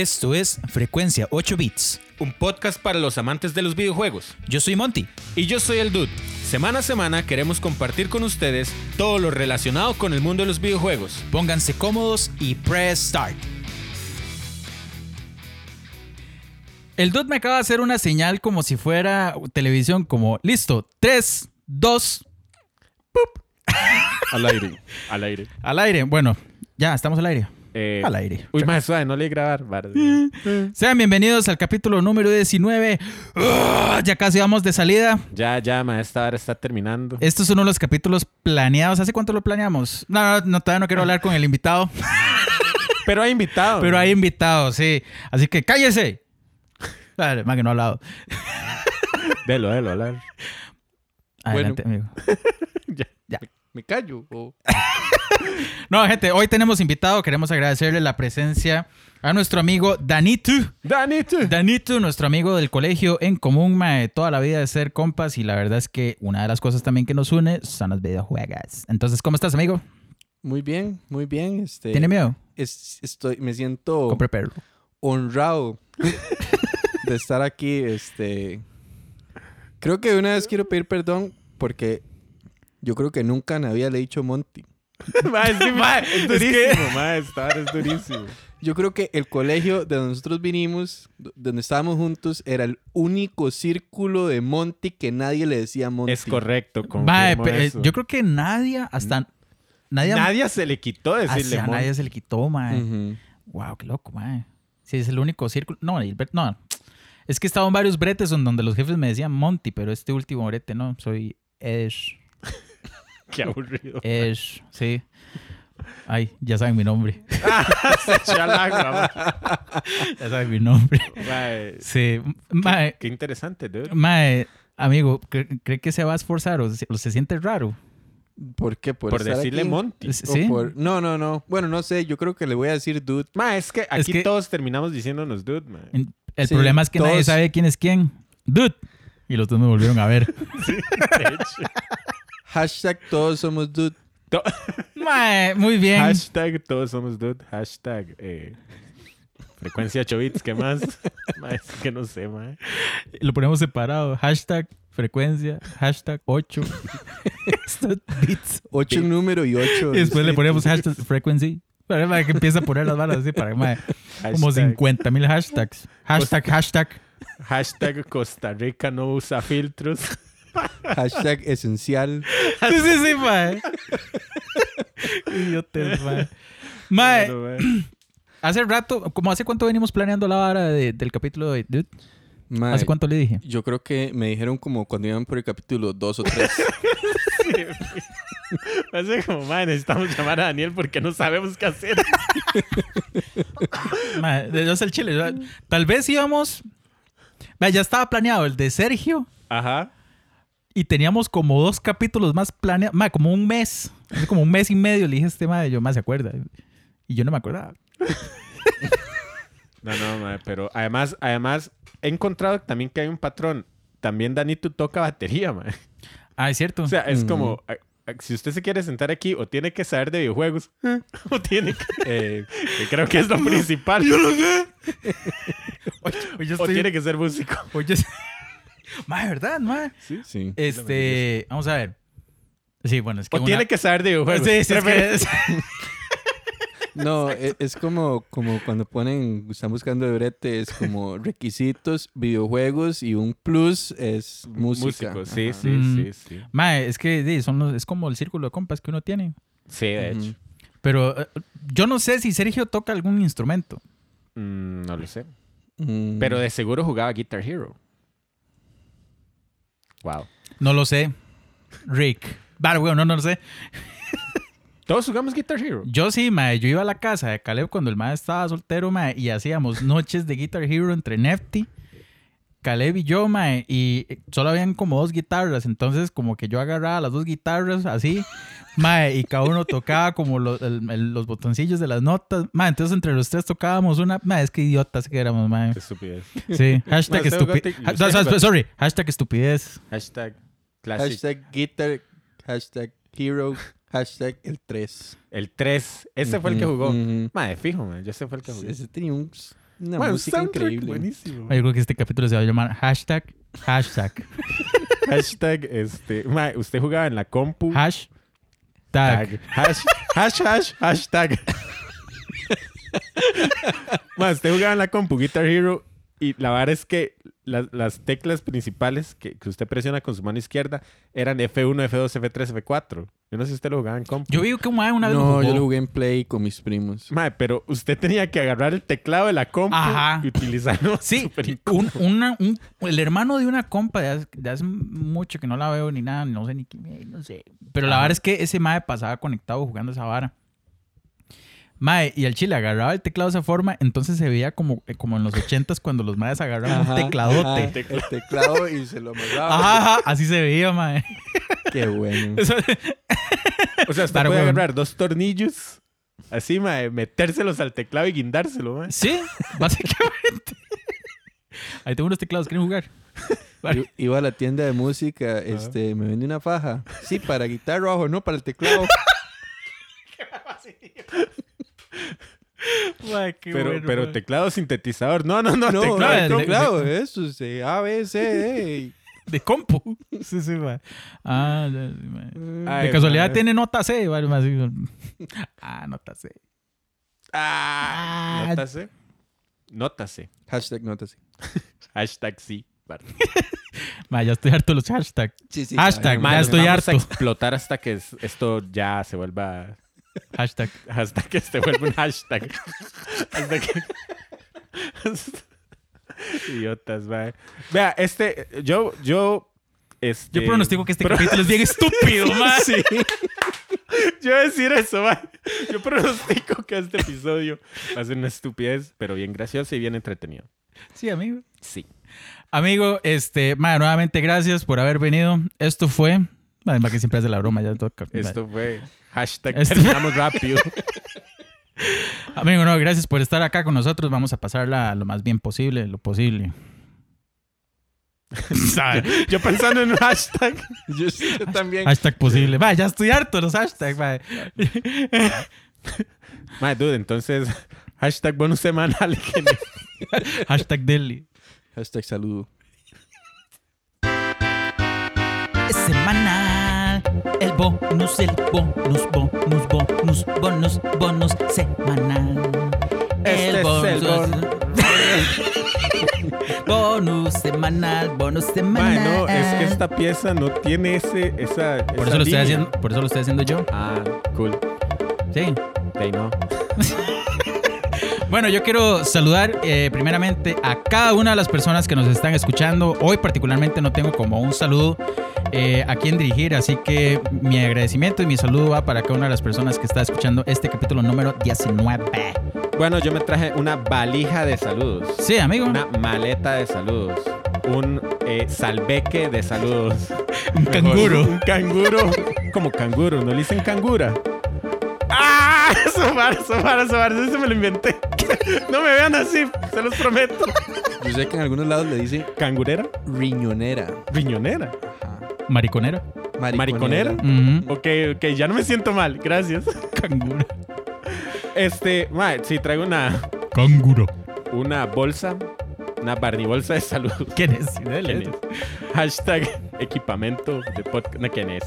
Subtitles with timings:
[0.00, 2.00] Esto es Frecuencia 8 Bits.
[2.20, 4.34] Un podcast para los amantes de los videojuegos.
[4.48, 5.06] Yo soy Monty.
[5.36, 6.08] Y yo soy el Dude.
[6.42, 10.58] Semana a semana queremos compartir con ustedes todo lo relacionado con el mundo de los
[10.58, 11.22] videojuegos.
[11.30, 13.36] Pónganse cómodos y press start.
[16.96, 21.46] El Dude me acaba de hacer una señal como si fuera televisión, como listo, 3,
[21.66, 22.24] 2,
[24.32, 25.46] Al aire, al aire.
[25.60, 26.02] al aire.
[26.04, 26.38] Bueno,
[26.78, 27.48] ya estamos al aire.
[27.72, 28.48] Eh, Al aire.
[28.52, 29.90] Uy, más suave, no le grabar.
[30.72, 32.98] Sean bienvenidos al capítulo número 19.
[33.36, 34.00] ¡Ah!
[34.04, 35.18] Ya casi vamos de salida.
[35.32, 37.16] Ya, ya, ma, esta hora está terminando.
[37.20, 38.98] Estos son uno de los capítulos planeados.
[38.98, 40.04] ¿Hace cuánto lo planeamos?
[40.08, 41.88] No, no, no, todavía no quiero hablar con el invitado.
[43.06, 43.80] Pero hay invitado.
[43.80, 45.02] Pero hay invitados, sí.
[45.30, 46.22] Así que cállese.
[47.16, 48.00] Más que no ha hablado.
[49.46, 50.22] Delo, delo, hablar.
[51.44, 52.04] Adelante, amigo.
[53.72, 54.26] Me, callo.
[54.30, 54.54] o-
[55.88, 57.22] No, gente, hoy tenemos invitado.
[57.22, 58.86] Queremos agradecerle la presencia
[59.22, 60.52] a nuestro amigo Danito.
[60.82, 61.38] Danito.
[61.48, 65.36] Danito, nuestro amigo del colegio en común, mae, toda la vida de ser compas.
[65.38, 68.00] Y la verdad es que una de las cosas también que nos une son los
[68.02, 68.84] videojuegos.
[68.88, 69.80] Entonces, ¿cómo estás, amigo?
[70.42, 71.60] Muy bien, muy bien.
[71.60, 72.36] Este, ¿Tiene miedo?
[72.56, 74.52] es- estoy, me siento Compre perro.
[75.00, 75.78] honrado
[77.06, 77.78] de estar aquí.
[77.84, 78.60] Este,
[79.80, 82.02] creo que de una vez quiero pedir perdón porque
[82.80, 84.64] yo creo que nunca me había le dicho Monty.
[85.32, 88.26] Ma, sí, ma, es durísimo, ma, hora es durísimo.
[88.62, 92.78] Yo creo que el colegio de donde nosotros vinimos, do- donde estábamos juntos, era el
[92.92, 96.12] único círculo de Monty que nadie le decía Monty.
[96.12, 96.82] Es correcto.
[97.06, 97.80] Eh, eso.
[97.80, 99.26] yo creo que nadie, hasta...
[99.88, 101.74] Nadie, Nadie se le quitó decirle hacia mon.
[101.74, 102.80] nadie se le quitó, mae.
[102.80, 103.16] Ujú.
[103.46, 104.44] Wow, qué loco, mae.
[104.84, 105.78] Sí, es el único círculo.
[105.82, 106.56] No, bre- no.
[107.26, 109.90] Es que he estado en varios bretes en donde los jefes me decían Monty, pero
[109.90, 112.19] este último brete no, soy Esh.
[113.34, 114.00] Qué aburrido.
[114.02, 115.02] Esh, sí.
[116.06, 117.22] Ay, ya saben mi nombre.
[118.04, 119.64] se echó al agua, ma.
[120.18, 121.00] Ya saben mi nombre.
[121.26, 122.20] Mae, Sí.
[122.50, 123.94] Mae, Qué interesante, dude.
[123.94, 127.74] mae, amigo, ¿cre- ¿cree que se va a esforzar o se, o se siente raro?
[128.56, 128.92] ¿Por qué?
[128.94, 129.70] Por, Por estar decirle aquí?
[129.70, 130.12] Monty.
[130.12, 130.44] Sí.
[130.48, 131.44] por- No, no, no.
[131.48, 132.04] Bueno, no sé.
[132.06, 133.26] Yo creo que le voy a decir dude.
[133.34, 135.78] Ma, es que aquí que- todos terminamos diciéndonos dude, ma.
[135.92, 138.10] El Sí, problema es que nadie sabe quién es quién.
[138.44, 138.74] Dude.
[139.28, 140.26] Y los dos me volvieron a ver.
[140.66, 141.70] De hecho.
[142.50, 143.94] Hashtag todos somos dude.
[144.28, 144.42] To-
[144.94, 146.00] Mae, muy bien.
[146.00, 147.44] Hashtag todos somos dude.
[147.50, 148.54] Hashtag eh,
[149.58, 150.42] frecuencia 8 bits.
[150.42, 150.80] ¿Qué más?
[151.40, 152.56] Ma, es que no sé, ma.
[153.20, 154.16] Lo ponemos separado.
[154.16, 155.58] Hashtag frecuencia.
[155.78, 156.62] Hashtag 8.
[158.26, 158.62] bits.
[158.70, 159.94] Ocho en número y ocho.
[159.94, 161.60] Y después le ponemos hashtag frequency.
[161.86, 163.76] Para mae, que empieza a poner las balas así para mae,
[164.22, 165.88] como Hashtag- 50 mil hashtags.
[166.04, 166.88] Hashtag, hashtag.
[167.40, 170.00] Hashtag Costa Rica no usa filtros.
[170.84, 172.24] Hashtag esencial.
[172.68, 173.60] Sí, sí, sí, mae.
[175.26, 176.28] Idiotes, mae.
[176.88, 177.56] Mae, ma.
[178.42, 181.86] hace rato, como hace cuánto venimos planeando la vara de- del capítulo de hoy, dude?
[182.48, 183.40] Mae, ¿Hace cuánto le dije?
[183.44, 186.50] Yo creo que me dijeron como cuando iban por el capítulo 2 o 3.
[188.92, 191.96] Hace como, ma, necesitamos llamar a Daniel porque no sabemos qué hacer.
[194.20, 195.16] Mae, de Dios el chile.
[195.68, 196.62] Tal vez íbamos.
[197.60, 199.92] Ya estaba planeado el de Sergio Ajá.
[200.80, 202.96] Y teníamos como dos capítulos más planeados.
[203.12, 203.92] Como un mes.
[204.10, 206.32] Hace como un mes y medio le dije a este madre, yo más se acuerda.
[207.06, 207.74] Y yo no me acordaba.
[209.82, 211.70] No, no, ma, pero además, además
[212.02, 213.66] he encontrado también que hay un patrón.
[214.00, 215.64] También Danito toca batería, ma.
[216.36, 216.82] Ah, es cierto.
[216.84, 217.76] O sea, es como, a-
[218.20, 220.70] si usted se quiere sentar aquí, o tiene que saber de videojuegos,
[221.30, 222.44] o tiene que, eh,
[222.78, 224.02] que creo que es lo principal.
[224.02, 224.66] Yo lo sé.
[226.44, 227.54] Yo O estoy- tiene que ser músico.
[227.74, 227.94] Oye,
[229.06, 229.92] mae, ¿verdad, mae?
[230.00, 230.20] Sí.
[230.24, 230.52] Sí.
[230.56, 231.96] Este, vamos a ver.
[232.84, 234.46] Sí, bueno, es que O una- tiene que saber de videojuegos.
[234.48, 235.18] Sí, sí, es que-
[236.94, 243.02] No, e- es, como, como cuando ponen, están buscando de brete, es como requisitos, videojuegos
[243.04, 245.12] y un plus es música.
[245.14, 245.58] Músico, sí, Ajá.
[245.60, 245.96] sí, Mm.
[245.96, 246.40] sí, sí.
[246.50, 249.34] Mae, es que sí, son los- es como el círculo de compas que uno tiene.
[249.68, 250.34] Sí, de hecho.
[250.80, 251.28] Pero eh,
[251.72, 253.80] yo no sé si Sergio toca algún instrumento.
[254.34, 255.24] Mm, no lo sé.
[255.78, 256.18] Mm.
[256.18, 257.76] Pero de seguro jugaba Guitar Hero.
[260.02, 260.26] Wow.
[260.58, 261.12] No lo sé.
[261.86, 262.36] Rick.
[262.58, 263.38] Vale, bueno, no, no lo sé.
[264.86, 265.82] Todos jugamos Guitar Hero.
[265.86, 266.58] Yo sí, mae.
[266.58, 269.82] Yo iba a la casa de Caleb cuando el mae estaba soltero, mae, y hacíamos
[269.82, 271.66] noches de Guitar Hero entre Nefty,
[272.62, 277.00] Caleb y yo, mae, y solo habían como dos guitarras, entonces como que yo agarraba
[277.00, 278.22] las dos guitarras así,
[278.76, 282.68] mae, y cada uno tocaba como lo- el- el- los botoncillos de las notas, mae,
[282.68, 285.72] entonces entre los tres tocábamos una, mae, es que idiotas que éramos, mae.
[285.72, 286.24] Qué estupidez.
[286.50, 287.78] Sí, hashtag Mae, estupidez.
[287.78, 289.80] Usted jugó- Sorry, hashtag estupidez.
[289.90, 290.36] Hashtag
[290.82, 291.10] Classic.
[291.12, 292.00] Hashtag guitar,
[292.46, 293.54] hashtag hero,
[293.90, 295.18] hashtag el 3.
[295.30, 296.08] El 3.
[296.14, 296.90] Ese fue el que jugó.
[296.90, 297.30] Ujú.
[297.32, 298.02] Madre, fijo, man.
[298.06, 298.68] Ese fue el que jugó.
[298.68, 299.30] Ese tenía un...
[299.80, 300.86] Una un música increíble.
[300.86, 301.42] Buenísimo.
[301.52, 303.24] Yo creo que este capítulo se va a llamar hashtag,
[303.60, 304.12] hashtag,
[305.08, 306.24] Hashtag, este.
[306.24, 307.72] mae, usted jugaba en la compu.
[307.72, 308.10] hashtag.
[308.90, 309.40] Tag.
[309.54, 309.78] Hash,
[310.14, 311.38] hash, hash, hashtag.
[314.16, 315.84] Más, usted jugaba en la compu Guitar Hero
[316.18, 317.14] y la verdad es que
[317.50, 320.82] las, las teclas principales que, que usted presiona con su mano izquierda
[321.12, 323.06] eran F1, F2, F3, F4.
[323.32, 324.26] Yo no sé si usted lo jugaba en compu.
[324.32, 325.42] Yo vi que un mae una vez lo No, jugó.
[325.44, 327.12] yo lo jugué en Play con mis primos.
[327.12, 330.20] Mae, pero usted tenía que agarrar el teclado de la compu Ajá.
[330.24, 330.98] y utilizarlo.
[331.00, 331.30] Sí,
[331.70, 335.56] un, una- un- el hermano de una compa de hace, de hace mucho que no
[335.56, 337.44] la veo ni nada, no sé ni quién, no sé.
[337.72, 340.34] Pero la verdad es que ese mae pasaba conectado jugando esa vara.
[341.82, 344.94] Mae, y el chile agarraba el teclado de esa forma, entonces se veía como, eh,
[344.94, 347.48] como en los ochentas cuando los maes agarraban Ajá, un tecladote.
[347.48, 349.54] ajá, el teclado y se lo amarraba.
[349.54, 351.02] Ajá, ajá, así se veía, mae.
[351.72, 352.40] Qué bueno.
[352.40, 352.54] Eso-
[353.88, 354.54] O sea, Para puede huevón.
[354.58, 355.80] agarrar dos tornillos
[356.30, 358.92] así, mae, metérselos al teclado y guindárselo, mae.
[358.92, 359.18] sí,
[359.58, 360.54] básicamente.
[361.86, 362.84] Ahí tengo unos teclados, ¿quieren jugar?
[363.96, 366.84] Iba a la tienda de música, este, me vende una faja.
[367.04, 368.86] Sí, para guitarra ojo, no para el teclado.
[373.40, 374.12] Qué Pero, bueno, pero mae.
[374.12, 375.24] teclado sintetizador.
[375.24, 376.28] No, no, no, No, teclado.
[376.28, 378.92] no, de teclado, eso, sí, A, B, C, D.
[379.26, 379.96] De compu.
[380.22, 380.80] Sí, sí, mae.
[381.24, 382.68] Ah, ya, sí, mae.
[382.68, 384.56] Ay, De casualidad tiene nota C, vale, más así.
[385.60, 386.30] Ah, nota C.
[387.32, 388.46] Ah, Ah.
[388.50, 388.88] nótase.
[389.70, 390.30] Nótase.
[390.48, 391.16] Hashtag notas.
[391.94, 392.66] Hashtag sí.
[394.08, 395.34] Ma, ya estoy harto de los hashtags.
[395.48, 395.76] Sí, sí.
[395.76, 396.90] Hashtag, ma, ya estoy vamos a harto.
[396.90, 399.76] explotar hasta que es- esto ya se vuelva.
[400.36, 400.70] Hashtag.
[400.88, 402.50] Hasta que se vuelva un hashtag.
[403.32, 403.82] hasta que.
[406.48, 407.34] Idiotas, mae.
[407.72, 408.48] Vea, este.
[408.62, 408.92] Yo.
[409.02, 409.46] Yo.
[410.00, 412.56] Este, Yo pronostico que este pro- capítulo es bien estúpido, ma.
[412.64, 412.74] Sí.
[414.22, 415.18] Yo decir eso, mae.
[415.70, 417.58] Yo pronostico que este episodio
[417.96, 420.44] va a ser una estupidez, pero bien gracioso y bien entretenido.
[420.94, 421.42] Sí, amigo.
[421.60, 421.86] Sí.
[422.50, 425.38] Amigo, este, ma, nuevamente gracias por haber venido.
[425.58, 426.20] Esto fue.
[426.64, 428.06] Además que siempre hace la broma, ya toca.
[428.12, 428.80] Esto fue
[429.10, 430.58] hashtag Esto- terminamos rápido.
[432.34, 434.10] Amigo, no, gracias por estar acá con nosotros.
[434.10, 436.52] Vamos a pasarla lo más bien posible, lo posible.
[439.28, 440.54] Yo pensando en un hashtag.
[440.88, 441.06] Yo,
[441.52, 441.84] también.
[441.84, 442.58] Hashtag posible.
[442.58, 443.98] Va, ya estoy harto de los hashtags.
[446.60, 447.48] Mae, dude, entonces,
[447.98, 449.18] hashtag bonus semanal.
[450.48, 451.26] Hashtag Deli.
[451.74, 452.48] Hashtag saludo.
[455.72, 456.69] semanal.
[457.40, 462.50] El bonus, el bonus, bonus, bonus, bonus, bonus semanal.
[463.24, 463.62] Este es el
[466.66, 469.04] bonus semanal, bonus semanal.
[469.04, 471.84] no, es que esta pieza no tiene ese, esa.
[471.86, 473.64] por esa eso lo estoy haciendo, por eso lo estoy haciendo yo.
[473.72, 473.94] Ah,
[474.36, 474.58] cool.
[475.32, 475.54] Sí.
[475.94, 476.30] De no.
[478.30, 482.32] Bueno, yo quiero saludar eh, primeramente a cada una de las personas que nos están
[482.32, 482.96] escuchando.
[483.00, 484.96] Hoy particularmente no tengo como un saludo
[485.50, 489.24] eh, a quien dirigir, así que mi agradecimiento y mi saludo va para cada una
[489.24, 492.04] de las personas que está escuchando este capítulo número 19.
[492.78, 495.08] Bueno, yo me traje una valija de saludos.
[495.18, 495.66] Sí, amigo.
[495.66, 497.18] Una maleta de saludos.
[497.66, 499.94] Un eh, salveque de saludos.
[500.54, 501.22] Un Mejor, canguro.
[501.22, 502.10] Un canguro.
[502.52, 504.14] Como canguro, ¿no le dicen cangura?
[505.08, 505.59] ¡Ah!
[505.94, 507.12] Sofar, sofar, sofar.
[507.12, 507.96] Eso me lo inventé.
[508.70, 510.44] No me vean así, se los prometo.
[511.04, 512.86] Yo sé que en algunos lados le dicen ¿Cangurera?
[513.06, 513.86] riñonera.
[514.12, 514.70] ¿Riñonera?
[515.02, 515.18] Ajá.
[515.48, 516.02] Mariconera.
[516.40, 517.12] ¿Mariconera?
[517.12, 517.72] Ujú.
[517.72, 519.64] Ok, ok, ya no me siento mal, gracias.
[520.00, 520.46] Canguro.
[521.54, 523.20] Este, mae, sí, traigo una,
[523.52, 524.06] Canguro.
[524.52, 525.34] una bolsa,
[526.00, 527.12] una Barney bolsa de salud.
[527.36, 527.66] ¿Quién es?
[527.74, 528.94] Sí, dele, ¿Quién es?
[528.94, 529.48] Hashtag
[529.80, 531.16] equipamiento de podcast.
[531.20, 531.64] No, ¿quién es?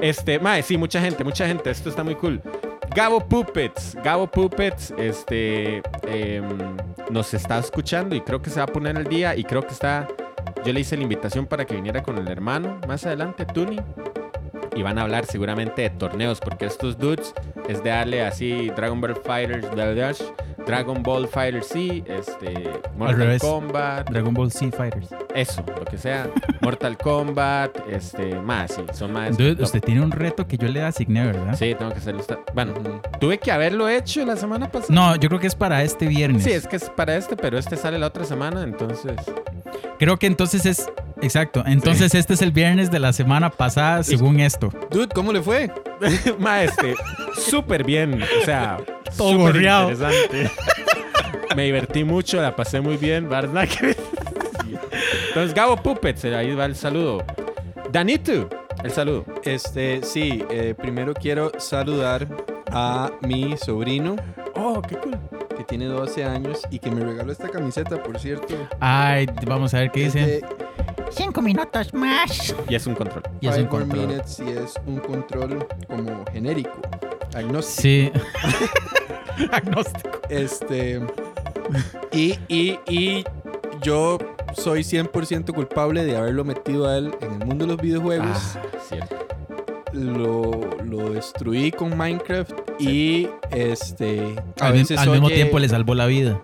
[0.00, 1.70] Este, mae, sí, mucha gente, mucha gente.
[1.70, 2.40] Esto está muy cool.
[2.94, 3.96] Gabo Puppets.
[4.02, 6.76] Gabo Puppets, este, em,
[7.10, 9.72] nos está escuchando y creo que se va a poner al día y creo que
[9.72, 10.08] está...
[10.64, 13.80] Yo le hice la invitación para que viniera con el hermano más adelante, Tuni.
[14.74, 17.34] Y van a hablar seguramente de torneos, porque estos dudes
[17.68, 19.92] es de darle así Dragon Ball Fighters, blah,
[20.66, 22.54] Dragon Ball Fighter C, este,
[22.96, 23.42] Mortal revés.
[23.42, 25.08] Kombat, Dragon Ball Z Fighters.
[25.34, 26.30] eso, lo que sea.
[26.60, 29.36] Mortal Kombat, este, más, sí, son más.
[29.36, 31.54] Dude, usted tiene un reto que yo le asigné, ¿verdad?
[31.56, 32.22] Sí, tengo que hacerlo.
[32.54, 32.74] Bueno,
[33.20, 34.94] tuve que haberlo hecho la semana pasada.
[34.94, 36.44] No, yo creo que es para este viernes.
[36.44, 39.16] Sí, es que es para este, pero este sale la otra semana, entonces.
[39.98, 40.90] Creo que entonces es.
[41.20, 41.62] Exacto.
[41.66, 44.61] Entonces este es el viernes de la semana pasada, según esto.
[44.90, 45.70] Dude, ¿cómo le fue?
[46.38, 46.94] Ma, este,
[47.36, 48.22] súper bien.
[48.22, 48.78] O sea,
[49.16, 49.90] Todo gorreado.
[49.90, 50.50] interesante.
[51.56, 53.68] Me divertí mucho, la pasé muy bien, ¿verdad?
[55.28, 57.24] Entonces, Gabo Puppets, ahí va el saludo.
[57.90, 58.48] Danito,
[58.82, 59.24] el saludo.
[59.44, 62.26] Este, sí, eh, primero quiero saludar
[62.70, 64.16] a mi sobrino
[64.54, 65.18] Oh, qué cool.
[65.56, 68.54] que tiene 12 años y que me regaló esta camiseta, por cierto.
[68.80, 70.42] Ay, vamos a ver qué dice.
[71.14, 72.54] Cinco minutos más.
[72.68, 73.22] Y es un control.
[73.40, 74.06] Y es un Five control.
[74.08, 76.80] Minutes y es un control como genérico,
[77.34, 77.82] agnóstico.
[77.82, 78.12] Sí.
[79.52, 80.20] Agnóstico.
[80.28, 81.00] Este.
[82.12, 83.24] Y, y, y
[83.82, 84.18] yo
[84.54, 88.28] soy 100% culpable de haberlo metido a él en el mundo de los videojuegos.
[88.56, 89.16] Ah, cierto.
[89.92, 90.50] Lo,
[90.84, 94.36] lo destruí con Minecraft y este.
[94.60, 96.40] A Al, mi- veces al mismo oye- tiempo le salvó la vida.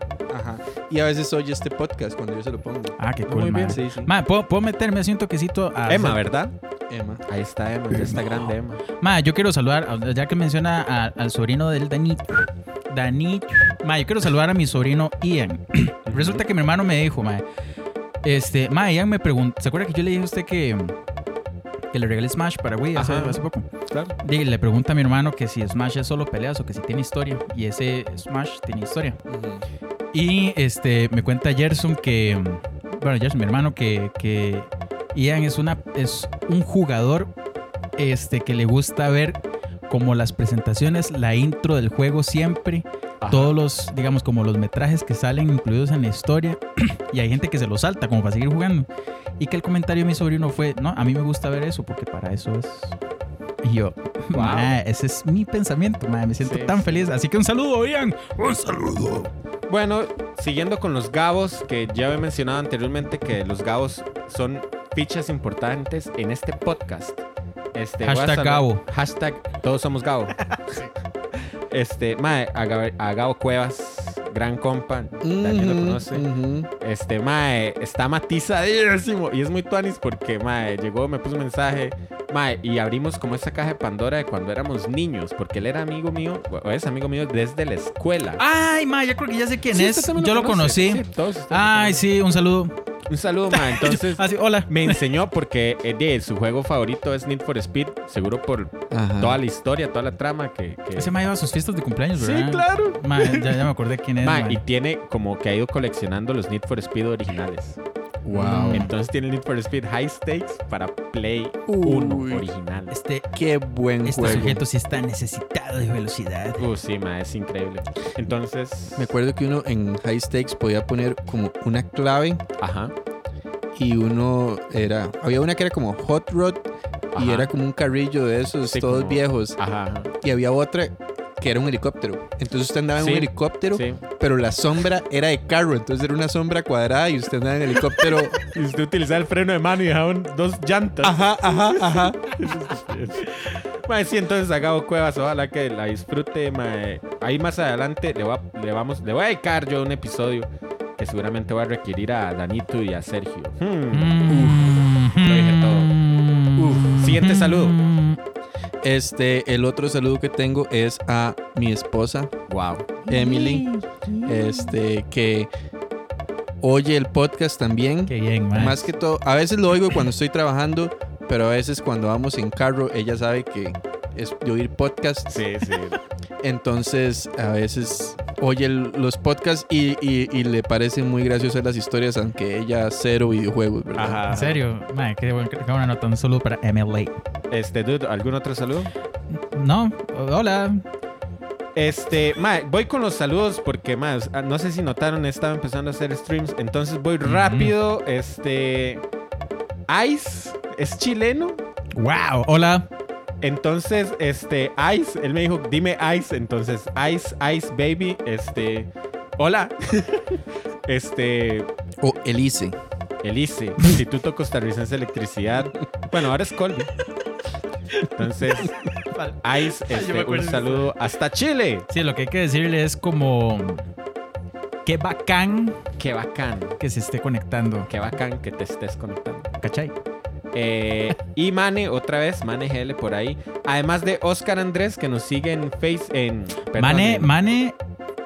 [0.90, 2.80] Y a veces oye este podcast cuando yo se lo pongo.
[2.98, 3.52] Ah, qué Muy cool, bien.
[3.52, 3.70] man.
[3.70, 4.00] Sí, sí.
[4.06, 6.50] Ma, ¿puedo, puedo meterme así un toquecito a Emma, hacer- ¿verdad?
[6.90, 7.16] Emma.
[7.30, 8.74] Ahí está Emma, ya está grande Emma.
[9.02, 12.16] Ma, yo quiero saludar, ya que menciona a- al sobrino del Dani.
[12.94, 13.40] Dani.
[13.84, 15.60] Ma, yo quiero saludar a mi sobrino Ian.
[16.14, 17.38] Resulta que mi hermano me dijo, ma.
[18.24, 19.60] Este, ma, Ian me preguntó.
[19.60, 20.74] ¿Se acuerda que yo le dije a usted que,
[21.92, 23.62] que le regalé Smash para Wii hace, poco?
[23.90, 24.08] Claro.
[24.28, 26.80] Y le pregunta a mi hermano que si Smash es solo peleas o que si
[26.80, 27.38] tiene historia.
[27.54, 29.14] Y ese Smash tiene historia.
[30.12, 32.40] Y este, me cuenta Gerson que,
[33.00, 34.60] bueno, Gerson, mi hermano, que, que
[35.14, 37.28] Ian es, una, es un jugador
[37.98, 39.34] este, que le gusta ver
[39.90, 42.84] como las presentaciones, la intro del juego siempre,
[43.20, 43.30] Ajá.
[43.30, 46.58] todos los, digamos, como los metrajes que salen incluidos en la historia.
[47.12, 48.86] y hay gente que se lo salta como para seguir jugando.
[49.38, 51.82] Y que el comentario de mi sobrino fue, no, a mí me gusta ver eso
[51.82, 52.66] porque para eso es...
[53.70, 53.92] Y yo,
[54.30, 54.42] Wow.
[54.42, 56.82] "Ma, ese es mi pensamiento, ma, me siento Sí, tan sí.
[56.84, 57.08] feliz.
[57.08, 58.14] Así que un saludo, Ian.
[58.36, 59.22] Un saludo.
[59.70, 60.02] Bueno,
[60.40, 64.60] siguiendo con los gabos, que ya he mencionado anteriormente que los gabos son
[64.94, 67.10] fichas importantes en este podcast.
[67.74, 68.82] Este, Hashtag Gabo.
[68.94, 70.26] Hashtag todos somos Gabo.
[71.70, 74.07] Este, mae, a, Gab- a Gabo Cuevas,
[74.38, 76.14] gran compa, Daniel lo conoce.
[76.86, 79.30] Este, mae, está matizadísimo.
[79.32, 81.90] Y es muy tuanis porque, mae, llegó, me puso un mensaje.
[82.32, 85.34] Mae, y abrimos como esa caja de Pandora de cuando éramos niños.
[85.36, 88.36] Porque él era amigo mío, o es amigo mío desde la escuela.
[88.38, 90.06] Ay, ma, yo creo que ya sé quién Sí, es.
[90.22, 90.92] Yo lo conocí.
[90.92, 92.68] Sí, todos ustedes lo Ay, sí, un saludo.
[93.10, 93.72] Un saludo, mae.
[93.80, 94.64] Entonces, sí, hola.
[94.68, 97.86] me enseñó porque eh, de, su juego favorito es Need for Speed.
[98.06, 99.20] Seguro por Ajá.
[99.20, 100.76] toda la historia, toda la trama que.
[100.88, 102.50] que- Ese ma iba a sus fiestas de cumpleaños, Sí, ¿verdad?
[102.50, 102.92] claro.
[103.06, 104.26] Ma, ya, ya me acordé quién es.
[104.26, 104.40] Ma.
[104.50, 107.78] y tiene como que ha ido coleccionando los Need for Speed originales.
[108.24, 108.72] Wow.
[108.74, 112.32] Entonces tiene el Need for Speed High Stakes para Play 1 Uy.
[112.32, 112.86] original.
[112.90, 114.40] Este, Qué buen este juego.
[114.40, 116.54] sujeto sí está necesitado de velocidad.
[116.60, 117.80] Uh, sí, ma, es increíble.
[118.16, 122.90] Entonces, Me acuerdo que uno en High Stakes podía poner como una clave ajá,
[123.78, 125.10] y uno era.
[125.22, 126.54] Había una que era como Hot Rod
[127.20, 129.56] y era como un carrillo de esos, Sí, todos como- viejos.
[129.58, 130.02] ajá, ajá.
[130.22, 130.88] Y había otra
[131.40, 132.28] que era un helicóptero.
[132.38, 133.94] Entonces usted andaba en Sí, un helicóptero, Sí.
[134.20, 135.74] pero la sombra era de carro.
[135.74, 138.18] Entonces era una sombra cuadrada y usted andaba en helicóptero.
[138.54, 141.06] Y usted utilizaba el freno de mano y dejaban dos llantas.
[141.06, 142.12] ajá, ajá, ajá.
[143.88, 147.00] Mae, sí, entonces a Gabo Cuevas, ojalá que la disfrute, mae.
[147.22, 150.46] Ahí más adelante le, voy a, le, vamos, le voy a dedicar yo un episodio
[150.98, 153.42] que seguramente va a requerir a Danito y a Sergio.
[153.60, 153.64] Hmm.
[153.64, 155.28] Mm.
[155.28, 156.68] lo dije todo.
[156.68, 157.04] Uf.
[157.06, 157.68] Siguiente saludo.
[158.84, 162.76] Este, el otro saludo que tengo es a mi esposa, Wow.
[163.08, 163.68] Emily,
[164.30, 165.48] este, que
[166.60, 168.06] oye el podcast también.
[168.06, 168.48] Qué bien.
[168.48, 170.96] Más que todo, a veces lo oigo cuando estoy trabajando,
[171.28, 173.72] pero a veces cuando vamos en carro, ella sabe que
[174.16, 175.28] es de oír podcast.
[175.30, 175.72] Sí, sí.
[176.44, 181.76] Entonces, a veces oye el- los podcasts y, y- y le parecen muy graciosas las
[181.76, 184.04] historias, aunque ella cero videojuegos, ¿verdad?
[184.04, 184.30] Ajá.
[184.30, 186.06] En serio, ma, qué, buen- qué buena nota.
[186.06, 187.04] Un saludo para MLA.
[187.50, 188.82] Este, dude, ¿algún otro saludo?
[189.64, 189.90] No,
[190.30, 190.74] hola.
[191.74, 195.94] Este, mae, voy con los saludos porque, más, no sé si notaron, estaba empezando a
[195.94, 198.04] hacer streams, entonces voy rápido.
[198.06, 198.98] Este,
[200.06, 201.48] Ice es chileno,
[201.94, 202.88] Wow, hola.
[203.40, 208.86] Entonces, este, Ice, él me dijo, dime Ice, entonces, Ice, Ice Baby, este,
[209.38, 209.68] hola,
[210.88, 211.64] este,
[212.02, 212.70] O Elise.
[213.24, 215.66] Elise, Instituto Costarricense de Electricidad,
[216.12, 216.84] bueno, ahora es Colby.
[218.02, 218.54] Entonces,
[219.58, 221.80] Ice, este, un saludo hasta Chile.
[221.90, 223.58] Sí, lo que hay que decirle es como...
[224.84, 226.60] Qué bacán Qué bacán.
[226.78, 227.86] que se esté conectando.
[227.88, 229.42] Qué bacán que te estés conectando.
[229.60, 229.90] ¿Cachai?
[230.54, 233.36] Eh, y Mane, otra vez, Mane GL por ahí.
[233.66, 236.04] Además de Oscar Andrés, que nos sigue en Face.
[236.12, 237.74] En, perdón, Mane, en- Mane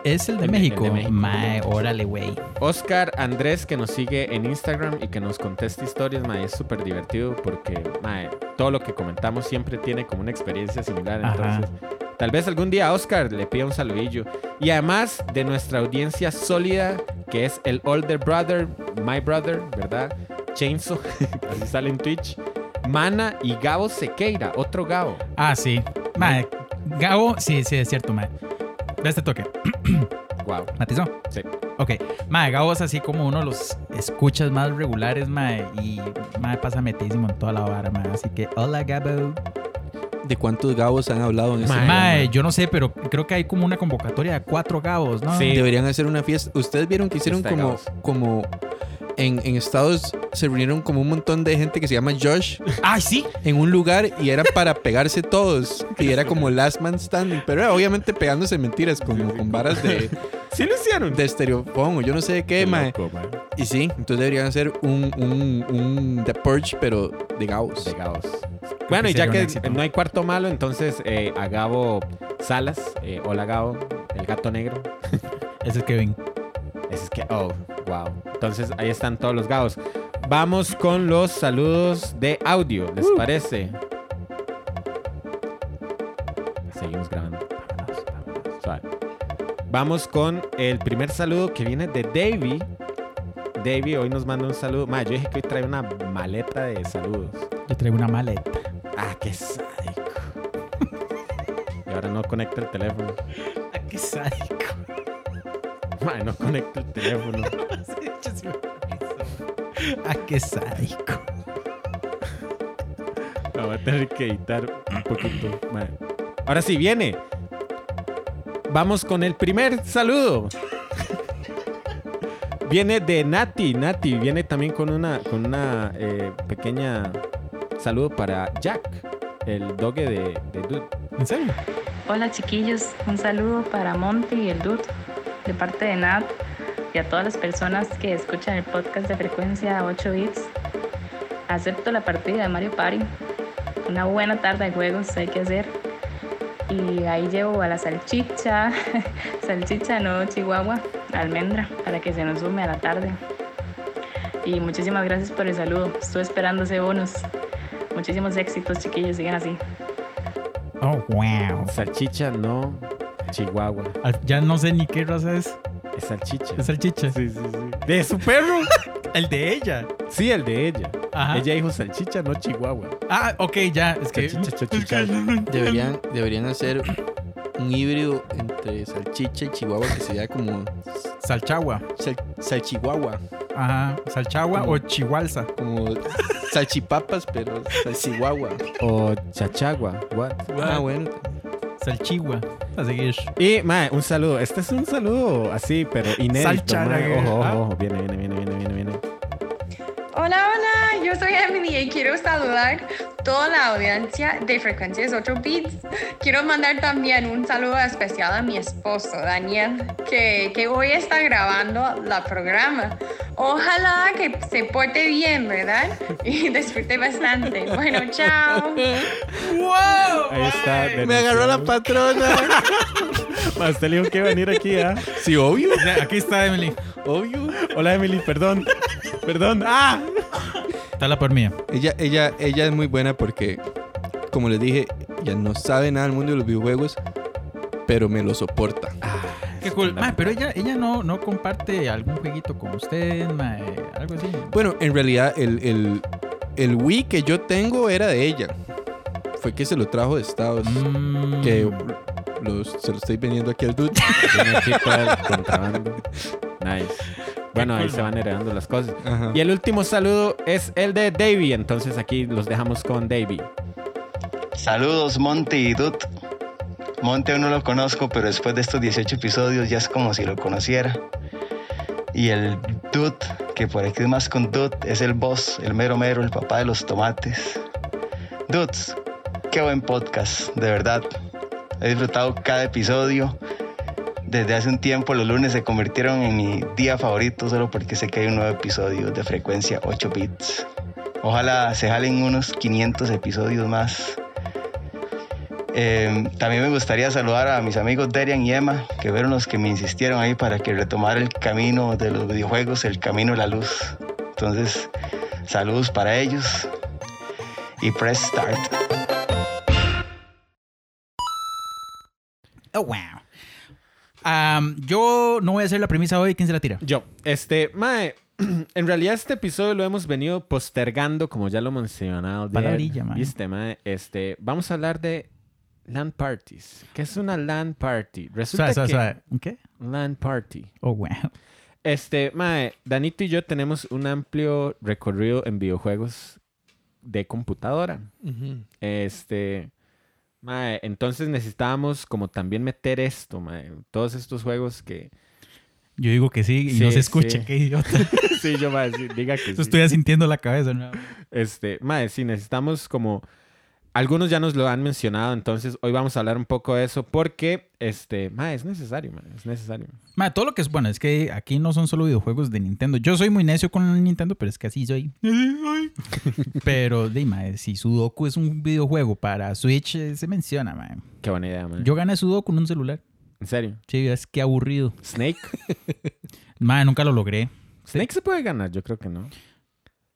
[0.04, 0.84] es el de El México.
[0.84, 1.12] el de México.
[1.12, 2.32] Mae, órale, güey.
[2.60, 6.26] Oscar Andrés, que nos sigue en Instagram y que nos contesta historias.
[6.26, 10.82] Mae, es súper divertido porque mae, todo lo que comentamos siempre tiene como una experiencia
[10.82, 11.24] similar.
[11.24, 11.34] Ajá.
[11.60, 11.70] Entonces,
[12.18, 14.24] tal vez algún día Oscar le pida un saludillo.
[14.60, 16.96] Y además de nuestra audiencia sólida,
[17.30, 18.68] que es el Older Brother,
[19.04, 20.14] My Brother, ¿verdad?
[20.54, 20.99] Chainsaw,
[21.50, 22.37] así sale en Twitch.
[22.88, 25.16] Mana y Gabo Sequeira, otro Gabo.
[25.37, 25.80] Ah, sí.
[26.16, 26.49] Mae,
[26.99, 28.28] Gabo, sí, sí, es cierto, mae.
[29.02, 29.44] De este toque.
[30.44, 30.66] Wow.
[30.76, 31.04] ¿Matizó?
[31.30, 31.40] Sí.
[31.78, 31.92] Ok.
[32.28, 35.64] Mae, Gabo es así como uno de los escuchas más regulares, mae.
[35.80, 36.00] Y
[36.40, 38.09] mae pasa metidísimo en toda la vara, mae.
[38.12, 39.35] Así que, hola, Gabo.
[40.25, 41.87] ¿De cuántos gabos han hablado en este Mae.
[41.87, 45.37] Mae, yo no sé, pero creo que hay como una convocatoria de cuatro Gabos, ¿no?
[45.38, 45.54] Sí.
[45.54, 46.50] Deberían hacer una fiesta.
[46.54, 47.82] Ustedes vieron que hicieron como, gabos.
[48.02, 48.42] como
[49.16, 53.00] en, en Estados se reunieron como un montón de gente que se llama Josh ¡Ay,
[53.00, 53.25] sí!
[53.45, 55.87] en un lugar y era para pegarse todos.
[55.99, 57.42] Y era como Last Man Standing.
[57.47, 60.09] Pero era obviamente pegándose mentiras, como con varas de,
[60.52, 61.14] Sí lo hicieron.
[61.14, 62.87] de estereofón o yo no sé de qué, Qué mae.
[62.87, 63.25] loco, mae.
[63.57, 67.85] Y sí, entonces deberían hacer un, un, un The Purge, pero de gabos.
[67.85, 68.25] De Gabos.
[68.88, 69.69] Bueno, y ya que éxito.
[69.71, 72.00] no hay cuarto malo, entonces eh, a Gabo
[72.40, 72.78] Salas.
[73.02, 73.78] eh, hola Gabo,
[74.14, 74.83] el gato negro.
[75.64, 76.14] Ese es Kevin.
[76.92, 77.49] Es que, oh,
[77.87, 78.12] wow.
[78.26, 79.78] Entonces ahí están todos los Gabos.
[80.28, 83.70] Vamos con los saludos de audio, ¿les parece?
[86.75, 87.38] Seguimos grabando.
[87.76, 88.82] Vámonos, vámonos, suave.
[89.70, 92.62] Vamos con el primer saludo que viene de Davey.
[93.64, 94.87] Davey hoy nos manda un saludo.
[94.87, 97.30] Ma, yo dije que hoy trae una maleta de saludos.
[97.68, 98.50] Yo traigo una maleta.
[98.99, 100.02] Ah, qué sádico.
[101.87, 103.14] y ahora no conecta el teléfono.
[103.72, 105.01] ¡Ah, qué sádico!
[106.02, 107.38] No conecta el teléfono.
[110.04, 111.23] ¡Ah, qué sádico!
[113.54, 115.61] La voy a tener que editar un poquito.
[115.73, 115.87] ma.
[116.44, 117.16] Ahora sí, viene.
[118.71, 120.49] Vamos con el primer saludo.
[122.68, 123.75] viene de Nati.
[123.75, 127.12] Nati viene también con una, con una eh, pequeña
[127.78, 128.90] saludo para Jack,
[129.47, 130.88] el doge de, de Dude.
[131.16, 131.52] ¿En serio?
[132.09, 134.82] Hola chiquillos, un saludo para Monty y el Dude
[135.46, 136.25] de parte de Nat
[136.94, 140.42] y a todas las personas que escuchan el podcast de frecuencia 8 bits.
[141.49, 143.00] Acepto la partida de Mario Party.
[143.88, 145.66] Una buena tarde de juegos hay que hacer.
[146.68, 148.72] Y ahí llevo a la salchicha,
[149.46, 150.80] salchicha no chihuahua,
[151.12, 153.11] almendra, para que se nos sume a la tarde.
[154.44, 155.92] Y muchísimas gracias por el saludo.
[156.00, 157.12] Estoy esperando ese bonus.
[157.94, 159.16] Muchísimos éxitos, chiquillos.
[159.16, 159.57] Sigan así.
[160.81, 161.68] Oh, wow.
[161.68, 162.74] Salchicha, no.
[163.30, 163.85] Chihuahua.
[164.24, 165.54] Ya no sé ni qué raza es.
[165.96, 166.54] Es salchicha.
[166.58, 167.11] Es salchicha.
[167.12, 167.58] Sí, sí, sí.
[167.87, 168.61] ¿De su perro?
[169.14, 169.87] El de ella.
[170.08, 170.90] Sí, el de ella.
[171.12, 171.37] Ajá.
[171.37, 172.88] Ella dijo salchicha, no chihuahua.
[173.11, 173.92] Ah, ok, ya.
[174.00, 174.28] Es que.
[174.30, 175.04] Salchicha, chochicha.
[175.52, 176.82] Deberían, deberían hacer
[177.58, 180.64] un híbrido entre salchicha y chihuahua que sería como
[181.26, 181.82] Salchagua.
[181.98, 183.18] sal- salchihuahua.
[183.54, 183.96] Ajá.
[184.08, 185.44] Salchagua o chihualza.
[185.44, 185.94] Como
[186.52, 188.48] salchipapas, pero salchihuahua.
[188.80, 190.00] O chachagua.
[190.16, 190.32] What?
[190.62, 191.11] Ah, bueno.
[191.85, 192.40] Salchigua.
[192.77, 193.14] A seguir.
[193.38, 194.38] Y, mae, un saludo.
[194.38, 196.49] Este es un saludo así, pero inédito.
[196.49, 197.09] Salcha, mae.
[197.09, 197.53] la- Ojo, ah.
[197.55, 197.77] ojo, ojo.
[197.77, 198.91] Viene, viene, viene, viene, viene, viene.
[201.74, 202.87] Y quiero saludar
[203.24, 205.74] toda la audiencia de Frecuencias 8 Beats.
[206.20, 212.02] Quiero mandar también un saludo especial a mi esposo, Daniel, que, que hoy está grabando
[212.04, 212.98] la programa.
[213.37, 215.98] Ojalá que se porte bien, ¿verdad?
[216.24, 217.64] Y disfrute bastante.
[217.74, 218.74] Bueno, chao.
[220.30, 220.88] Ahí está.
[221.06, 222.37] Me agarró la patrona.
[223.80, 224.94] Le dijo que venir aquí, ¿ah?
[225.22, 225.70] Sí, obvio.
[226.00, 226.74] Aquí está Emily.
[227.06, 227.48] Obvio.
[227.74, 228.66] Hola, Emily, perdón.
[229.24, 229.64] Perdón.
[229.66, 230.00] ¡Ah!
[231.02, 231.52] Está la por mía.
[231.72, 233.58] Ella, ella, ella es muy buena porque,
[234.30, 234.86] como les dije,
[235.20, 236.94] ella no sabe nada del mundo de los videojuegos,
[237.88, 238.90] pero me lo soporta.
[239.60, 239.94] Qué cool.
[239.94, 244.28] Ma, pero ella, ella no, no comparte algún jueguito con usted, ma, eh, algo así.
[244.52, 246.02] Bueno, en realidad, el, el,
[246.54, 248.54] el Wii que yo tengo era de ella.
[249.40, 250.68] Fue que se lo trajo de Estados.
[250.70, 251.40] Mm.
[251.40, 251.68] Que
[252.44, 253.90] los- se lo estoy vendiendo aquí al dude.
[255.28, 255.96] Contrabando.
[256.64, 256.94] Nice.
[257.54, 258.94] Bueno, ahí se van heredando las cosas.
[259.04, 259.32] Ajá.
[259.34, 261.52] Y el último saludo es el de Davey.
[261.52, 263.40] Entonces aquí los dejamos con Davey.
[264.54, 266.04] Saludos Monte y Dut.
[267.02, 270.24] Monte aún no lo conozco, pero después de estos 18 episodios ya es como si
[270.24, 270.96] lo conociera.
[272.14, 272.56] Y el
[272.92, 276.30] Dut, que por aquí es más con Dut, es el boss, el mero mero, el
[276.30, 277.58] papá de los tomates.
[278.48, 278.94] Duts,
[279.50, 281.02] qué buen podcast, de verdad.
[281.80, 283.36] He disfrutado cada episodio.
[284.33, 288.07] Desde hace un tiempo los lunes se convirtieron en mi día favorito solo porque sé
[288.09, 290.66] que hay un nuevo episodio de frecuencia 8 bits.
[291.23, 294.16] Ojalá se jalen unos 500 episodios más.
[295.75, 299.59] Eh, también me gustaría saludar a mis amigos Derian y Emma, que fueron los que
[299.59, 303.49] me insistieron ahí para que retomara el camino de los videojuegos, el camino de la
[303.49, 303.99] luz.
[304.31, 304.88] Entonces,
[305.47, 306.66] saludos para ellos
[307.83, 308.59] y press start.
[312.73, 313.23] Oh, wow.
[314.87, 316.35] Yo no voy a hacer la premisa hoy.
[316.35, 316.78] ¿Quién se la tira?
[316.82, 318.14] Yo, este, Mae,
[318.74, 322.50] en realidad este episodio lo hemos venido postergando, como ya lo he mencionado.
[322.50, 323.18] Palabrilla, mae.
[323.18, 325.30] Viste, Mae, este, vamos a hablar de
[325.85, 326.85] LAN parties.
[326.92, 328.28] ¿Qué es una LAN party?
[328.28, 328.92] Resulta Suave, suave, que...
[328.92, 329.22] suave.
[329.30, 329.58] ¿Un ¿Qué?
[329.80, 330.66] LAN party.
[330.80, 331.08] Oh, wow.
[331.85, 336.38] Este, mae, Danito y yo tenemos un amplio recorrido en videojuegos
[337.02, 338.00] de computadora.
[338.80, 339.70] Este,
[340.42, 345.11] mae, entonces necesitábamos como también meter esto, mae, todos estos juegos que...
[345.96, 347.38] Yo digo que sí y Sí, no se escucha.
[347.40, 347.44] sí.
[347.46, 347.88] Qué idiota.
[348.40, 349.62] sí, yo, mae, sí, diga que Eso sí.
[349.62, 350.74] estoy sintiendo la cabeza.
[350.74, 350.90] ¿no?
[351.31, 353.22] Este, mae, sí, necesitamos como...
[353.94, 357.02] Algunos ya nos lo han mencionado, entonces hoy vamos a hablar un poco de eso
[357.02, 359.87] porque, este, mae, es necesario, mae, es necesario.
[360.16, 362.96] Ma, todo lo que es bueno es que aquí no son solo videojuegos de Nintendo.
[362.96, 365.12] Yo soy muy necio con Nintendo, pero es que así soy.
[366.64, 370.96] pero, dime, si Sudoku es un videojuego para Switch, eh, se menciona, ma.
[371.20, 371.83] Qué buena idea, mae.
[371.85, 373.00] Yo gané Sudoku en un celular.
[373.40, 373.76] En serio.
[373.88, 374.94] Sí, es que aburrido.
[375.05, 375.37] Snake.
[376.61, 377.48] Ma, nunca lo logré.
[377.85, 379.28] Snake se puede ganar, yo creo que no.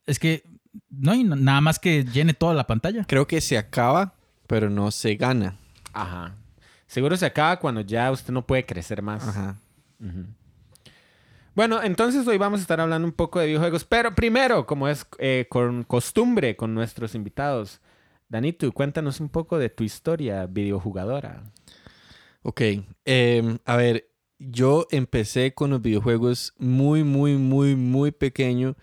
[0.06, 0.44] Es que
[0.88, 3.04] no hay nada más que llene toda la pantalla.
[3.06, 4.14] Creo que se acaba,
[4.46, 5.56] pero no se gana.
[5.92, 6.34] Ajá.
[6.86, 9.26] Seguro se acaba cuando ya usted no puede crecer más.
[9.26, 9.56] Ajá.
[11.54, 15.06] Bueno, entonces hoy vamos a estar hablando un poco de videojuegos, pero primero, como es
[15.18, 17.80] eh, con costumbre con nuestros invitados,
[18.28, 21.44] Danito, cuéntanos un poco de tu historia videojugadora.
[22.42, 22.60] Ok.
[23.04, 28.76] em, a ver, yo empecé con los videojuegos muy, muy, muy, muy pequeño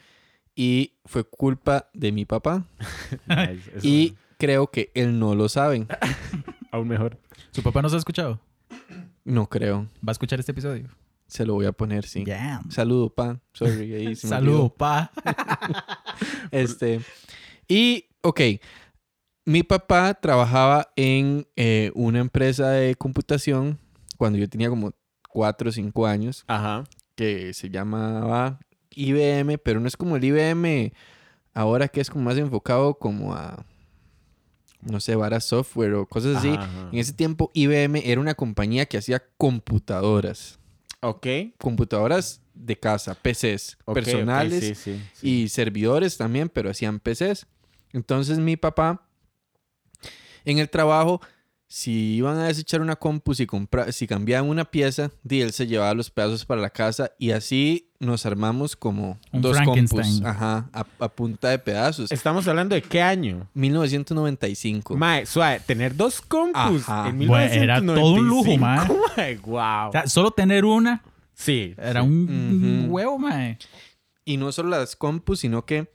[0.55, 2.65] y fue culpa de mi papá.
[3.27, 5.87] Nice, Y creo que él no lo sabe.
[6.71, 7.17] aún mejor.
[7.51, 8.39] ¿Su papá nos ha escuchado?
[9.23, 9.87] No creo.
[10.05, 10.89] ¿Va a escuchar este episodio?
[11.27, 12.25] Se lo voy a poner, sí.
[12.25, 12.61] Yeah.
[12.69, 13.39] Saludo, pa.
[13.53, 15.11] Sorry, ahí se me Saludo, pa.
[16.51, 17.01] Este.
[17.67, 18.41] Y, ok.
[19.45, 23.79] Mi papá trabajaba en eh, una empresa de computación
[24.17, 24.93] cuando yo tenía como
[25.29, 26.85] 4 o 5 años Ajá.
[27.15, 28.59] que se llamaba
[28.95, 30.93] IBM, pero no es como el IBM
[31.53, 33.65] ahora que es como más enfocado como a,
[34.81, 36.55] no sé, varas software o cosas así.
[36.59, 36.89] Ajá.
[36.91, 40.59] En ese tiempo IBM era una compañía que hacía computadoras,
[41.01, 41.27] Ok.
[41.57, 45.27] computadoras de casa, PCs, personales sí, sí, sí.
[45.43, 47.45] y servidores también, pero hacían PCs.
[47.93, 49.07] Entonces mi papá,
[50.45, 51.21] en el trabajo,
[51.67, 55.93] si iban a desechar una compu, si, compra- si cambiaban una pieza, él se llevaba
[55.93, 60.21] los pedazos para la casa y así nos armamos como Un dos compus.
[60.23, 62.11] Ajá, a, a punta de pedazos.
[62.11, 63.47] Estamos hablando de qué año.
[63.53, 64.95] 1995.
[64.95, 67.09] Mae, suave, tener dos compus Ajá.
[67.09, 68.87] en Bueno, era todo un lujo, 1995, mae.
[69.17, 69.89] mae, Wow.
[69.89, 71.01] O sea, solo tener una
[71.33, 71.73] Sí.
[71.77, 72.07] era sí.
[72.07, 73.57] un huevo, mae.
[74.25, 75.91] Y no solo las compus, sino que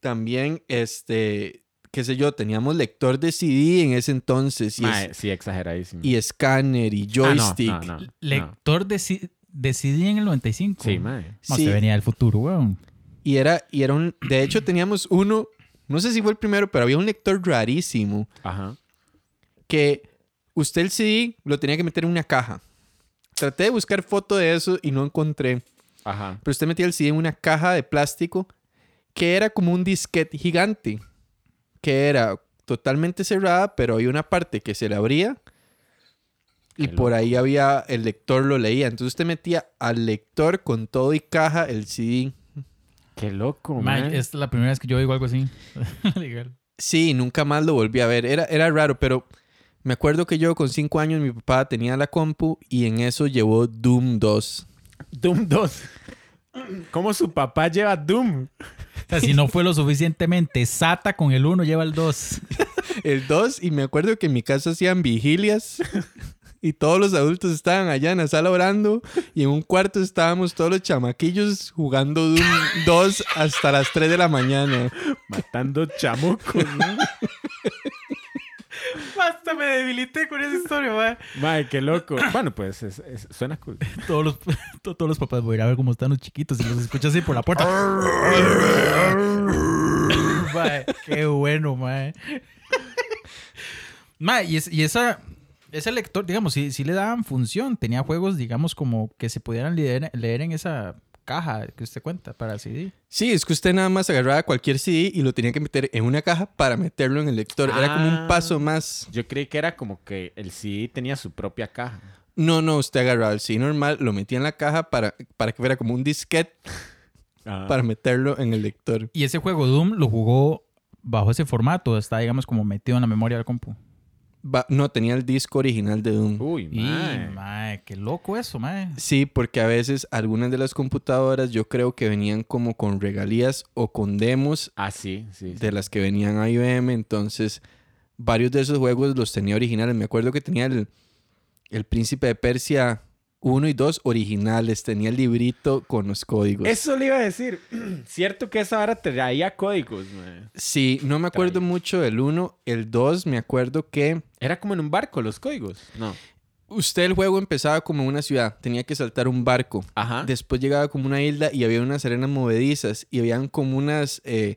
[0.00, 5.14] también, este, qué sé yo, teníamos lector de CD en ese entonces y, es- Mae,
[5.14, 6.02] sí, exageradísimo.
[6.04, 7.68] y escáner y Ah, no, joystick.
[7.70, 8.06] no, no, no.
[8.20, 10.82] Lector de, C- de CD en el 95.
[10.84, 11.22] Sí, mae.
[11.48, 11.64] No, Sí.
[11.64, 12.76] se venía del futuro, weón.
[13.22, 15.46] Y era, y era un, de hecho teníamos uno,
[15.88, 18.76] no sé si fue el primero, pero había un lector rarísimo Ajá.
[19.66, 20.02] que
[20.54, 22.60] usted el CD lo tenía que meter en una caja.
[23.34, 25.62] Traté de buscar foto de eso y no encontré.
[26.04, 26.38] Ajá.
[26.42, 28.46] Pero usted metía el CD en una caja de plástico
[29.14, 31.00] que era como un disquete gigante.
[31.80, 35.36] Que era totalmente cerrada, pero había una parte que se le abría.
[36.76, 38.86] Y por ahí había, el lector lo leía.
[38.86, 42.32] Entonces usted metía al lector con todo y caja el CD.
[43.14, 44.16] Qué loco, Mae, mae.
[44.16, 45.46] es la primera vez que yo oigo algo así.
[46.76, 48.26] Sí, nunca más lo volví a ver.
[48.26, 49.28] Era, era raro, pero
[49.84, 53.28] me acuerdo que yo con cinco años mi papá tenía la compu y en eso
[53.28, 54.66] llevó Doom 2.
[55.12, 55.82] Doom 2.
[56.90, 58.48] ¿Cómo su papá lleva Doom?
[58.58, 62.40] O sea, si no fue lo suficientemente sata con el 1, lleva el 2.
[63.04, 65.82] El 2 y me acuerdo que en mi casa hacían vigilias
[66.66, 69.02] y todos los adultos estaban allá en la sala orando
[69.34, 72.40] y en un cuarto estábamos todos los chamaquillos jugando Doom
[72.86, 74.90] 2 hasta las 3 de la mañana.
[75.28, 76.86] Matando chamucos, ¿no?
[79.16, 81.18] Basta, me debilité con esa historia, mae.
[81.40, 82.16] Mae, qué loco.
[82.32, 83.76] Bueno, pues es- es- suena cool.
[84.06, 84.38] Todos los,
[84.82, 86.78] to- todos los papás, voy a ir a ver cómo están los chiquitos y los
[86.78, 87.66] escuchas así por la puerta.
[90.54, 91.76] Mae, qué bueno,
[94.48, 95.20] y, es- y esa,
[95.76, 97.76] ese lector, digamos, sí, sí le daban función.
[97.76, 102.34] Tenía juegos, digamos, como que se pudieran leer, leer en esa caja que usted cuenta
[102.34, 102.92] para CD.
[103.08, 106.04] Sí, es que usted nada más agarraba cualquier CD y lo tenía que meter en
[106.04, 107.70] una caja para meterlo en el lector.
[107.70, 108.20] Era como Ah.
[108.22, 109.08] un paso más.
[109.10, 112.00] Yo creí que era como que el CD tenía su propia caja.
[112.36, 115.56] No, no, usted agarraba el CD normal, lo metía en la caja para, para que
[115.56, 116.52] fuera como un disquete
[117.44, 117.66] Ajá.
[117.68, 119.08] para meterlo en el lector.
[119.12, 120.66] Y ese juego Doom lo jugó
[121.02, 121.96] bajo ese formato.
[121.96, 123.74] Está, digamos, como metido en la memoria del compu.
[124.46, 126.40] Va- no, tenía el disco original de Doom.
[126.40, 127.30] Uy, Y, mae.
[127.30, 128.88] mae, qué loco eso, mae.
[128.98, 133.64] Sí, porque a veces algunas de las computadoras yo creo que venían como con regalías
[133.72, 135.52] o con demos Ah, sí, sí.
[135.52, 135.58] sí.
[135.58, 137.62] de las que venían a IBM, entonces
[138.18, 139.94] varios de esos juegos los tenía originales.
[139.96, 140.88] Me acuerdo que tenía el,
[141.70, 143.00] el Príncipe de Persia
[143.44, 144.82] 1 y 2 originales.
[144.82, 146.66] Tenía el librito con los códigos.
[146.66, 147.60] Eso le iba a decir.
[148.06, 150.06] Cierto que esa hora traía códigos.
[150.54, 151.68] Sí, no me acuerdo Traía.
[151.68, 152.58] mucho del 1.
[152.64, 155.78] El 2 me acuerdo que Era como en un barco los códigos.
[155.98, 156.14] No.
[156.68, 158.56] usted el juego empezaba como una ciudad.
[158.62, 159.84] Tenía que saltar un barco.
[159.94, 160.24] Ajá.
[160.24, 164.56] Después llegaba como una isla y había unas arenas movedizas y habían como unas, eh,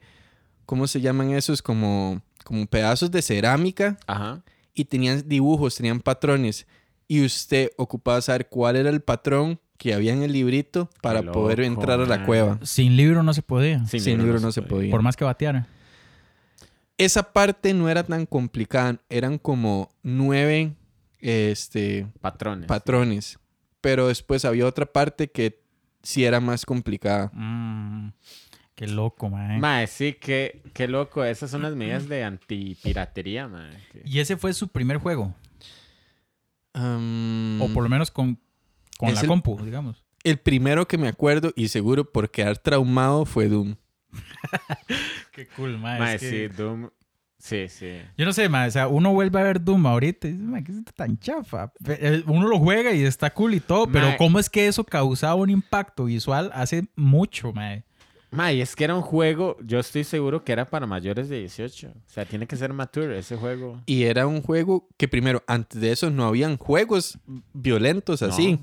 [0.65, 1.61] ¿cómo se llaman esos?
[1.61, 4.41] Como, como pedazos de cerámica Ajá.
[4.73, 6.65] y tenían dibujos, tenían patrones.
[7.07, 11.61] Y usted ocupaba saber cuál era el patrón que había en el librito para poder
[11.61, 12.59] entrar a la cueva.
[12.63, 13.85] Sin libro no se podía.
[13.85, 14.91] Sin libro no se podía.
[14.91, 15.67] Por más que bateara.
[16.97, 20.73] Esa parte no era tan complicada, eran como nueve
[21.19, 22.67] este, Patrones.
[22.67, 23.39] patrones.
[23.81, 25.61] Pero después había otra parte que
[26.01, 27.29] sí era más complicada.
[27.33, 28.13] Mm,
[28.73, 29.59] qué loco, mae.
[29.59, 31.23] Mae, sí, qué, qué loco.
[31.23, 33.77] Esas son las medidas de antipiratería, mae.
[34.03, 35.35] Y ese fue su primer juego.
[36.77, 38.39] Um, O por lo menos con,
[38.97, 40.03] con la el- compu, digamos.
[40.23, 43.75] El primero que me acuerdo y seguro por quedar traumado fue Doom.
[45.31, 45.99] Qué cool, mae.
[45.99, 46.89] Mae, es que- sí, Doom.
[47.39, 47.99] Sí, sí.
[48.17, 48.67] Yo no sé, mae.
[48.67, 51.17] O sea, uno vuelve a ver Doom ahorita y dice, mae, ¿qué es esto tan
[51.19, 51.71] chafa?
[51.85, 54.15] Eh, Uno lo juega y está cool y todo, pero.
[54.17, 57.83] ¿cómo es que eso causaba un impacto visual hace mucho, mae?
[58.29, 61.87] Mae, es que era un juego, yo estoy seguro que era para mayores de 18.
[61.95, 63.81] O sea, tiene que ser mature ese juego.
[63.85, 67.17] Y era un juego que primero, antes de eso no habían juegos
[67.53, 68.59] violentos así.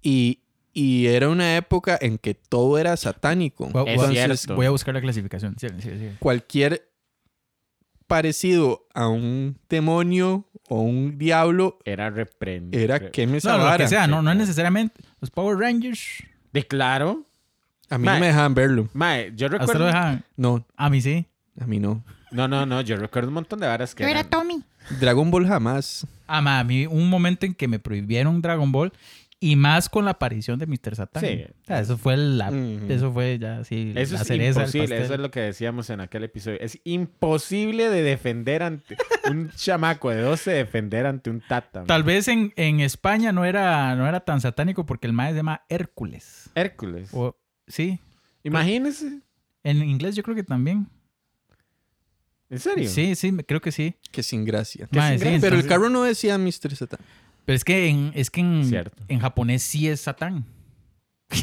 [0.00, 0.40] Y,
[0.72, 3.66] y era una época en que todo era satánico.
[3.68, 4.54] Voy, Es a- cierto.
[4.54, 5.56] voy a buscar la clasificación.
[5.58, 6.10] Sí, sí, sí.
[6.20, 6.88] Cualquier
[8.06, 12.82] parecido a un demonio o un diablo Era reprendido.
[12.82, 15.00] era que me No, lo que sea, no, no es necesariamente.
[15.20, 17.26] Los Power Rangers, De claro.
[17.90, 18.14] A mí Mae.
[18.14, 18.88] no me dejaban verlo.
[18.94, 19.78] Mae, yo recuerdo.
[19.80, 20.24] lo dejaban.
[20.36, 21.26] No, A mí sí.
[21.60, 22.04] a mí no.
[22.30, 24.02] No, no, no, yo recuerdo un montón de varas que.
[24.02, 24.62] Yo era Tommy.
[25.00, 26.06] Dragon Ball jamás.
[26.26, 28.92] Ah, ma, a mí un momento en que me prohibieron Dragon Ball
[29.40, 30.96] y más con la aparición de Mr.
[30.96, 31.22] Satan.
[31.22, 31.44] Sí.
[31.62, 32.86] O sea, eso fue la, Ujú.
[32.88, 36.00] eso fue ya sí Eso la es cereza imposible, eso es lo que decíamos en
[36.00, 36.58] aquel episodio.
[36.60, 38.96] Es imposible de defender ante
[39.30, 41.80] un chamaco de 12 defender ante un tata.
[41.80, 41.86] man.
[41.86, 45.38] Tal vez en, en España no era, no era tan satánico porque el maestro se
[45.40, 46.50] llama Hércules.
[46.54, 47.10] Hércules.
[47.12, 48.00] O, sí,
[48.42, 49.20] Imagínese.
[49.62, 50.88] en inglés yo creo que también.
[52.50, 52.88] ¿En serio?
[52.88, 53.96] Sí, sí, creo que sí.
[54.12, 54.88] Que sin gracia.
[54.92, 55.38] Sin sí.
[55.40, 56.76] Pero el carro no decía Mr.
[56.76, 57.00] Satan.
[57.44, 60.44] Pero es que en, es que en, japonés sí es Satán.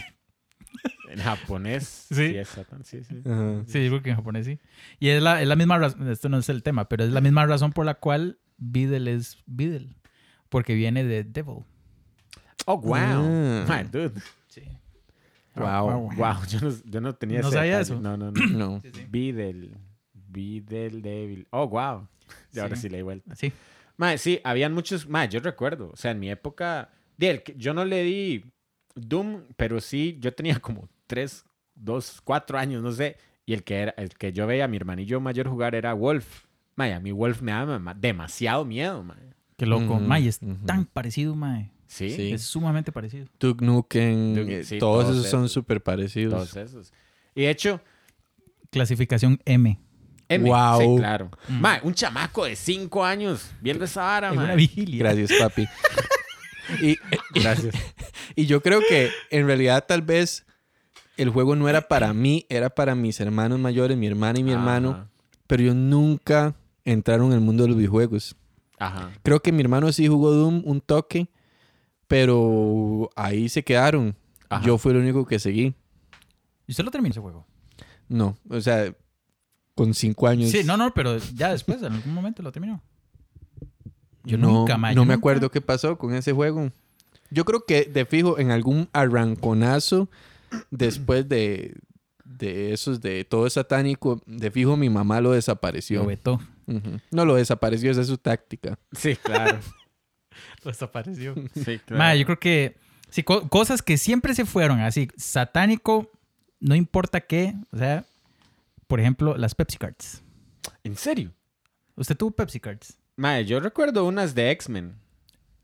[1.10, 2.06] En japonés.
[2.08, 2.16] Sí.
[2.16, 2.38] Sí.
[2.38, 3.22] es Satán, sí, sí.
[3.26, 3.64] Ajá.
[3.68, 4.60] Sí, yo creo que en japonés sí.
[4.98, 7.20] Y es la, es la misma razón, esto no es el tema, pero es la
[7.20, 9.94] misma razón por la cual Beedle es Beedle.
[10.48, 11.66] Porque viene de Devil.
[12.66, 12.96] Oh, wow.
[12.98, 13.66] Ah.
[13.68, 14.22] My dude.
[14.48, 14.64] Sí.
[15.56, 16.12] Wow.
[16.16, 18.00] Wow, yo no, yo no tenía ¿No sabía eso?
[18.00, 18.42] No, no, no.
[18.58, 18.82] No.
[19.10, 19.76] Videl.
[20.14, 21.48] Videl Devil.
[21.52, 22.08] Oh, wow.
[22.54, 22.84] Y ahora Sí.
[22.84, 23.36] sí le di vuelta.
[23.36, 23.52] Sí.
[23.98, 25.08] Mae, sí, habían muchos.
[25.08, 25.90] Mae, yo recuerdo.
[25.94, 26.90] O sea, en mi época.
[27.58, 28.46] yo no le di
[28.96, 33.18] Doom, pero sí, yo tenía como 3, 2, 4 años, no sé.
[33.46, 36.46] Y el que, era, el que yo veía a mi hermanillo mayor jugar era Wolf.
[36.76, 39.18] Mae, a mí Wolf me daba ma- demasiado miedo, mae.
[39.58, 39.96] Qué loco.
[39.96, 40.66] Ujú, Mae, es ujú.
[40.66, 41.70] tan parecido, Mae.
[41.92, 42.32] Sí, Sí.
[42.32, 43.26] Es sumamente parecido.
[43.38, 46.34] Duke Nukem, Duke- eh, sí, todos, todos esos son súper parecidos.
[46.34, 46.94] todos esos.
[47.36, 47.82] Y de hecho,
[48.70, 49.78] Clasificación M.
[50.30, 50.80] M, Wow.
[50.80, 51.30] sí, claro.
[51.50, 55.00] Mae, un chamaco de 5 años viendo esa vara, En una vigilia.
[55.12, 55.68] Gracias, papi.
[56.82, 56.96] y,
[57.36, 57.76] Gracias.
[58.38, 60.46] y yo creo que en realidad tal vez
[61.18, 64.54] el juego no era para mí, era para mis hermanos mayores, mi hermana y mi
[64.54, 65.10] hermano,
[65.48, 68.38] pero yo nunca entraron en el mundo de los videojuegos.
[68.80, 69.12] Ajá.
[69.24, 71.28] Creo que mi hermano sí jugó Doom un toque,
[72.12, 74.14] pero ahí se quedaron.
[74.50, 74.66] Ajá.
[74.66, 75.74] Yo fui el único que seguí.
[76.68, 77.48] ¿Y usted lo terminó ese juego?
[78.10, 78.94] No, o sea,
[79.76, 80.52] con cinco años.
[80.52, 82.82] Sí, no, no, pero ya después, en algún momento lo terminó.
[84.26, 86.74] Yo no, nunca, mae, No me acuerdo qué pasó con ese juego.
[87.30, 90.10] Yo creo que de fijo en algún arranconazo
[90.70, 91.78] después de,
[92.26, 96.02] de esos de todo satánico, de fijo mi mamá lo desapareció.
[96.02, 96.42] Lo vetó.
[97.10, 98.78] No lo desapareció, esa es su táctica.
[98.92, 99.60] Sí, claro.
[100.66, 101.36] Desapareció.
[101.54, 101.98] Sí, claro.
[101.98, 102.76] Mae, yo creo que
[103.10, 106.12] sí, co- cosas que siempre se fueron así, satánico,
[106.60, 108.06] no importa qué, o sea,
[108.88, 110.22] por ejemplo, las Pepsi Cards.
[110.84, 111.32] ¿En serio?
[111.96, 112.98] ¿Usted tuvo Pepsi Cards?
[113.16, 114.96] Mae, yo recuerdo unas de X-Men.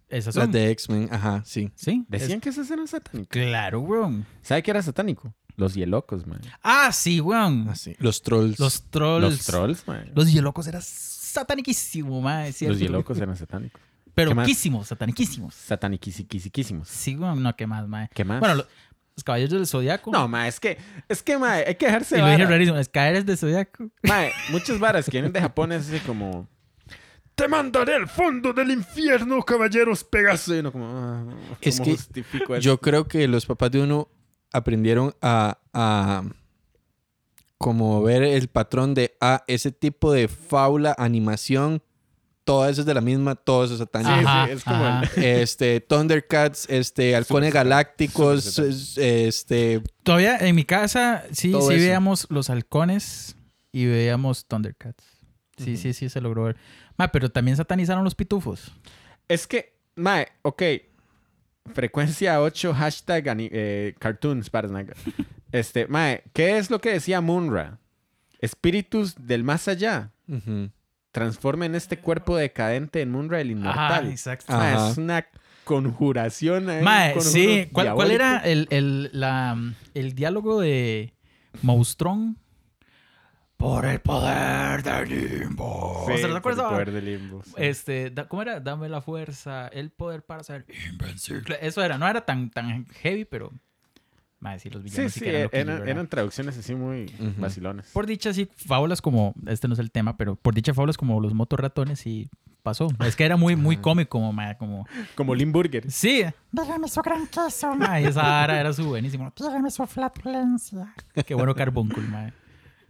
[0.10, 0.44] Esas son.
[0.44, 1.72] Las de X-Men, ajá, sí.
[1.76, 2.06] Sí.
[2.08, 3.28] Decían es- que esas eran satánicas.
[3.30, 4.26] Claro, weón.
[4.42, 5.34] ¿Sabe qué era satánico?
[5.56, 6.40] Los hielocos, man.
[6.62, 7.68] Ah, sí, weón.
[7.68, 7.96] Así.
[8.00, 8.60] Los trolls.
[8.60, 9.24] Los trolls.
[9.24, 10.12] Los trolls, man.
[10.14, 12.54] Los hielocos eran sataniquísimos, mae.
[12.54, 12.74] ¿cierto?
[12.74, 13.82] Los hielocos eran satánicos.
[14.18, 14.48] Pero ¿Qué más?
[14.48, 15.54] quísimos, sataniquísimos.
[15.54, 16.88] Sataniquísimos.
[16.88, 17.44] Sí, weón.
[17.44, 18.10] No, ¿qué más, mae?
[18.16, 18.40] ¿Qué más?
[18.40, 18.66] Bueno, lo-
[19.16, 20.10] los caballeros del zodiaco.
[20.12, 22.78] No, ma, es que, es que, ma, hay que dejarse Y lo dije rarísimo.
[22.80, 23.92] Es caeres del zodiaco.
[24.02, 26.48] Ma, muchas varas que vienen de Japón es así como...
[27.36, 30.56] Te mandaré al fondo del infierno, caballeros Pegaso.
[30.56, 32.58] Y uno como, ah, ¿cómo Es que justifico?
[32.58, 34.08] Yo creo que los papás de uno
[34.52, 36.24] aprendieron a, a
[37.60, 41.84] como ver el patrón de ah, ese tipo de faula, animación,
[42.48, 44.10] todo eso es de la misma, todo eso es satánico.
[44.18, 45.12] Sí, Ajá, sí, es como ajá.
[45.18, 48.58] el- Este, Thundercats, este, Halcones Galácticos,
[48.98, 51.68] este, Todavía en mi casa sí, sí eso.
[51.68, 53.36] veíamos los halcones
[53.72, 55.04] y veíamos Thundercats.
[55.58, 56.56] Sí, sí, sí, se logró ver.
[56.98, 58.72] Ma, pero también satanizaron los pitufos.
[59.28, 60.64] Es que, mae, ok.
[61.74, 64.68] Frecuencia 8, hashtag eh, cartoons, para
[65.52, 67.80] Este, mae, ¿qué es lo que decía Munra?
[68.40, 70.12] Espíritus del más allá.
[71.18, 74.10] Transformen este cuerpo decadente en Munra el inmortal.
[74.10, 74.54] exacto.
[74.54, 74.92] Ajá.
[74.92, 75.26] es una
[75.64, 76.70] conjuración.
[76.70, 77.68] un Mae, sí.
[77.72, 79.58] ¿Cuál, cuál era el, el, la,
[79.94, 81.14] el diálogo de
[81.62, 82.38] Moustrón?
[83.58, 86.06] Por el poder del limbo.
[86.08, 87.54] Sí, ¿Se por el poder del limbo, sí.
[87.58, 88.60] Este, da- ¿cómo era?
[88.60, 91.58] Dame la fuerza, el poder para ser invencible.
[91.62, 93.52] Eso era, no era tan, tan heavy, pero.
[94.60, 97.34] Sí, los Sí, villanos sí, sí, que eran, traducciones así muy Ujú.
[97.42, 97.90] vacilones.
[97.94, 99.34] Por dicha, sí, fábulas como.
[99.46, 102.30] Este no es el tema, pero por dicha, fábulas como los motorratones y
[102.64, 102.88] pasó.
[103.06, 104.88] Es que era muy, muy cómico, mae, como.
[105.16, 105.90] Como Limburger.
[105.92, 107.76] Sí, Dígame su gran queso.
[107.76, 109.32] mae, esa ara era su buenísimo.
[109.38, 110.94] Dígame su flatulencia.
[111.26, 112.34] Qué bueno carbúnculo, mae.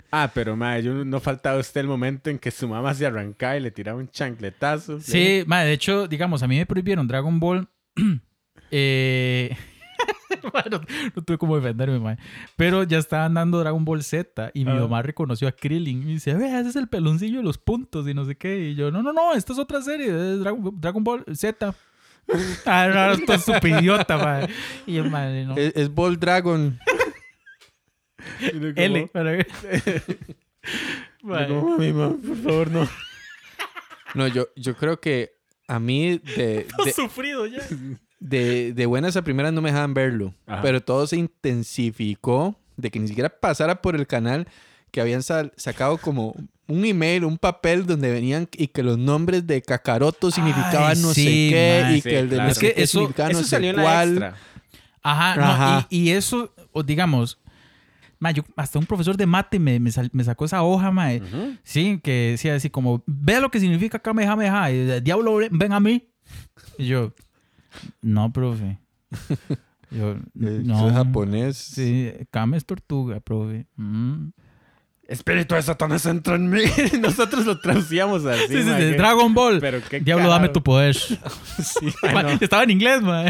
[0.09, 3.57] Ah, pero mae, yo no faltaba usted el momento en que su mamá se arrancaba
[3.57, 5.01] y le tiraba un chancletazo.
[5.01, 7.67] Sí, mae, de hecho, digamos, a mí me prohibieron Dragon Ball.
[8.71, 9.55] eh...
[11.15, 12.17] no tuve cómo defenderme, mae.
[12.55, 14.75] Pero ya estaban dando Dragon Ball Z y mi Ah.
[14.75, 18.13] mamá reconoció a Krillin y dice, vea, ese es el peloncillo de los puntos y
[18.13, 18.69] no sé qué.
[18.69, 21.73] Y yo, no, no, no, esta es otra serie, es Dragon, Dragon Ball Z.
[22.65, 24.47] ah, no, esto es súper idiota, mae.
[24.85, 25.55] Y yo, madre, no.
[25.55, 26.77] Es, es Ball Dragon.
[28.39, 29.07] Como- L.
[29.13, 29.45] para-
[31.21, 32.87] como, "Mami, ma, por favor, no.
[34.15, 35.31] No, yo, yo creo que
[35.67, 37.61] a mí de, de, sufrido ya.
[38.19, 40.33] De, de buenas a primeras no me dejaban verlo.
[40.45, 40.61] Ajá.
[40.61, 44.47] Pero todo se intensificó de que ni siquiera pasara por el canal
[44.91, 46.35] que habían sal- sacado como
[46.67, 51.13] un email, un papel donde venían y que los nombres de Kakaroto significaban Ay, no
[51.13, 51.91] sí, sé qué mae.
[51.97, 52.49] y Sí, que el de claro.
[52.49, 54.09] no sé Es que eso- significaba no Eso sé salió la cuál.
[54.09, 54.35] extra.
[55.03, 55.87] Ajá, no, Ajá.
[55.89, 57.39] Y, y eso, o digamos,
[58.19, 61.13] ma, yo- hasta un profesor de mate me, me, sal- me sacó esa hoja, ma,
[61.13, 61.55] eh, Ujú.
[61.63, 65.79] sí, que decía así como, vea lo que significa Kamehameha, y el diablo ven a
[65.79, 66.09] mí.
[66.77, 67.13] Y yo,
[68.01, 68.79] no, profe.
[69.89, 70.87] Yo, Eh, no.
[70.89, 71.57] Es japonés.
[71.57, 73.67] Sí, Kame es tortuga, profe.
[73.77, 74.29] Mm.
[75.07, 76.61] Espíritu de Satanás entra en mí.
[76.99, 78.47] Nosotros lo traducíamos así.
[78.49, 79.59] Sí, sí, Dragon Ball.
[79.61, 80.93] Pero qué Diablo, dame tu poder.
[81.63, 82.29] Sí, Ma, no.
[82.31, 83.25] Estaba en inglés, ma.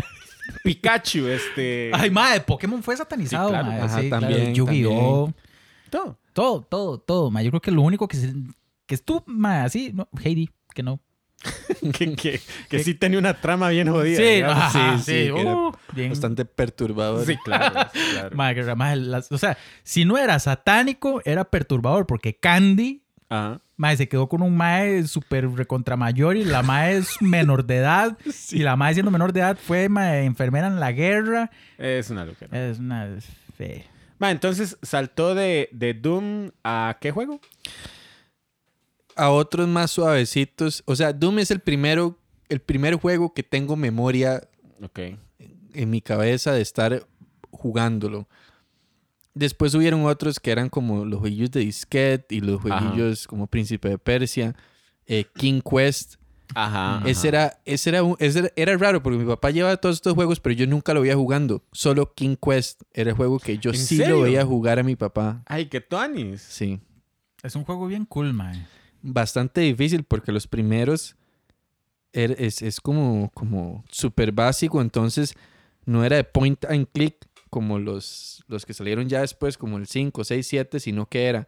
[0.64, 1.92] Pikachu, este.
[1.94, 3.68] Ay, madre, Pokémon fue satanizado, Sí, claro.
[3.68, 3.84] ma.
[3.84, 4.26] Ajá, Sí, claro.
[4.28, 5.34] también, Yu-Gi-Oh!
[5.92, 6.18] todo.
[6.34, 7.44] Todo, todo, todo, ma.
[7.44, 8.34] Yo creo que lo único que, se,
[8.88, 11.00] que estuvo, ma, así, no, Heidi, que no.
[11.98, 14.18] que, que, que sí tenía una trama bien jodida.
[14.18, 16.10] Sí, ajá, sí, sí, sí, uh, bien.
[16.10, 17.26] Bastante perturbador.
[17.26, 17.90] Sí, claro.
[18.96, 23.62] las- o sea, si no era satánico, era perturbador, porque Candy, Ajá.
[23.96, 28.18] se quedó con un mae súper recontra mayor y la mae es menor de edad.
[28.52, 31.52] Y la mae siendo menor de edad fue ma, enfermera en la guerra.
[31.78, 32.70] Es una locura.
[32.70, 33.08] Es una
[33.56, 33.86] fe.
[34.20, 37.40] Ma, entonces saltó de, de Doom a qué juego?
[39.18, 40.84] A otros más suavecitos.
[40.86, 42.18] O sea, Doom es el primero,
[42.50, 44.48] el primer juego que tengo memoria
[44.84, 45.00] Ok.
[45.74, 47.06] en mi cabeza de estar
[47.52, 48.28] jugándolo.
[49.34, 52.80] Después hubieron otros que eran como los jueguillos de disquete y los Ajá.
[52.80, 54.56] jueguillos como Príncipe de Persia,
[55.06, 56.16] eh, King Quest.
[56.56, 57.04] Ajá.
[57.08, 60.14] Ese, era, ese, era, un- ese era, era raro porque mi papá llevaba todos estos
[60.16, 61.62] juegos, pero yo nunca lo veía jugando.
[61.72, 64.16] Solo King Quest era el juego que yo ¿En sí serio?
[64.16, 65.44] lo veía jugar a mi papá.
[65.46, 66.42] Ay, qué tonis.
[66.42, 66.80] Sí.
[67.44, 68.66] Es un juego bien cool, mae.
[69.02, 71.16] Bastante difícil porque los primeros
[72.14, 75.34] er- es, es como, como súper básico, entonces
[75.86, 77.16] no era de point and click
[77.50, 81.48] como los, los que salieron ya después, como el 5, 6, 7, sino que era,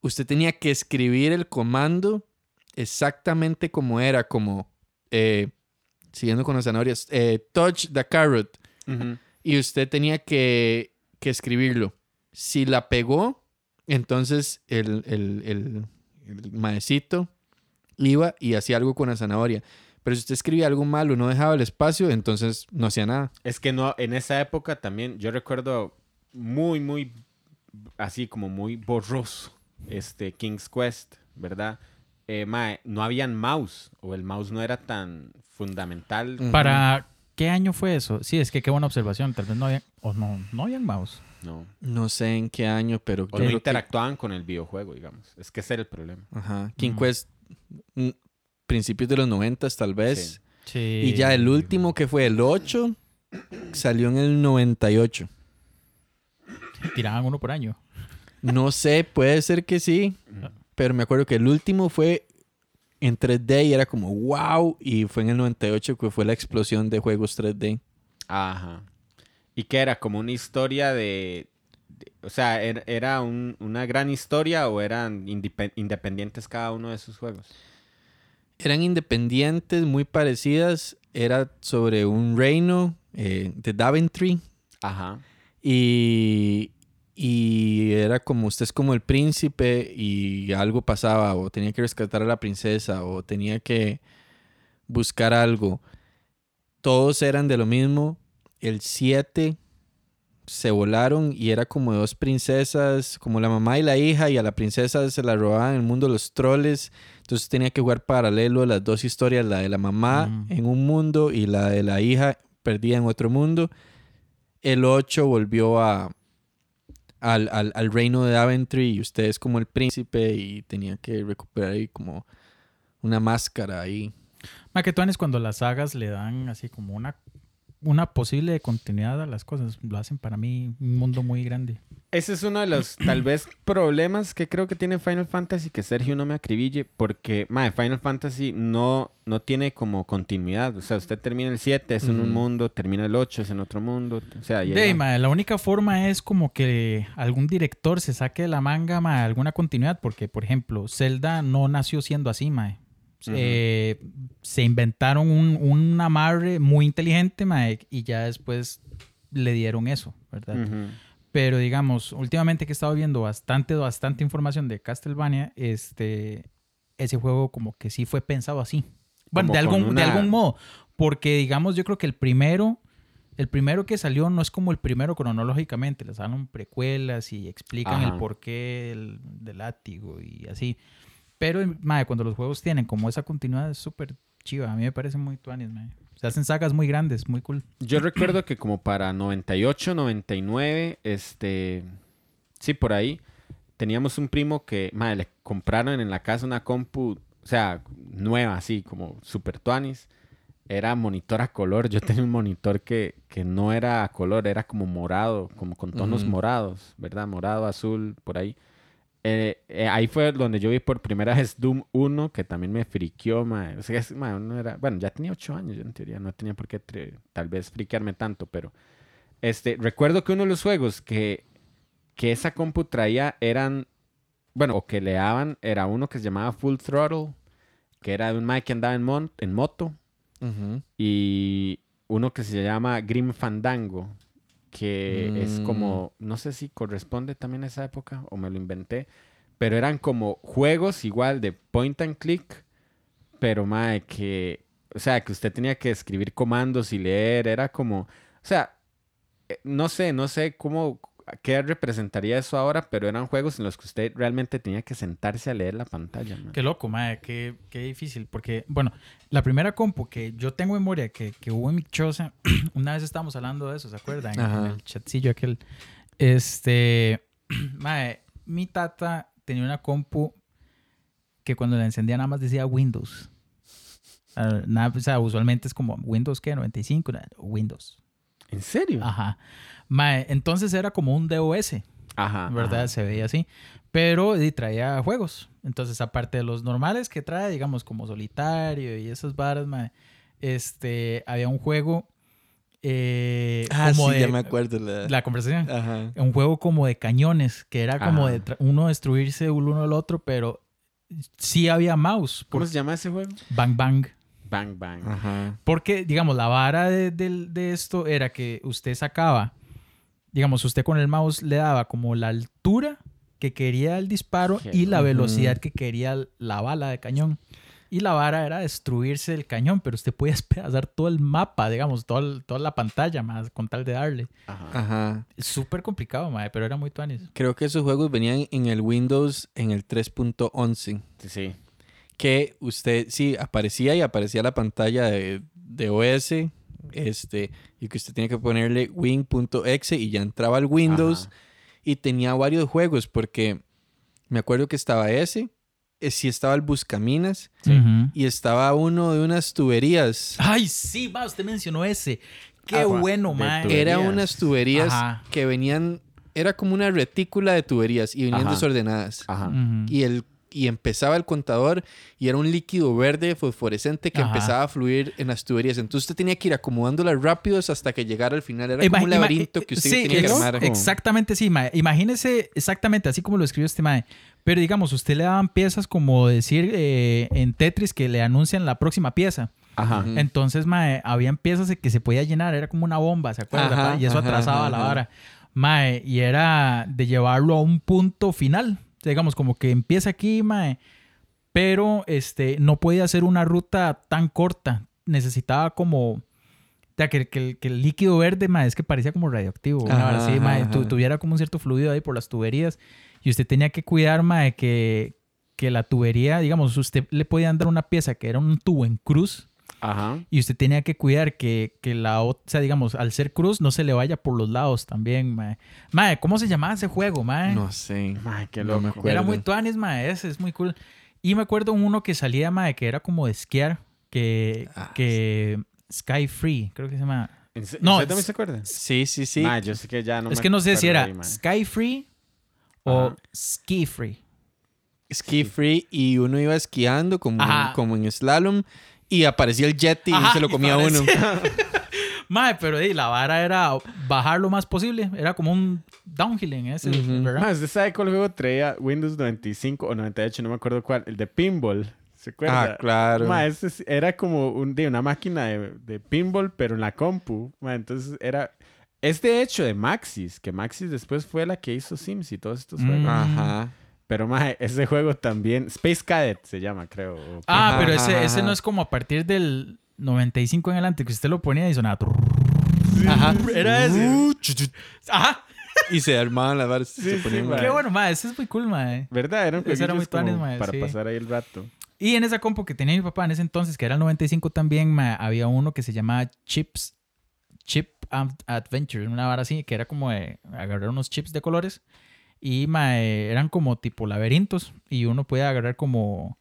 [0.00, 2.26] usted tenía que escribir el comando
[2.76, 4.70] exactamente como era, como,
[5.10, 5.48] eh,
[6.12, 8.58] siguiendo con las zanahorias, eh, touch the carrot,
[9.42, 11.94] y usted tenía que, que escribirlo.
[12.32, 13.42] Si la pegó,
[13.88, 15.86] entonces el, el, el,
[16.26, 17.28] el maecito
[17.96, 19.62] iba y hacía algo con la zanahoria.
[20.02, 23.32] Pero si usted escribía algo malo, no dejaba el espacio, entonces no hacía nada.
[23.42, 25.96] Es que no, en esa época también, yo recuerdo
[26.32, 27.12] muy, muy,
[27.98, 29.52] así como muy borroso,
[29.88, 31.80] este King's Quest, ¿verdad?
[32.28, 36.38] Eh, mae, no habían mouse, o el mouse no era tan fundamental.
[36.52, 38.22] ¿Para qué año fue eso?
[38.22, 39.34] Sí, es que qué buena observación.
[39.34, 39.82] Tal vez no había...
[40.00, 41.20] O no, no habían mouse.
[41.42, 41.66] No.
[41.80, 43.24] No sé en qué año, pero...
[43.24, 45.32] O yo no creo que- interactuaban con el videojuego, digamos.
[45.36, 46.24] Es que ese era el problema.
[46.32, 46.72] Ajá.
[46.76, 46.92] King.
[46.98, 47.28] Quest...
[47.94, 48.08] mm,
[48.66, 50.40] principios de los 90 tal vez.
[50.64, 51.02] Sí.
[51.04, 52.94] Y ya el último que fue el 8
[53.72, 55.28] salió en el 98.
[56.94, 57.76] Tiraban uno por año.
[58.42, 60.16] No sé, puede ser que sí,
[60.74, 62.26] pero me acuerdo que el último fue
[63.00, 66.88] en 3D y era como wow, y fue en el 98 que fue la explosión
[66.90, 67.80] de juegos 3D.
[68.28, 68.82] Ajá.
[69.56, 69.98] ¿Y qué era?
[69.98, 71.48] ¿Como una historia de...
[71.88, 76.98] de- o sea, ¿era, era un- una gran historia o eran independientes cada uno de
[76.98, 77.46] sus juegos?
[78.58, 84.38] Eran independientes, muy parecidas, era sobre un reino eh, de Daventry
[84.82, 85.18] Ajá.
[85.62, 86.70] y,
[87.14, 92.20] y era como usted es como el príncipe y algo pasaba o tenía que rescatar
[92.22, 94.00] a la princesa o tenía que
[94.86, 95.80] buscar algo.
[96.82, 98.16] Todos eran de lo mismo.
[98.68, 99.56] El 7
[100.46, 104.42] se volaron y era como dos princesas, como la mamá y la hija, y a
[104.42, 106.92] la princesa se la robaban en el mundo de los troles.
[107.18, 110.46] Entonces tenía que jugar paralelo las dos historias, la de la mamá Mm.
[110.52, 113.70] en un mundo y la de la hija perdida en otro mundo.
[114.62, 116.10] El 8 volvió a,
[117.20, 121.24] al, al- al reino de Daventry y usted es como el príncipe y tenía que
[121.24, 122.26] recuperar ahí como
[123.02, 124.12] una máscara ahí.
[124.72, 127.16] Ma, que tuanes cuando las sagas le dan así como una,
[127.82, 129.78] una posible continuidad a las cosas.
[129.82, 131.80] Lo hacen para mí un mundo muy grande.
[132.10, 135.82] Ese es uno de los, tal vez, problemas que creo que tiene Final Fantasy, que
[135.82, 140.76] Sergio no me acribille, porque, madre, Final Fantasy no, no tiene como continuidad.
[140.76, 143.60] O sea, usted termina el 7, es en un mundo, termina el 8, es en
[143.60, 144.22] otro mundo.
[144.40, 148.60] O sea, De, la única forma es como que algún director se saque de la
[148.60, 152.50] manga ma, alguna continuidad, porque, por ejemplo, Zelda no nació siendo así,
[153.34, 154.00] Eh,
[154.42, 158.80] se inventaron un, un amarre muy inteligente, ma, y ya después
[159.30, 160.66] le dieron eso, ¿verdad?
[161.32, 166.46] Pero digamos, últimamente que he estado viendo bastante, bastante información de Castlevania, este,
[166.96, 168.84] ese juego como que sí fue pensado así.
[169.30, 170.56] Bueno, Como de algún, de algún modo.
[170.96, 172.80] Porque digamos, yo creo que el primero,
[173.36, 176.06] el primero que salió no es como el primero cronológicamente.
[176.06, 178.14] Les dan precuelas y explican Ajá.
[178.14, 180.78] el porqué del, del látigo y así.
[181.38, 184.72] Pero, madre, cuando los juegos tienen como esa continuidad es súper chiva.
[184.72, 185.90] A mí me parece muy tuanis, madre.
[186.14, 187.62] Se hacen sagas muy grandes, muy cool.
[187.80, 191.84] Yo recuerdo que como para 98, 99, este,
[192.58, 193.20] sí, por ahí,
[193.76, 197.82] teníamos un primo que, madre, le compraron en la casa una compu, o sea,
[198.12, 200.08] nueva, así, como super tuanis.
[200.68, 201.88] Era monitor a color.
[201.88, 205.92] Yo tenía un monitor que, que no era a color, era como morado, como con
[205.92, 207.26] tonos morados, ¿verdad?
[207.26, 208.56] Morado, azul, por ahí.
[209.28, 212.84] Eh, eh, ahí fue donde yo vi por primera vez Doom 1, que también me
[212.84, 213.76] friqueó, mae.
[213.76, 216.32] O sea, es- mae, uno era, bueno, ya tenía 8 años, yo en teoría no
[216.32, 216.78] tenía por qué
[217.32, 218.72] tal vez friquearme tanto, pero
[219.42, 221.44] este, recuerdo que uno de los juegos que,
[222.14, 223.88] que esa compu traía eran,
[224.54, 227.34] bueno, o que le daban, era uno que se llamaba Full Throttle,
[228.00, 229.92] que era de un mae que andaba en, mon- en moto,
[230.40, 230.82] Ujú.
[230.96, 234.08] y uno que se llama Grim Fandango,
[234.78, 235.64] que es Mm.
[235.64, 239.06] como, no sé si corresponde también a esa época o me lo inventé,
[239.58, 242.64] pero eran como juegos igual de point and click,
[243.38, 244.64] pero mae, que,
[244.94, 248.08] o sea, que usted tenía que escribir comandos y leer, era como, o
[248.42, 248.76] sea,
[249.48, 251.00] eh, no sé, no sé cómo,
[251.42, 255.50] qué representaría eso ahora, pero eran juegos en los que usted realmente tenía que sentarse
[255.50, 256.38] a leer la pantalla.
[256.52, 258.26] Qué loco, madre, qué, qué difícil.
[258.26, 258.92] Porque, bueno,
[259.30, 262.32] la primera compu que yo tengo memoria que, que hubo en mi choza,
[262.74, 264.34] una vez estábamos hablando de eso, ¿se acuerdan?
[264.34, 264.66] En- Ajá.
[264.66, 265.58] En el chatcillo aquel.
[266.18, 267.26] Este,
[267.74, 270.34] madre, mi tata tenía una compu
[271.44, 273.30] que cuando la encendía nada más decía Windows.
[274.34, 276.54] Ah, nada, o sea, usualmente es como Windows, ¿qué?
[276.54, 277.98] 95, Nah, Windows.
[278.50, 279.04] ¿En serio?
[279.04, 279.38] Ajá.
[279.88, 281.74] Mae, entonces era como un DOS.
[282.16, 282.48] Ajá.
[282.50, 282.80] ¿verdad?
[282.80, 282.88] ajá.
[282.88, 283.46] Se veía así.
[283.90, 285.48] Pero y traía juegos.
[285.62, 289.92] Entonces, aparte de los normales que trae, digamos, como solitario y esas varas, mae,
[290.40, 292.08] este, había un juego
[292.88, 294.78] eh, Ah, como sí, de ya me acuerdo.
[294.78, 295.08] La...
[295.08, 295.68] la conversación.
[295.68, 296.12] Ajá.
[296.14, 300.20] Un juego como de cañones, que era como de uno destruirse el uno al otro,
[300.20, 300.62] pero
[301.36, 302.46] sí había mouse.
[302.48, 303.30] ¿Cómo se llama ese juego?
[303.50, 304.06] Bang Bang.
[304.48, 305.06] Bang Bang.
[305.06, 305.58] Ajá.
[305.64, 309.52] Porque, digamos, la vara de, del- de esto era que usted sacaba,
[310.32, 312.98] digamos, usted con el mouse le daba como la altura
[313.38, 317.38] que quería el disparo Qué y la velocidad que quería la bala de cañón.
[317.88, 322.04] Y la vara era destruirse el cañón, pero usted podía despedazar todo el mapa, digamos,
[322.04, 324.26] todo el- toda la pantalla más con tal de darle.
[324.46, 324.70] Ajá.
[324.72, 325.26] Ajá.
[325.36, 327.22] Es súper complicado, madre, pero era muy tuanis.
[327.32, 331.00] Creo que esos juegos venían en el Windows en el 3.11.
[331.18, 331.54] Sí, sí.
[332.16, 336.32] Que usted, sí, aparecía y aparecía la pantalla de, de OS.
[336.92, 337.50] Este,
[337.80, 341.26] y que usted tenía que ponerle win.exe y ya entraba al Windows.
[341.26, 341.36] Ajá.
[341.84, 343.60] Y tenía varios juegos porque
[344.28, 345.50] me acuerdo que estaba ese.
[346.00, 347.50] eh, sí estaba el Buscaminas
[348.14, 350.36] y estaba uno de unas tuberías.
[350.38, 352.20] Ay, sí, ma, usted mencionó ese.
[352.66, 353.62] Qué Agua bueno, de ma.
[353.62, 353.80] tuberías.
[353.80, 355.22] Era unas tuberías Ajá.
[355.30, 356.00] que venían,
[356.34, 358.50] era como una retícula de tuberías y venían Ajá.
[358.50, 359.24] desordenadas.
[359.28, 359.52] Ajá.
[359.88, 360.24] Y, el,
[360.56, 361.84] y empezaba el contador
[362.18, 364.28] y era un líquido verde fosforescente que Ajá.
[364.28, 365.76] empezaba a fluir en las tuberías.
[365.76, 368.70] Entonces usted tenía que ir acomodándolas rápidos hasta que llegara al final.
[368.70, 370.64] Era como un laberinto que usted sí, tenía que armar.
[370.64, 371.70] Exactamente, sí, mae.
[371.74, 374.06] Imagínese exactamente así como lo escribió este mae.
[374.44, 378.78] Pero digamos, usted le daban piezas como decir eh, en Tetris que le anuncian la
[378.78, 379.50] próxima pieza.
[379.76, 380.04] Ajá.
[380.06, 383.90] Entonces, mae, habían piezas que se podía llenar, era como una bomba, ¿se acuerda?
[383.90, 385.10] Ajá, y eso ajá, atrasaba ajá, la vara.
[385.52, 388.78] Mae, y era de llevarlo a un punto final.
[389.10, 390.78] Digamos, como que empieza aquí, mae,
[391.52, 394.86] pero este, no podía hacer una ruta tan corta.
[395.06, 396.10] Necesitaba como...
[396.12, 396.22] O
[396.96, 399.86] sea, que, que el- que el líquido verde, mae, es que parecía como radioactivo.
[399.90, 400.88] Ajá, mae, ajá, tu- ajá.
[400.88, 402.78] tuviera como un cierto fluido ahí por las tuberías.
[403.22, 405.18] Y usted tenía que cuidar, mae, que,
[405.56, 408.96] que la tubería, digamos, usted le podían dar una pieza que era un tubo en
[408.96, 409.48] cruz
[409.90, 410.18] Ajá.
[410.30, 413.60] y usted tenía que cuidar que, que la otra, o sea, digamos, al ser cruz
[413.60, 415.58] no se le vaya por los lados también, mae.
[415.92, 417.54] Mae, ¿cómo se llamaba ese juego, mae?
[417.54, 418.16] No sé.
[418.24, 418.98] Ay, qué No me loco.
[419.00, 419.10] acuerdo.
[419.10, 420.74] Era muy tuanis, mae, ese es muy cool.
[421.22, 423.78] Y me acuerdo uno que salía, mae, que era como de esquiar,
[424.10, 425.58] que, Ah, que
[425.92, 427.30] Sky Free, creo que se llama.
[427.54, 428.60] ¿En se- No, ¿Usted también se acuerda?
[428.64, 429.40] Sí, sí, sí.
[429.40, 431.14] Ma, yo sé que ya no es me que no sé si era ahí.
[431.22, 432.08] Sky Free
[432.84, 433.16] o Ajá.
[433.34, 434.22] Ski Free.
[435.12, 437.44] Ski free y uno iba esquiando como,
[437.76, 438.64] como en slalom
[439.08, 441.00] y aparecía el jet y Ajá, se lo y comía uno.
[442.28, 443.70] Mae, pero ey, la vara era
[444.08, 445.10] bajar lo más posible.
[445.16, 447.22] Era como un downhill en ese, Ujú.
[447.22, 447.40] ¿verdad?
[447.40, 450.42] Ma, ¿usted sabe cuál juego traía Windows 95 o 98?
[450.42, 451.04] No me acuerdo cuál.
[451.06, 451.92] El de Pinball.
[452.16, 452.62] ¿Se acuerda?
[452.72, 453.26] Ah, claro.
[453.28, 457.52] Ma, ese era como un, de una máquina de, de pinball, pero en la compu.
[457.60, 458.50] Ma, entonces era...
[459.02, 462.60] Es de hecho de Maxis, que Maxis después fue la que hizo Sims y todos
[462.60, 462.86] estos Mm.
[462.86, 463.06] juegos.
[463.08, 463.68] Ajá.
[464.06, 465.66] Pero ma, ese juego también...
[465.66, 467.16] Space Cadet se llama, creo.
[467.46, 468.46] Ah, Ajá, pero ajá, ese, ese ajá.
[468.46, 471.98] no es como a partir del 95 en adelante que usted lo ponía y sonaba.
[473.08, 473.34] Ajá.
[473.54, 474.32] Era ese.
[475.08, 475.44] Ajá.
[475.90, 476.88] Y se armaban las varas.
[476.88, 477.56] Sí, se sí, ponían- ma.
[477.56, 478.10] Qué bueno, ma.
[478.10, 479.06] Ese es muy cool, ma.
[479.10, 479.46] ¿Verdad?
[479.48, 480.78] Eran Ese era muy ma, para sí.
[480.78, 481.66] pasar ahí el rato.
[481.98, 484.50] Y en esa compu que tenía mi papá en ese entonces, que era el 95
[484.50, 486.94] también, ma, había uno que se llamaba Chips,
[487.64, 491.80] Chip Ad- Adventure, una vara así, que era como de agarrar unos chips de colores
[492.40, 496.38] y ma, eran como tipo laberintos y uno podía agarrar como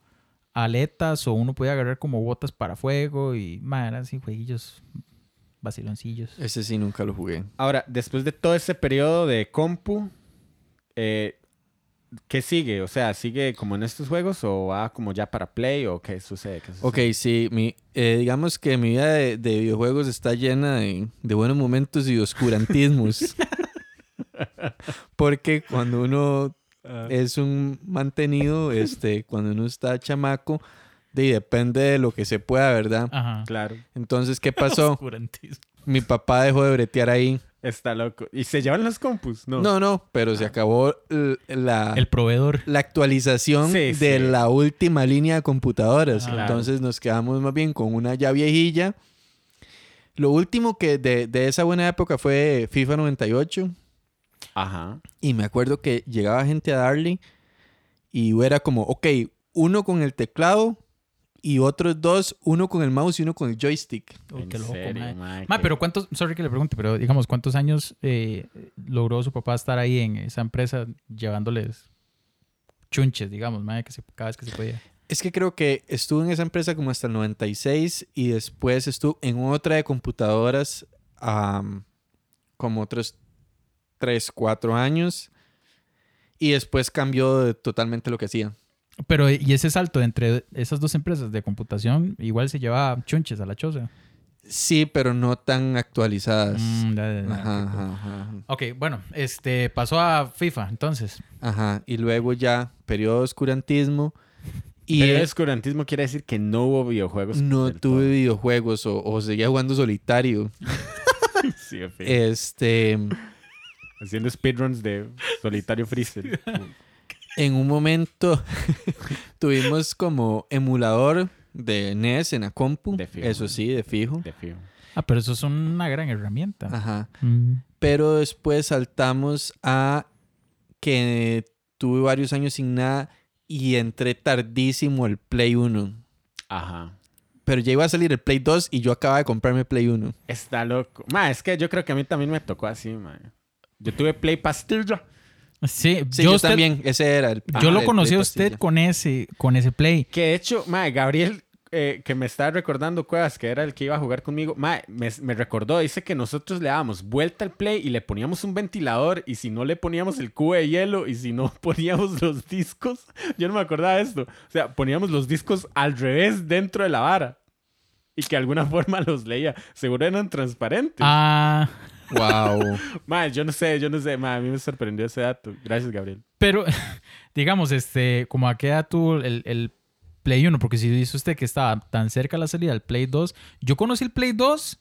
[0.53, 4.83] aletas o uno podía agarrar como botas para fuego y ma, eran así jueguillos
[5.61, 6.37] vaciloncillos.
[6.39, 7.43] Ese sí nunca lo jugué.
[7.57, 10.09] Ahora, después de todo ese periodo de compu,
[10.95, 11.39] eh,
[12.27, 12.81] ¿qué sigue?
[12.81, 16.19] O sea, ¿sigue como en estos juegos o va como ya para Play o qué
[16.19, 16.61] sucede?
[16.61, 16.87] ¿Qué sucede?
[16.87, 17.49] Ok, sí.
[17.51, 22.07] Mi, eh, digamos que mi vida de, de videojuegos está llena de, de buenos momentos
[22.07, 23.35] y de oscurantismos.
[25.15, 26.55] Porque cuando uno
[26.87, 30.61] Ah, es un mantenido, este, cuando uno está chamaco,
[31.13, 33.09] de, depende de lo que se pueda, ¿verdad?
[33.11, 33.43] Ajá.
[33.47, 33.75] claro.
[33.95, 34.99] Entonces, ¿qué pasó?
[35.85, 37.41] Mi papá dejó de bretear ahí.
[37.63, 38.27] Está loco.
[38.31, 39.47] ¿Y se llevan las compus?
[39.47, 39.63] No.
[39.63, 42.59] No, no, pero se acabó l- la, El proveedor.
[42.67, 44.19] la actualización Sí, de sí.
[44.19, 46.27] la última línea de computadoras.
[46.27, 46.41] Ah, claro.
[46.43, 48.93] Entonces nos quedamos más bien con una ya viejilla.
[50.15, 53.69] Lo último que de, de esa buena época fue FIFA 98.
[54.55, 54.99] Ajá.
[55.21, 57.19] Y me acuerdo que llegaba gente a darle
[58.11, 59.05] y era como, ok,
[59.53, 60.77] uno con el teclado
[61.41, 64.19] y otros dos, uno con el mouse y uno con el joystick.
[64.33, 65.13] Uy, En qué loco, serio, mae.
[65.13, 68.47] mae, Ma, qué- pero ¿cuántos, sorry que le pregunte, pero digamos, ¿cuántos años eh,
[68.87, 71.91] logró su papá estar ahí en esa empresa llevándoles
[72.91, 74.81] chunches, digamos, ma, que se, cada vez que se podía?
[75.07, 79.17] Es que creo que estuve en esa empresa como hasta el 96 y después estuve
[79.21, 80.87] en otra de computadoras
[81.17, 81.83] am,
[82.57, 83.13] como otros
[83.97, 85.31] 3, 4 años
[86.39, 88.53] y después cambió de totalmente lo que hacía.
[89.07, 93.45] Pero, y ese salto entre esas dos empresas de computación, igual se llevaba chunches a
[93.45, 93.89] la choza.
[94.47, 96.61] Sí, pero no tan actualizadas.
[96.61, 98.33] Mm, ya, ya, ya, Ajá, ajá, ajá.
[98.47, 101.21] Ok, bueno, este, pasó a FIFA, entonces.
[101.41, 104.13] Ajá, y luego ya periodo de oscurantismo
[104.85, 107.41] y Pero el oscurantismo quiere decir que no hubo videojuegos.
[107.41, 107.99] no tuve todo.
[108.09, 110.51] videojuegos o, o seguía jugando solitario.
[111.57, 112.07] Sí, en fin.
[112.07, 112.99] Este,
[114.01, 115.09] Haciendo speedruns de
[115.41, 116.39] solitario freezer.
[117.37, 118.41] en un momento
[119.39, 123.25] tuvimos como emulador de NES en la compu, De fijo.
[123.27, 124.19] eso sí, de fijo.
[124.23, 124.57] de fijo.
[124.95, 126.67] Ah, pero eso es una gran herramienta.
[126.71, 127.09] Ajá.
[127.21, 127.55] Mm.
[127.79, 130.07] Pero después saltamos a
[130.79, 131.45] que
[131.77, 133.09] tuve varios años sin nada
[133.47, 135.93] y entré tardísimo al Play 1.
[136.49, 136.97] Ajá.
[137.43, 140.13] Pero ya iba a salir el Play 2 y yo acababa de comprarme Play 1.
[140.27, 141.03] Está loco.
[141.11, 143.19] Ma, es que yo creo que a mí también me tocó así, ma.
[143.79, 145.03] Yo tuve Play Pastilla.
[145.63, 146.81] Sí, Sí, yo, yo, usted- también.
[146.83, 147.43] Ese era el.
[147.61, 148.57] yo lo conocí a usted pastilla.
[148.59, 150.05] con ese, con ese play.
[150.05, 153.85] Que de hecho, mae, Gabriel, eh, que me está recordando Cuevas, que era el que
[153.85, 157.51] iba a jugar conmigo, mae, me, me recordó, dice que nosotros le dábamos vuelta al
[157.51, 161.07] play y le poníamos un ventilador y si no le poníamos el cubo de hielo
[161.07, 163.05] y si no poníamos los discos,
[163.37, 166.89] yo no me acordaba de esto, o sea, poníamos los discos al revés dentro de
[166.89, 167.39] la vara
[168.15, 170.97] y que de alguna forma los leía, seguro eran transparentes.
[170.99, 171.67] Ah,
[172.11, 172.77] Wow.
[173.05, 175.53] Mae, yo no sé, yo no sé, a mí me sorprendió ese dato.
[175.63, 176.23] Gracias, Gabriel.
[176.37, 176.65] pero,
[177.35, 179.73] digamos, este, como a qué edad tuvo el, el
[180.23, 183.05] Play 1, porque si dice usted que estaba tan cerca de la salida del Play
[183.05, 184.79] 2, yo conocí el Play 2,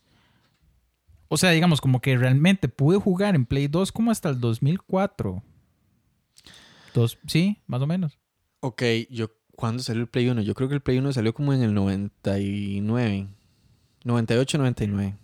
[1.29, 5.43] o sea, digamos, como que realmente pude jugar en Play 2 como hasta el 2004.
[6.95, 8.19] Dos, sí, más o menos.
[8.61, 9.31] ok, yo.
[9.57, 10.43] ¿Cuándo salió el Play 1?
[10.43, 13.29] Yo creo que el Play 1 salió como en el 99.
[14.03, 15.17] 98, 99.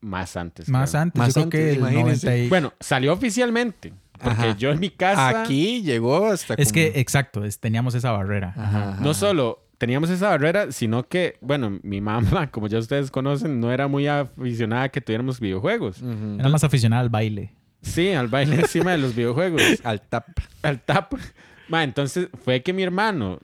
[0.00, 0.68] Más antes.
[0.68, 1.02] Más creo.
[1.02, 2.26] antes, Más yo creo antes, que el imagínese.
[2.26, 3.92] 90 y- Bueno, salió oficialmente.
[4.12, 4.56] Porque Ajá.
[4.56, 5.42] yo en mi casa.
[5.42, 6.54] Aquí llegó hasta.
[6.54, 8.52] Es que, exacto, es- teníamos esa barrera.
[8.56, 9.00] Ajá, ajá.
[9.00, 13.70] No solo teníamos esa barrera, sino que, bueno, mi mamá, como ya ustedes conocen, no
[13.70, 16.02] era muy aficionada a que tuviéramos videojuegos.
[16.02, 17.52] Era más aficionada al baile.
[17.80, 20.26] Sí, al baile encima de los videojuegos, Al tap.
[20.62, 21.12] al tap.
[21.68, 23.38] Ma, entonces fue que mi hermano,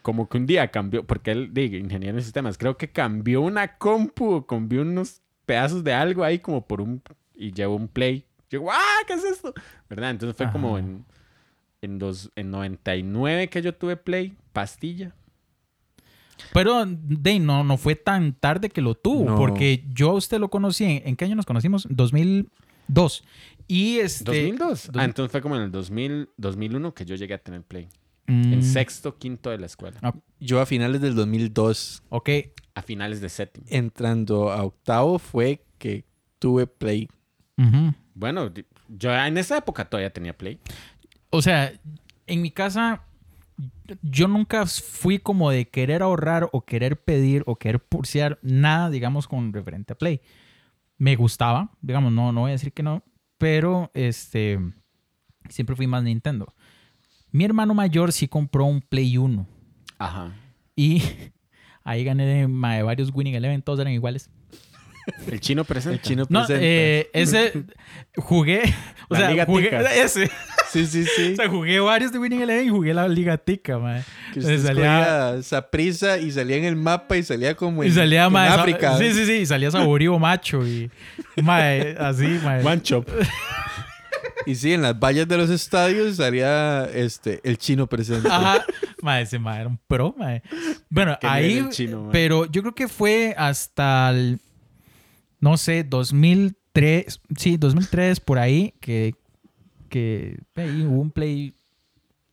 [0.00, 3.76] como que un día cambió, porque él, digo, ingeniero en sistemas, creo que cambió una
[3.76, 7.02] compu, cambió unos pedazos de algo ahí como por un,
[7.34, 8.24] y llevó un play.
[8.50, 8.98] Yo, ¡ah!
[9.06, 9.52] ¿Qué es esto?
[9.88, 10.10] ¿Verdad?
[10.10, 11.04] Entonces fue como en,
[11.82, 15.14] en, dos, en 99 que yo tuve play, pastilla.
[16.52, 19.36] Pero, de no, no fue tan tarde que lo tuvo, No.
[19.36, 20.84] porque yo a usted lo conocí.
[20.84, 21.86] ¿En, en qué año nos conocimos?
[21.90, 23.24] 2002.
[23.68, 24.24] Y este.
[24.24, 24.86] 2002.
[24.92, 27.88] dos- Ah, entonces fue como en el 2000, 2001 que yo llegué a tener Play.
[28.26, 29.98] Mm, En sexto, quinto de la escuela.
[30.40, 32.30] Yo a finales del 2002, Ok.
[32.74, 33.66] A finales de séptimo.
[33.68, 36.04] entrando a octavo, fue que
[36.38, 37.08] tuve Play.
[38.14, 38.50] Bueno,
[38.88, 40.58] yo en esa época todavía tenía Play.
[41.30, 41.72] O sea,
[42.26, 43.02] en mi casa,
[44.02, 49.28] yo nunca fui como de querer ahorrar o querer pedir o querer pulsear nada, digamos,
[49.28, 50.20] con referente a Play.
[50.98, 53.02] Me gustaba, digamos, no, no voy a decir que no,
[53.38, 54.58] pero este,
[55.48, 56.54] siempre fui más Nintendo.
[57.34, 59.44] Mi hermano mayor sí compró un Play 1
[59.98, 60.30] Ajá.
[60.76, 61.02] y
[61.84, 64.30] ahí gané de, ma, de varios Winning Eleven, todos eran iguales.
[65.26, 65.96] El chino presente.
[65.96, 66.64] El chino No, presenta.
[66.64, 67.64] eh, ese
[68.16, 68.62] jugué,
[69.08, 69.94] o La sea, Liga jugué Tica.
[69.96, 70.30] ese.
[70.70, 71.32] Sí, sí, sí.
[71.32, 74.02] O sea, jugué varios de Winning Eleven y jugué la Liga Tica, mae.
[74.32, 77.94] que usted salía- escogía Saprissa y salía en el mapa y salía como Y en,
[77.94, 78.96] salía en mae, África.
[78.96, 79.32] Sí, sí, sí.
[79.32, 80.88] y Salía saborío macho y.
[81.42, 82.64] Mae, así, mae.
[82.64, 83.08] One Chop.
[84.46, 88.28] Y sí, en las vallas de los estadios salía este, el chino presente.
[88.28, 88.64] Ajá.
[89.02, 90.42] Mae, ese mae era un pro, mae.
[90.88, 91.66] Bueno, ahí.
[91.70, 92.12] chino, mae.
[92.12, 94.40] pero yo creo que fue hasta el.
[95.40, 97.20] No sé, 2003.
[97.36, 99.14] Sí, 2003, por ahí, que.
[99.88, 100.38] Que.
[100.56, 101.54] ahí hubo un Play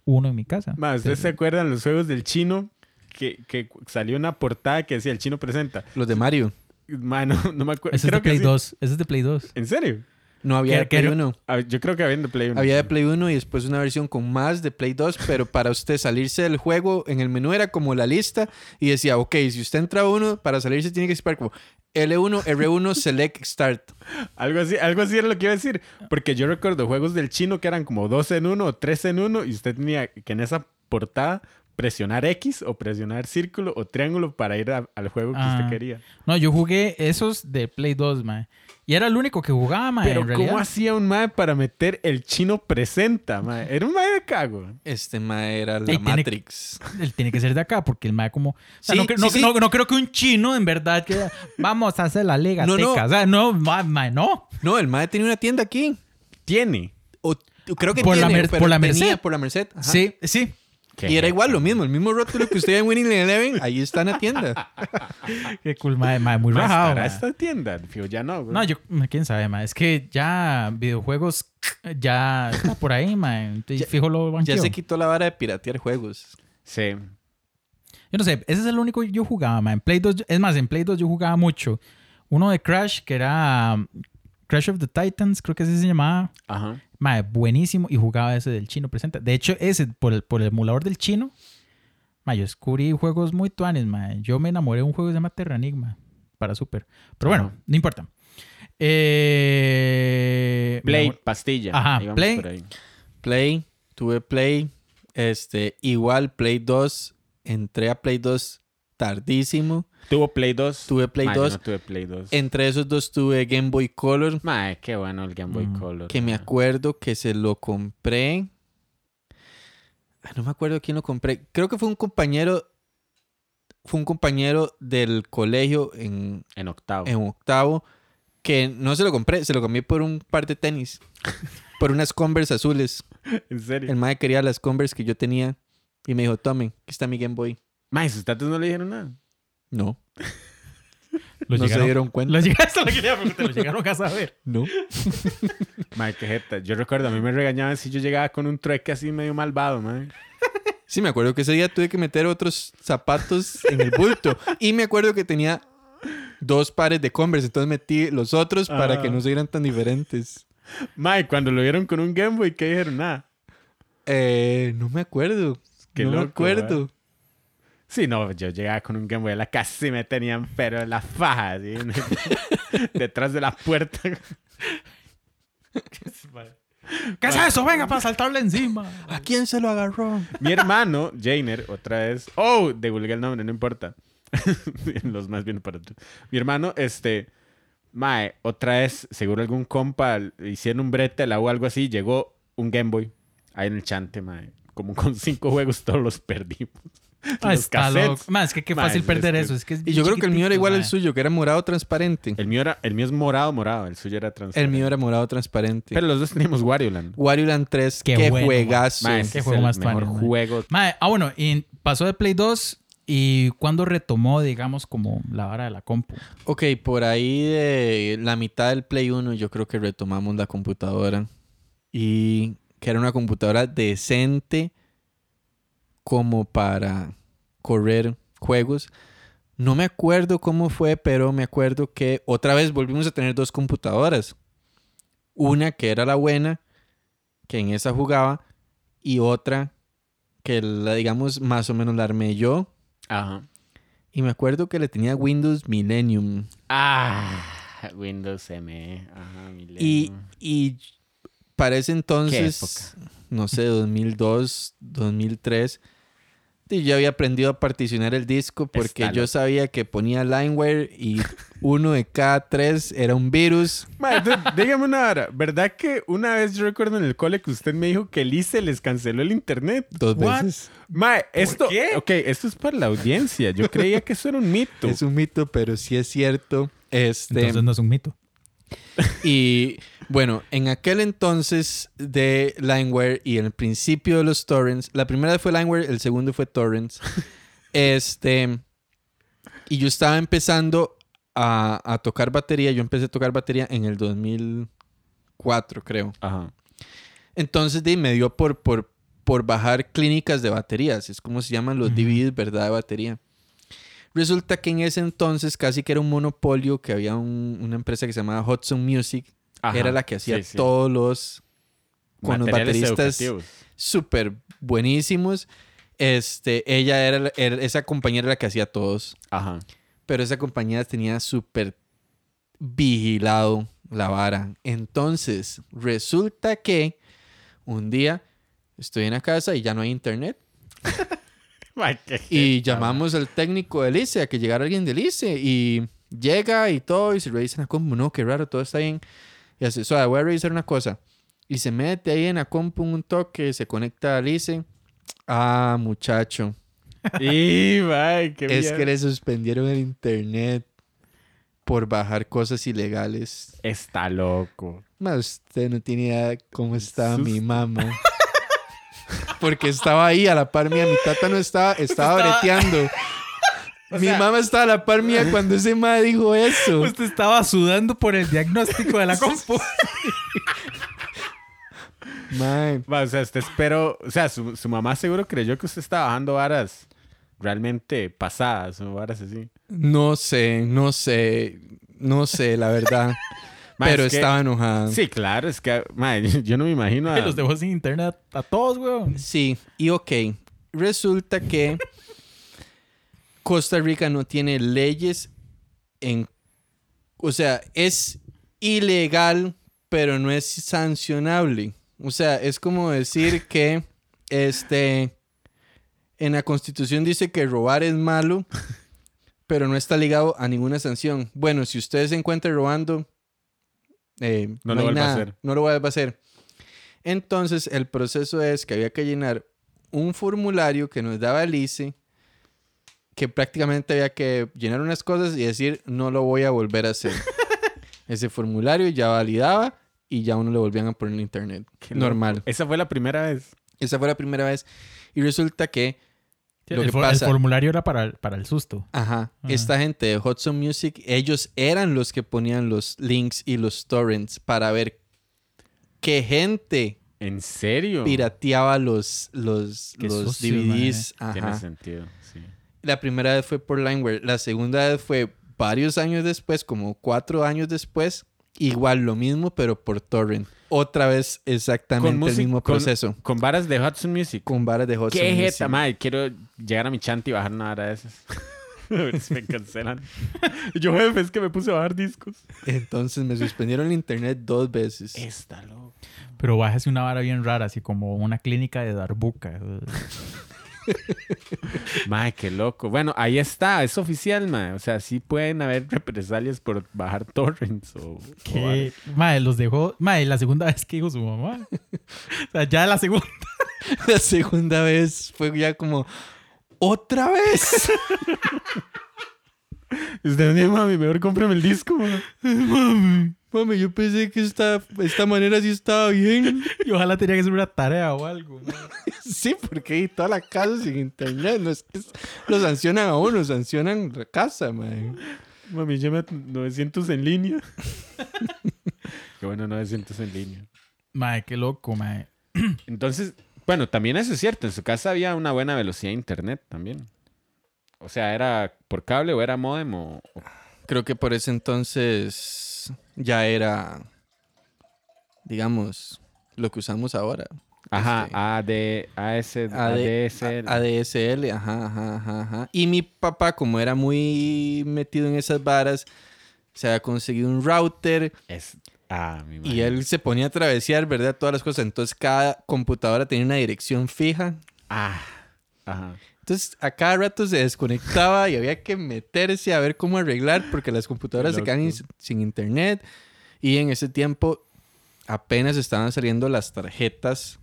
[0.05, 0.73] 1 en mi casa.
[0.77, 2.69] Ma, ¿Ustedes se acuerdan los juegos del chino?
[3.13, 5.83] Que, que salió una portada que decía el chino presenta.
[5.95, 6.53] Los de Mario.
[6.87, 7.35] Ma, no,
[7.65, 7.95] me acuerdo.
[7.95, 8.43] Ese es de que Play sí.
[8.43, 8.77] 2.
[8.79, 9.51] Ese es de Play 2.
[9.55, 10.03] ¿En serio?
[10.43, 11.33] No había de Play era- 1.
[11.47, 12.59] Ah, Yo creo que había de Play 1.
[12.59, 15.69] Había de Play 1 y después una versión con más de Play 2, pero para
[15.71, 19.61] usted salirse del juego, en el menú era como la lista y decía, ok, si
[19.61, 21.51] usted entra a uno, para salirse tiene que esperar como
[21.93, 23.91] L1, R1, Select, Start.
[24.35, 25.81] Algo así, algo así era lo que iba a decir.
[26.09, 29.19] Porque yo recuerdo juegos del chino que eran como 2 en 1 o 3 en
[29.19, 31.41] 1 y usted tenía que en esa portada
[31.75, 35.55] presionar X o presionar círculo o triángulo para ir a- al juego que Ah.
[35.57, 36.01] usted quería.
[36.27, 38.47] No, yo jugué esos de Play 2, mae.
[38.85, 40.07] Y era el único que jugaba, mae.
[40.07, 43.67] Pero en ¿cómo hacía un mae para meter el chino presenta, mae?
[43.73, 44.67] Era un mae de cago.
[44.83, 46.79] Este ma era la Ey, tiene- Matrix.
[46.99, 48.49] Él tiene que ser de acá, porque el mae como...
[48.49, 49.41] O sea, Sí, no, sí, no, sí.
[49.41, 51.15] no- no creo que un chino, en verdad, que...
[51.57, 52.93] Vamos a hacer la liga No, no.
[52.93, 53.05] teca.
[53.05, 54.47] O sea, no, ma- mae, no.
[54.61, 55.95] No, el ma tenía una tienda aquí.
[56.43, 56.93] Tiene.
[57.21, 57.35] O,
[57.77, 59.19] creo que Por la tiene, pero por la tenía Merced.
[59.19, 59.67] por la Merced.
[59.73, 59.83] ajá.
[59.83, 60.51] Sí, sí.
[61.09, 63.79] Y era igual lo mismo, el mismo rótulo que usted ve en Winning Eleven, ahí
[63.81, 64.71] está en la tienda.
[65.63, 68.53] Qué cool, mae, mae, muy Mae, rajado, estará esta tienda, fijo, ya no, güey.
[68.53, 68.77] No, yo...
[69.09, 69.63] Quién sabe, mae.
[69.63, 71.45] Es que ya videojuegos
[71.99, 73.15] ya está por ahí,
[73.67, 76.37] Ya- fijo lo Ya se quitó la vara de piratear juegos.
[76.63, 76.95] Sí.
[78.11, 79.73] Yo no sé, ese es el único que yo jugaba, man.
[79.73, 81.79] En Play 2, yo- es más, en Play 2 yo jugaba mucho.
[82.29, 83.87] Uno de Crash, que era um,
[84.47, 86.31] Crash of the Titans, creo que así se llamaba.
[86.47, 86.81] Ajá.
[87.01, 87.87] Mae, buenísimo.
[87.89, 89.19] Y jugaba ese del chino presente.
[89.19, 91.31] De hecho, ese, por el, por el emulador del chino,
[92.23, 94.19] mae, yo descubrí juegos muy tuanes, mae.
[94.21, 95.97] Yo me enamoré de un juego que se llama Terranigma
[96.37, 96.85] para Super.
[97.17, 97.55] Pero bueno, Ajá.
[97.65, 98.07] no importa.
[98.77, 101.71] Eh, Play, pastilla.
[101.73, 102.63] Ajá, Play.
[103.21, 104.69] Play, tuve Play,
[105.15, 108.61] este, igual Play 2, entré a Play 2
[108.95, 109.87] tardísimo.
[110.09, 110.85] ¿Tuvo Play 2?
[110.87, 111.53] Tuve Play Mae, yo 2.
[111.53, 112.29] no tuve Play 2.
[112.33, 116.07] Entre esos dos tuve Game Boy Color, Mae, qué bueno el Game Boy Mm, Color.
[116.07, 118.47] que me acuerdo que se lo compré
[120.23, 121.47] Ay, no me acuerdo quién lo compré.
[121.51, 122.67] Creo que fue un compañero.
[123.85, 127.07] Fue un compañero del colegio en, En octavo.
[127.07, 127.83] en octavo
[128.43, 130.99] que no se lo compré, se lo cambié por un par de tenis.
[131.79, 133.03] por unas Converse azules.
[133.49, 133.89] En serio.
[133.89, 135.57] El mae quería las Converse que yo tenía
[136.05, 137.57] y me dijo, tome, aquí está mi Game Boy.
[137.89, 139.11] Mae, sus tatas no le dijeron nada.
[139.71, 139.97] No,
[141.47, 142.31] Lo no se dieron cuenta.
[142.37, 144.37] Lo llegaste a lo que le lo llegaron a saber.
[144.45, 144.65] No.
[145.95, 146.59] Mae, qué jeta.
[146.59, 149.81] Yo recuerdo, a mí me regañaban si yo llegaba con un trueque así medio malvado,
[149.81, 150.07] mae.
[150.85, 154.37] Sí, me acuerdo que ese día tuve que meter otros zapatos en el bulto.
[154.59, 155.61] Y me acuerdo que tenía
[156.41, 159.01] dos pares de Converse, entonces metí los otros para Ah.
[159.01, 160.45] que no se vieran tan diferentes.
[160.97, 162.97] Mae, cuando lo vieron con un Game Boy, ¿qué dijeron?
[162.97, 163.25] Nada.
[164.05, 165.57] Eh, no me acuerdo.
[165.93, 166.89] Qué no me loco, acuerdo.
[167.91, 170.79] Sí, no, yo llegaba con un Game Boy a la casa y me tenían, pero
[170.79, 171.59] en la faja,
[172.93, 173.99] detrás de la puerta.
[175.73, 177.65] ¿Qué es eso?
[177.65, 178.89] Venga, para saltarle encima.
[179.09, 180.21] ¿A quién se lo agarró?
[180.39, 182.31] Mi hermano, Jainer, otra vez.
[182.35, 183.93] Oh, divulgué el nombre, no importa.
[185.03, 185.93] Los más bien para tú.
[186.31, 187.27] Mi hermano, este.
[187.91, 191.89] Mae, otra vez, seguro algún compa hicieron un brete o algo así.
[191.89, 193.11] Llegó un Game Boy
[193.53, 194.53] ahí en el chante, mae.
[194.73, 196.81] Como con cinco juegos, todos los perdimos.
[197.41, 198.19] Ah, está loco.
[198.43, 199.53] Es que qué fácil perder que- eso.
[199.53, 201.01] Es que es Y yo creo que el mío era igual el suyo.
[201.03, 202.33] suyo, que era morado transparente.
[202.37, 203.87] El mío, era, el mío es morado, morado.
[203.87, 204.61] El suyo era transparente.
[204.61, 205.93] El mío era morado transparente.
[205.93, 207.13] Pero los dos teníamos Wario Land.
[207.17, 209.07] Wario Land 3, Qué qué, bueno, juegazo.
[209.31, 210.63] Qué juego el más mejor juego.
[210.71, 215.69] Ah, bueno, y pasó de Play 2 y cuando retomó, digamos, como la vara de
[215.71, 216.15] la compu.
[216.45, 221.27] Ok, por ahí de la mitad del Play 1 yo creo que retomamos la computadora.
[221.91, 224.71] Y que era una computadora decente
[226.03, 227.13] como para
[227.61, 228.89] correr juegos.
[229.57, 233.51] No me acuerdo cómo fue, pero me acuerdo que otra vez volvimos a tener dos
[233.51, 234.35] computadoras.
[235.35, 236.59] Una que era la buena,
[237.47, 238.41] que en esa jugaba,
[239.01, 239.73] y otra
[240.43, 242.67] que la, digamos, más o menos la armé yo.
[243.07, 243.47] Ajá.
[244.11, 246.45] Y me acuerdo que le tenía Windows Millennium.
[246.69, 247.43] Ah,
[247.95, 249.07] Windows M.
[249.15, 250.21] Ajá, Y, Millennium.
[250.39, 250.77] y
[251.61, 253.11] para ese entonces, época?
[253.29, 255.79] no sé, 2002, 2003,
[256.71, 260.89] y yo había aprendido a particionar el disco porque Está yo sabía que ponía Lineware
[260.97, 261.21] y
[261.61, 263.87] uno de cada tres era un virus.
[263.99, 265.29] Entonces, dígame una hora.
[265.31, 268.33] ¿Verdad que una vez yo recuerdo en el cole que usted me dijo que el
[268.33, 269.85] ICE les canceló el internet?
[269.91, 270.45] Dos What?
[270.45, 270.71] veces.
[270.87, 271.67] Mae, esto.
[271.69, 271.89] qué?
[271.95, 273.51] Ok, esto es para la audiencia.
[273.51, 274.87] Yo creía que eso era un mito.
[274.87, 276.71] Es un mito, pero sí es cierto.
[276.89, 278.15] Este, Entonces no es un mito.
[279.23, 279.77] Y
[280.11, 285.37] bueno, en aquel entonces de Lineware y en el principio de los torrents, la primera
[285.39, 286.99] fue Lineware, el segundo fue torrents.
[287.73, 288.59] este,
[289.69, 290.97] y yo estaba empezando
[291.35, 292.71] a, a tocar batería.
[292.71, 296.13] Yo empecé a tocar batería en el 2004, creo.
[296.19, 296.53] Ajá.
[297.35, 298.91] Entonces de, me dio por, por,
[299.23, 301.09] por bajar clínicas de baterías.
[301.09, 301.95] Es como se llaman los.
[301.95, 302.65] DVDs, ¿verdad?
[302.65, 303.19] De batería.
[304.13, 308.05] Resulta que en ese entonces casi que era un monopolio, que había un- una empresa
[308.05, 309.25] que se llamaba Hudson Music.
[309.61, 309.77] Ajá.
[309.77, 310.57] Era la que hacía Sí, sí.
[310.57, 311.43] todos los...
[312.21, 313.19] Con los bateristas
[313.75, 315.47] súper buenísimos.
[315.97, 319.17] Este, ella era, esa compañía era la que hacía todos.
[319.31, 319.57] Ajá.
[320.05, 321.75] Pero esa compañía tenía súper
[322.59, 324.53] vigilado la vara.
[324.63, 326.99] Entonces, resulta que
[327.65, 328.23] un día
[328.77, 330.37] estoy en la casa y ya no hay internet.
[332.29, 335.37] Y llamamos al técnico del ICE a que llegara alguien del ICE.
[335.39, 337.95] Y llega y todo, y se revisa la compu.
[337.95, 338.99] No, qué raro, todo está bien.
[339.61, 340.99] Y hace, "Suave, voy a revisar una cosa.
[341.47, 344.63] Y se mete ahí en la compu un toque, se conecta al ICE.
[345.27, 346.53] Ah, muchacho.
[347.19, 350.65] Y, mae, qué Es que le suspendieron el internet
[351.63, 353.55] por bajar cosas ilegales.
[353.63, 354.83] Está loco.
[354.99, 357.89] Usted no tiene idea cómo estaba Sus- mi mamá.
[359.39, 360.85] Porque estaba ahí a la par mía.
[360.85, 362.39] Mi tata no estaba, estaba Estaba-
[363.99, 366.81] mi sea- mamá estaba a la par mía cuando ese ma dijo eso.
[366.83, 369.59] Usted estaba sudando por el diagnóstico de la compu.
[372.37, 376.05] Mae, o sea, usted espero, o sea, su, su mamá seguro creyó que usted estaba
[376.07, 376.87] bajando varas
[377.39, 379.49] realmente pasadas o varas así.
[379.67, 381.59] no sé, no sé,
[381.99, 383.13] no sé, la verdad.
[383.77, 384.87] Ma, Pero es que- estaba enojada.
[384.89, 387.17] Sí, claro, es que, ma, yo no me imagino a...
[387.19, 389.17] Los dejó sin internet a todos, weón.
[389.17, 390.11] Sí, y ok.
[390.71, 391.77] Resulta que
[393.43, 395.29] Costa Rica no tiene leyes
[395.99, 396.27] en...
[397.17, 398.19] O sea, es
[398.59, 399.55] ilegal,
[399.89, 401.73] pero no es sancionable.
[401.99, 403.83] O sea, es como decir que
[404.29, 405.17] este...
[406.17, 408.45] En la constitución dice que robar es malo,
[409.47, 411.31] pero no está ligado a ninguna sanción.
[411.33, 413.07] Bueno, si usted se encuentra robando,
[414.19, 415.35] eh, No lo vuelva a nada, hacer.
[415.41, 416.19] No lo vuelva a hacer.
[417.03, 419.45] Entonces, el proceso es que había que llenar
[419.91, 421.95] un formulario que nos daba el ICE
[423.15, 426.89] que prácticamente había que llenar unas cosas y decir no lo voy a volver a
[426.91, 427.11] hacer.
[428.07, 429.75] Ese formulario ya validaba
[430.09, 431.65] y ya uno lo volvían a poner en internet.
[431.79, 432.05] Qué loco.
[432.05, 432.43] Normal.
[432.45, 433.51] Esa fue la primera vez.
[433.79, 434.65] Esa fue la primera vez.
[435.13, 435.97] Y resulta que,
[436.67, 438.87] lo el, que for- pasa, el formulario era para, el- para el susto.
[438.91, 439.53] ajá, Ajá.
[439.53, 444.39] esta gente de Hudson Music, ellos eran los que ponían los links y los torrents
[444.39, 444.99] para ver
[445.99, 448.03] qué gente ¿En serio?
[448.03, 451.13] pirateaba los, los, Qué los sucio, DVDs.
[451.33, 452.39] Tiene sentido, sí.
[452.81, 454.21] La primera vez fue por Lineware.
[454.23, 458.25] La segunda vez fue varios años después, como cuatro años después.
[458.57, 460.47] Igual lo mismo, pero por torrent.
[460.69, 463.15] Otra vez exactamente Con el mismo con- proceso.
[463.23, 464.43] Con varas de Hudson Music.
[464.43, 465.51] Con varas de Hudson Qué Music.
[465.53, 465.97] jeta, madre.
[465.97, 468.13] Quiero llegar a mi chante y bajar una vara de esas.
[469.29, 470.01] me cancelan.
[470.79, 472.35] Yo, jefe, es que me puse a bajar discos.
[472.65, 475.15] Entonces me suspendieron el internet dos veces.
[475.15, 475.93] Está loco.
[476.37, 479.59] Pero bájese una vara bien rara, así como una clínica de Darbuca.
[482.07, 482.89] Madre, qué loco.
[482.89, 483.83] Bueno, ahí está.
[483.83, 484.73] Es oficial, madre.
[484.73, 488.19] O sea, sí pueden haber represalias por bajar torrents o...
[488.43, 488.93] Que,
[489.39, 489.95] los dejó.
[489.99, 491.67] Madre, la segunda vez que dijo su mamá.
[491.71, 493.25] O sea, ya la segunda.
[494.07, 496.05] La segunda vez fue ya como...
[496.77, 497.91] ¡Otra vez!
[500.23, 502.21] Usted me mami, mejor cómprame el disco, ma.
[502.41, 506.63] Mami, mami, yo pensé que esta, esta manera sí estaba bien.
[506.85, 508.59] Y ojalá tenía que hacer una tarea o algo.
[508.61, 508.77] madre.
[509.23, 511.59] Sí, porque toda la casa sin internet.
[511.61, 512.11] No es que es-
[512.47, 515.17] lo sancionan a uno, sancionan la casa, man.
[515.71, 517.57] Mami, llame 900 en línea.
[519.39, 520.65] qué bueno, 900 en línea.
[521.13, 522.27] Madre, qué loco, madre.
[522.87, 523.33] Entonces,
[523.65, 524.67] bueno, también eso es cierto.
[524.67, 527.05] En su casa había una buena velocidad de internet también.
[528.01, 530.21] O sea, ¿era por cable o era modem o...?
[530.87, 534.01] Creo que por ese entonces ya era,
[535.45, 536.19] digamos,
[536.55, 537.45] lo que usamos ahora.
[537.89, 540.67] Ajá, Este, AD, AS, AD- ADSL.
[540.69, 542.69] ADSL, ajá, ajá, ajá, ajá.
[542.71, 546.05] Y mi papá, como era muy metido en esas varas,
[546.73, 548.77] se había conseguido un router Es...
[549.13, 551.35] Ah, mi y él se ponía a travesear, ¿verdad?
[551.35, 551.83] Todas las cosas.
[551.83, 554.55] Entonces cada computadora tenía una dirección fija.
[554.89, 555.21] Ah,
[555.85, 556.15] ajá.
[556.41, 560.91] Entonces a cada rato se desconectaba y había que meterse a ver cómo arreglar porque
[560.91, 563.03] las computadoras se quedan sin- sin internet.
[563.61, 564.65] Y en ese tiempo
[565.27, 567.59] apenas estaban saliendo las tarjetas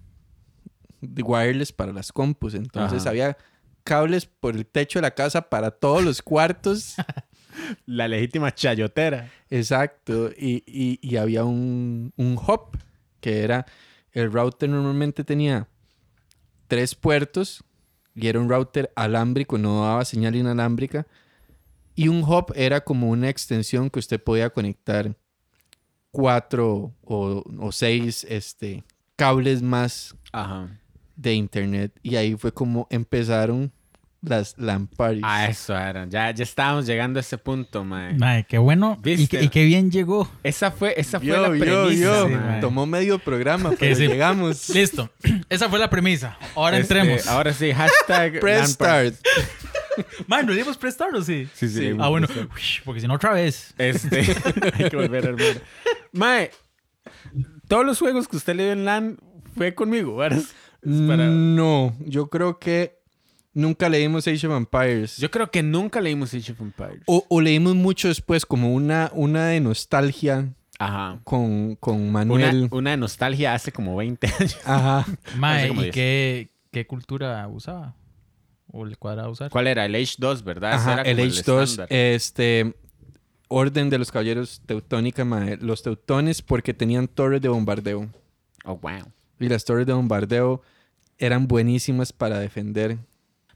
[1.01, 2.55] de wireless para las compus.
[2.55, 3.11] Entonces Ajá.
[3.11, 3.37] había
[3.83, 6.95] cables por el techo de la casa para todos los cuartos.
[7.87, 9.33] La legítima chayotera.
[9.51, 10.31] Exacto.
[10.39, 12.79] Y, y- y había un, un hub
[13.21, 13.67] que era...
[14.13, 15.67] El router normalmente tenía
[16.69, 17.63] tres puertos
[18.19, 21.07] y era un router alámbrico, no daba señal inalámbrica.
[21.95, 25.17] Y un hub era como una extensión que usted podía conectar
[26.11, 28.85] cuatro o, o seis este,
[29.17, 30.81] cables más Ajá.
[31.17, 31.99] de internet.
[32.03, 33.73] Y ahí fue como empezaron
[34.21, 35.23] las LAN parties.
[35.25, 36.07] Ah, eso era.
[36.09, 38.15] Ya, ya estábamos llegando a ese punto, mae.
[38.15, 38.99] Madre, qué bueno.
[39.05, 40.29] Y, y qué bien llegó.
[40.43, 42.27] Esa fue, esa fue Yo, la yo, premisa, yo.
[42.29, 42.41] Sí, mae.
[42.45, 42.61] mae.
[42.61, 44.07] Tomó medio programa, pero sí.
[44.07, 44.69] llegamos.
[44.75, 45.11] Listo.
[45.49, 46.37] Esa fue la premisa.
[46.57, 47.27] Ahora Este, entremos.
[47.29, 49.09] Ahora sí, hashtag Press LAN party.
[49.17, 49.27] start.
[50.27, 51.49] Madre, ¿nos dimos prestar o sí?
[51.55, 51.93] Sí, sí.
[51.99, 52.27] Ah, bueno.
[52.31, 52.47] Uy,
[52.85, 53.75] porque si no, otra vez.
[53.79, 54.21] Este,
[54.75, 55.63] hay que volver a armar.
[56.13, 56.51] Mae,
[57.67, 59.19] todos los juegos que usted le dio en LAN
[59.57, 60.43] fue conmigo, ¿verdad?
[60.83, 62.98] Para- No, yo creo que
[63.59, 65.17] nunca leímos Age of Empires.
[65.17, 67.03] Yo creo que nunca leímos Age of Empires.
[67.07, 71.21] O, o leímos mucho después, como una, una de nostalgia Ajá.
[71.25, 72.69] con, con Manuel.
[72.71, 74.59] una de nostalgia hace como 20 años.
[74.65, 75.07] Ajá.
[75.37, 77.95] Mae, ¿y qué, qué cultura usaba?
[78.71, 79.51] ¿O le cuadraba usar?
[79.51, 79.85] ¿Cuál era?
[79.87, 80.75] El Age 2, ¿verdad?
[80.75, 81.89] Ajá, era el como Age 2, estándar.
[81.91, 82.75] este,
[83.49, 88.09] Orden de los Caballeros Teutónica, mae, los teutones porque tenían torres de bombardeo.
[88.65, 89.11] Oh, wow.
[89.41, 90.63] Y las torres de bombardeo
[91.17, 92.99] eran buenísimas para defender.